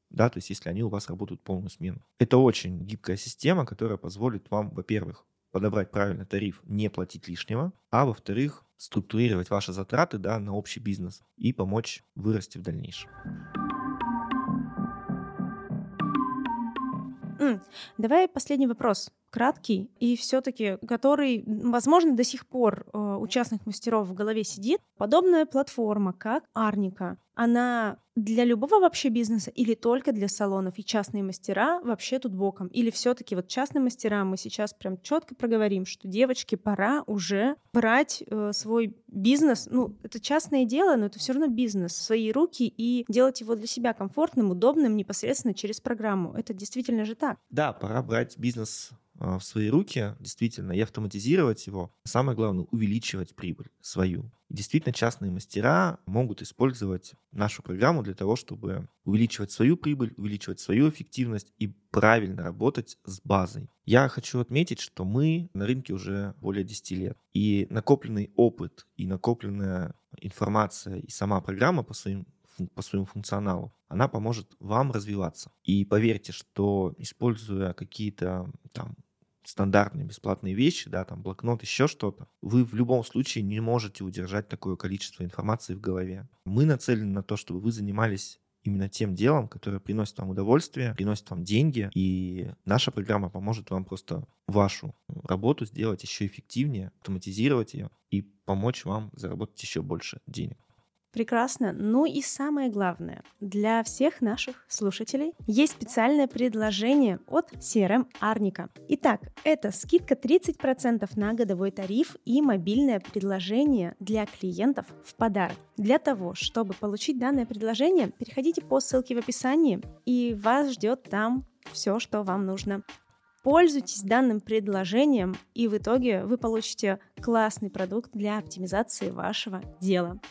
Да, 0.10 0.30
то 0.30 0.38
есть 0.38 0.50
если 0.50 0.70
они 0.70 0.84
у 0.84 0.90
вас 0.90 1.08
работают 1.08 1.42
полную 1.42 1.70
смену. 1.70 2.02
Это 2.20 2.38
очень 2.38 2.86
гибкая 2.86 3.16
система, 3.16 3.66
которая 3.66 3.98
позволит 3.98 4.52
вам, 4.52 4.70
во-первых, 4.72 5.26
подобрать 5.52 5.92
правильный 5.92 6.26
тариф, 6.26 6.62
не 6.64 6.90
платить 6.90 7.28
лишнего, 7.28 7.74
а 7.90 8.06
во-вторых, 8.06 8.64
структурировать 8.78 9.50
ваши 9.50 9.74
затраты 9.74 10.18
да, 10.18 10.40
на 10.40 10.54
общий 10.54 10.80
бизнес 10.80 11.24
и 11.38 11.54
помочь 11.54 12.04
вырасти 12.16 12.58
в 12.58 12.62
дальнейшем. 12.62 13.10
Давай 17.98 18.28
последний 18.28 18.68
вопрос. 18.68 19.12
Краткий 19.32 19.90
и 20.00 20.16
все-таки 20.16 20.78
который, 20.88 21.44
возможно, 21.48 22.16
до 22.16 22.24
сих 22.24 22.46
пор 22.46 22.86
э, 22.94 23.18
у 23.20 23.26
частных 23.28 23.66
мастеров 23.66 24.08
в 24.08 24.14
голове 24.14 24.44
сидит. 24.44 24.80
Подобная 24.98 25.46
платформа, 25.46 26.14
как 26.14 26.44
Арника, 26.54 27.18
она 27.34 27.98
для 28.16 28.44
любого 28.44 28.80
вообще 28.82 29.10
бизнеса 29.10 29.52
или 29.52 29.74
только 29.74 30.12
для 30.12 30.28
салонов 30.28 30.78
и 30.78 30.84
частные 30.84 31.24
мастера 31.24 31.80
вообще 31.82 32.20
тут 32.20 32.34
боком? 32.34 32.68
Или 32.68 32.92
все-таки 32.92 33.36
вот 33.36 33.48
частные 33.48 33.82
мастера 33.82 34.24
мы 34.26 34.38
сейчас 34.38 34.74
прям 34.74 35.00
четко 35.02 35.34
проговорим, 35.34 35.86
что 35.86 36.08
девочки, 36.08 36.56
пора 36.56 37.04
уже 37.08 37.56
брать 37.74 38.22
э, 38.28 38.52
свой 38.54 38.96
бизнес, 39.08 39.68
ну 39.72 39.96
это 40.04 40.20
частное 40.20 40.66
дело, 40.66 40.98
но 40.98 41.06
это 41.06 41.20
все 41.20 41.34
равно 41.34 41.48
бизнес 41.48 41.94
в 41.94 42.02
свои 42.02 42.32
руки 42.32 42.68
и 42.68 43.06
делать 43.08 43.40
его 43.42 43.56
для 43.56 43.68
себя 43.68 43.94
комфортным, 43.94 44.52
удобным 44.52 44.98
непосредственно 44.98 45.54
через 45.54 45.80
программу. 45.80 46.34
Это 46.34 46.54
действительно 46.54 47.06
же 47.06 47.16
так. 47.16 47.38
Да, 47.50 47.72
пора 47.72 48.04
брать 48.04 48.38
бизнес 48.38 48.92
в 49.22 49.42
свои 49.42 49.70
руки, 49.70 50.16
действительно, 50.20 50.72
и 50.72 50.82
автоматизировать 50.82 51.68
его. 51.68 51.94
Самое 52.04 52.36
главное, 52.36 52.66
увеличивать 52.72 53.36
прибыль 53.36 53.70
свою. 53.80 54.32
Действительно, 54.50 54.94
частные 54.94 55.32
мастера 55.32 56.00
могут 56.06 56.42
использовать 56.42 57.14
нашу 57.32 57.62
программу 57.62 58.04
для 58.04 58.16
того, 58.16 58.36
чтобы 58.36 58.90
увеличивать 59.06 59.52
свою 59.52 59.78
прибыль, 59.78 60.14
увеличивать 60.18 60.60
свою 60.60 60.90
эффективность 60.90 61.54
и 61.60 61.68
правильно 61.92 62.44
работать 62.44 62.98
с 63.06 63.22
базой. 63.22 63.70
Я 63.86 64.08
хочу 64.10 64.40
отметить, 64.40 64.80
что 64.80 65.06
мы 65.06 65.50
на 65.54 65.66
рынке 65.68 65.94
уже 65.94 66.34
более 66.42 66.64
10 66.64 66.92
лет. 66.92 67.18
И 67.34 67.68
накопленный 67.70 68.32
опыт, 68.36 68.88
и 68.98 69.06
накопленная 69.06 69.96
информация, 70.18 70.98
и 70.98 71.10
сама 71.12 71.40
программа 71.42 71.84
по 71.84 71.94
своим 71.94 72.26
по 72.76 72.82
своему 72.82 73.06
функционалу, 73.06 73.74
она 73.88 74.08
поможет 74.08 74.56
вам 74.60 74.92
развиваться. 74.92 75.52
И 75.64 75.86
поверьте, 75.86 76.32
что 76.32 76.94
используя 76.98 77.74
какие-то 77.74 78.52
там 78.74 78.96
стандартные 79.44 80.06
бесплатные 80.06 80.54
вещи, 80.54 80.90
да, 80.90 81.04
там 81.06 81.22
блокнот, 81.22 81.62
еще 81.62 81.88
что-то, 81.88 82.28
вы 82.42 82.64
в 82.64 82.74
любом 82.74 83.04
случае 83.04 83.44
не 83.44 83.60
можете 83.60 84.04
удержать 84.04 84.48
такое 84.48 84.76
количество 84.76 85.24
информации 85.24 85.74
в 85.74 85.82
голове. 85.82 86.28
Мы 86.46 86.66
нацелены 86.66 87.12
на 87.12 87.24
то, 87.24 87.38
чтобы 87.38 87.60
вы 87.60 87.72
занимались 87.72 88.40
именно 88.64 88.90
тем 88.90 89.16
делом, 89.16 89.48
которое 89.48 89.80
приносит 89.80 90.18
вам 90.20 90.30
удовольствие, 90.30 90.94
приносит 90.94 91.30
вам 91.30 91.44
деньги, 91.44 91.90
и 91.96 92.52
наша 92.66 92.92
программа 92.92 93.30
поможет 93.30 93.70
вам 93.72 93.86
просто 93.86 94.28
вашу 94.48 94.96
работу 95.24 95.66
сделать 95.66 96.04
еще 96.04 96.26
эффективнее, 96.26 96.92
автоматизировать 97.00 97.74
ее 97.74 97.90
и 98.12 98.22
помочь 98.22 98.86
вам 98.86 99.10
заработать 99.14 99.62
еще 99.64 99.82
больше 99.82 100.22
денег. 100.28 100.58
Прекрасно. 101.12 101.74
Ну 101.74 102.06
и 102.06 102.22
самое 102.22 102.70
главное, 102.70 103.22
для 103.42 103.84
всех 103.84 104.22
наших 104.22 104.66
слушателей 104.70 105.34
есть 105.46 105.74
специальное 105.74 106.28
предложение 106.28 107.20
от 107.28 107.52
CRM 107.54 108.08
Арника. 108.22 108.70
Итак, 108.88 109.22
это 109.44 109.72
скидка 109.72 110.14
30% 110.14 111.10
на 111.16 111.34
годовой 111.34 111.72
тариф 111.72 112.16
и 112.24 112.42
мобильное 112.42 113.02
предложение 113.02 113.96
для 114.00 114.26
клиентов 114.26 114.86
в 115.04 115.16
подарок. 115.16 115.58
Для 115.76 116.00
того, 116.00 116.34
чтобы 116.34 116.74
получить 116.76 117.20
данное 117.20 117.46
предложение, 117.46 118.12
переходите 118.12 118.62
по 118.62 118.80
ссылке 118.80 119.16
в 119.16 119.20
описании, 119.20 119.82
и 120.06 120.34
вас 120.42 120.72
ждет 120.72 121.04
там 121.04 121.46
все, 121.74 122.00
что 122.00 122.24
вам 122.24 122.46
нужно. 122.46 122.84
Пользуйтесь 123.44 124.04
данным 124.04 124.40
предложением, 124.40 125.36
и 125.56 125.68
в 125.68 125.76
итоге 125.76 126.24
вы 126.24 126.38
получите 126.38 127.00
классный 127.22 127.72
продукт 127.72 128.12
для 128.14 128.38
оптимизации 128.38 129.10
вашего 129.10 129.62
дела. 129.82 130.22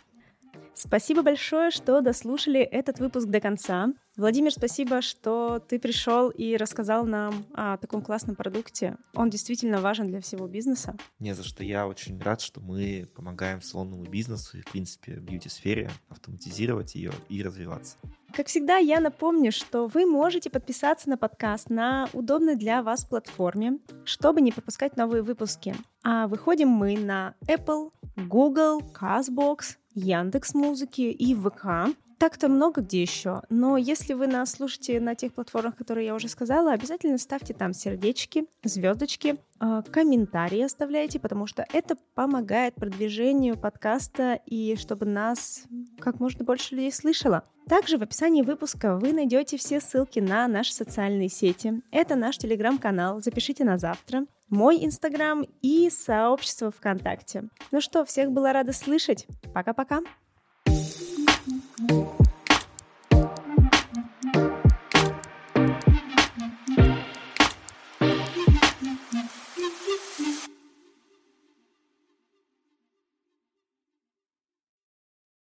Спасибо 0.74 1.22
большое, 1.22 1.70
что 1.70 2.00
дослушали 2.00 2.60
этот 2.60 3.00
выпуск 3.00 3.26
до 3.28 3.40
конца. 3.40 3.92
Владимир, 4.16 4.52
спасибо, 4.52 5.02
что 5.02 5.60
ты 5.60 5.78
пришел 5.78 6.30
и 6.30 6.56
рассказал 6.56 7.06
нам 7.06 7.46
о 7.54 7.76
таком 7.76 8.02
классном 8.02 8.36
продукте. 8.36 8.96
Он 9.14 9.30
действительно 9.30 9.80
важен 9.80 10.08
для 10.08 10.20
всего 10.20 10.46
бизнеса. 10.46 10.96
Не 11.18 11.34
за 11.34 11.42
что. 11.42 11.64
Я 11.64 11.86
очень 11.86 12.20
рад, 12.20 12.40
что 12.40 12.60
мы 12.60 13.08
помогаем 13.14 13.62
салонному 13.62 14.04
бизнесу 14.04 14.58
и, 14.58 14.62
в 14.62 14.70
принципе, 14.70 15.14
бьюти-сфере 15.14 15.90
автоматизировать 16.08 16.94
ее 16.94 17.12
и 17.28 17.42
развиваться. 17.42 17.96
Как 18.32 18.46
всегда, 18.46 18.76
я 18.76 19.00
напомню, 19.00 19.50
что 19.50 19.86
вы 19.88 20.06
можете 20.06 20.50
подписаться 20.50 21.08
на 21.10 21.16
подкаст 21.16 21.68
на 21.68 22.08
удобной 22.12 22.56
для 22.56 22.82
вас 22.82 23.04
платформе, 23.04 23.78
чтобы 24.04 24.40
не 24.40 24.52
пропускать 24.52 24.96
новые 24.96 25.22
выпуски. 25.22 25.74
А 26.04 26.28
выходим 26.28 26.68
мы 26.68 26.96
на 26.96 27.34
Apple, 27.46 27.90
Google, 28.16 28.80
CastBox, 28.80 29.76
Яндекс 29.94 30.54
Музыки 30.54 31.02
и 31.02 31.34
ВК. 31.34 31.94
Так-то 32.20 32.50
много 32.50 32.82
где 32.82 33.00
еще, 33.00 33.40
но 33.48 33.78
если 33.78 34.12
вы 34.12 34.26
нас 34.26 34.50
слушаете 34.50 35.00
на 35.00 35.14
тех 35.14 35.32
платформах, 35.32 35.74
которые 35.74 36.04
я 36.04 36.14
уже 36.14 36.28
сказала, 36.28 36.72
обязательно 36.72 37.16
ставьте 37.16 37.54
там 37.54 37.72
сердечки, 37.72 38.44
звездочки, 38.62 39.38
э, 39.58 39.82
комментарии 39.90 40.60
оставляйте, 40.60 41.18
потому 41.18 41.46
что 41.46 41.64
это 41.72 41.96
помогает 42.14 42.74
продвижению 42.74 43.56
подкаста 43.56 44.38
и 44.44 44.76
чтобы 44.76 45.06
нас 45.06 45.64
как 45.98 46.20
можно 46.20 46.44
больше 46.44 46.74
людей 46.74 46.92
слышало. 46.92 47.42
Также 47.66 47.96
в 47.96 48.02
описании 48.02 48.42
выпуска 48.42 48.98
вы 48.98 49.14
найдете 49.14 49.56
все 49.56 49.80
ссылки 49.80 50.18
на 50.18 50.46
наши 50.46 50.74
социальные 50.74 51.30
сети. 51.30 51.80
Это 51.90 52.16
наш 52.16 52.36
телеграм-канал 52.36 53.22
«Запишите 53.22 53.64
на 53.64 53.78
завтра», 53.78 54.26
мой 54.50 54.84
инстаграм 54.84 55.46
и 55.62 55.88
сообщество 55.88 56.70
ВКонтакте. 56.70 57.44
Ну 57.70 57.80
что, 57.80 58.04
всех 58.04 58.30
была 58.30 58.52
рада 58.52 58.74
слышать. 58.74 59.26
Пока-пока. 59.54 60.00
Mm-hmm. 61.88 62.19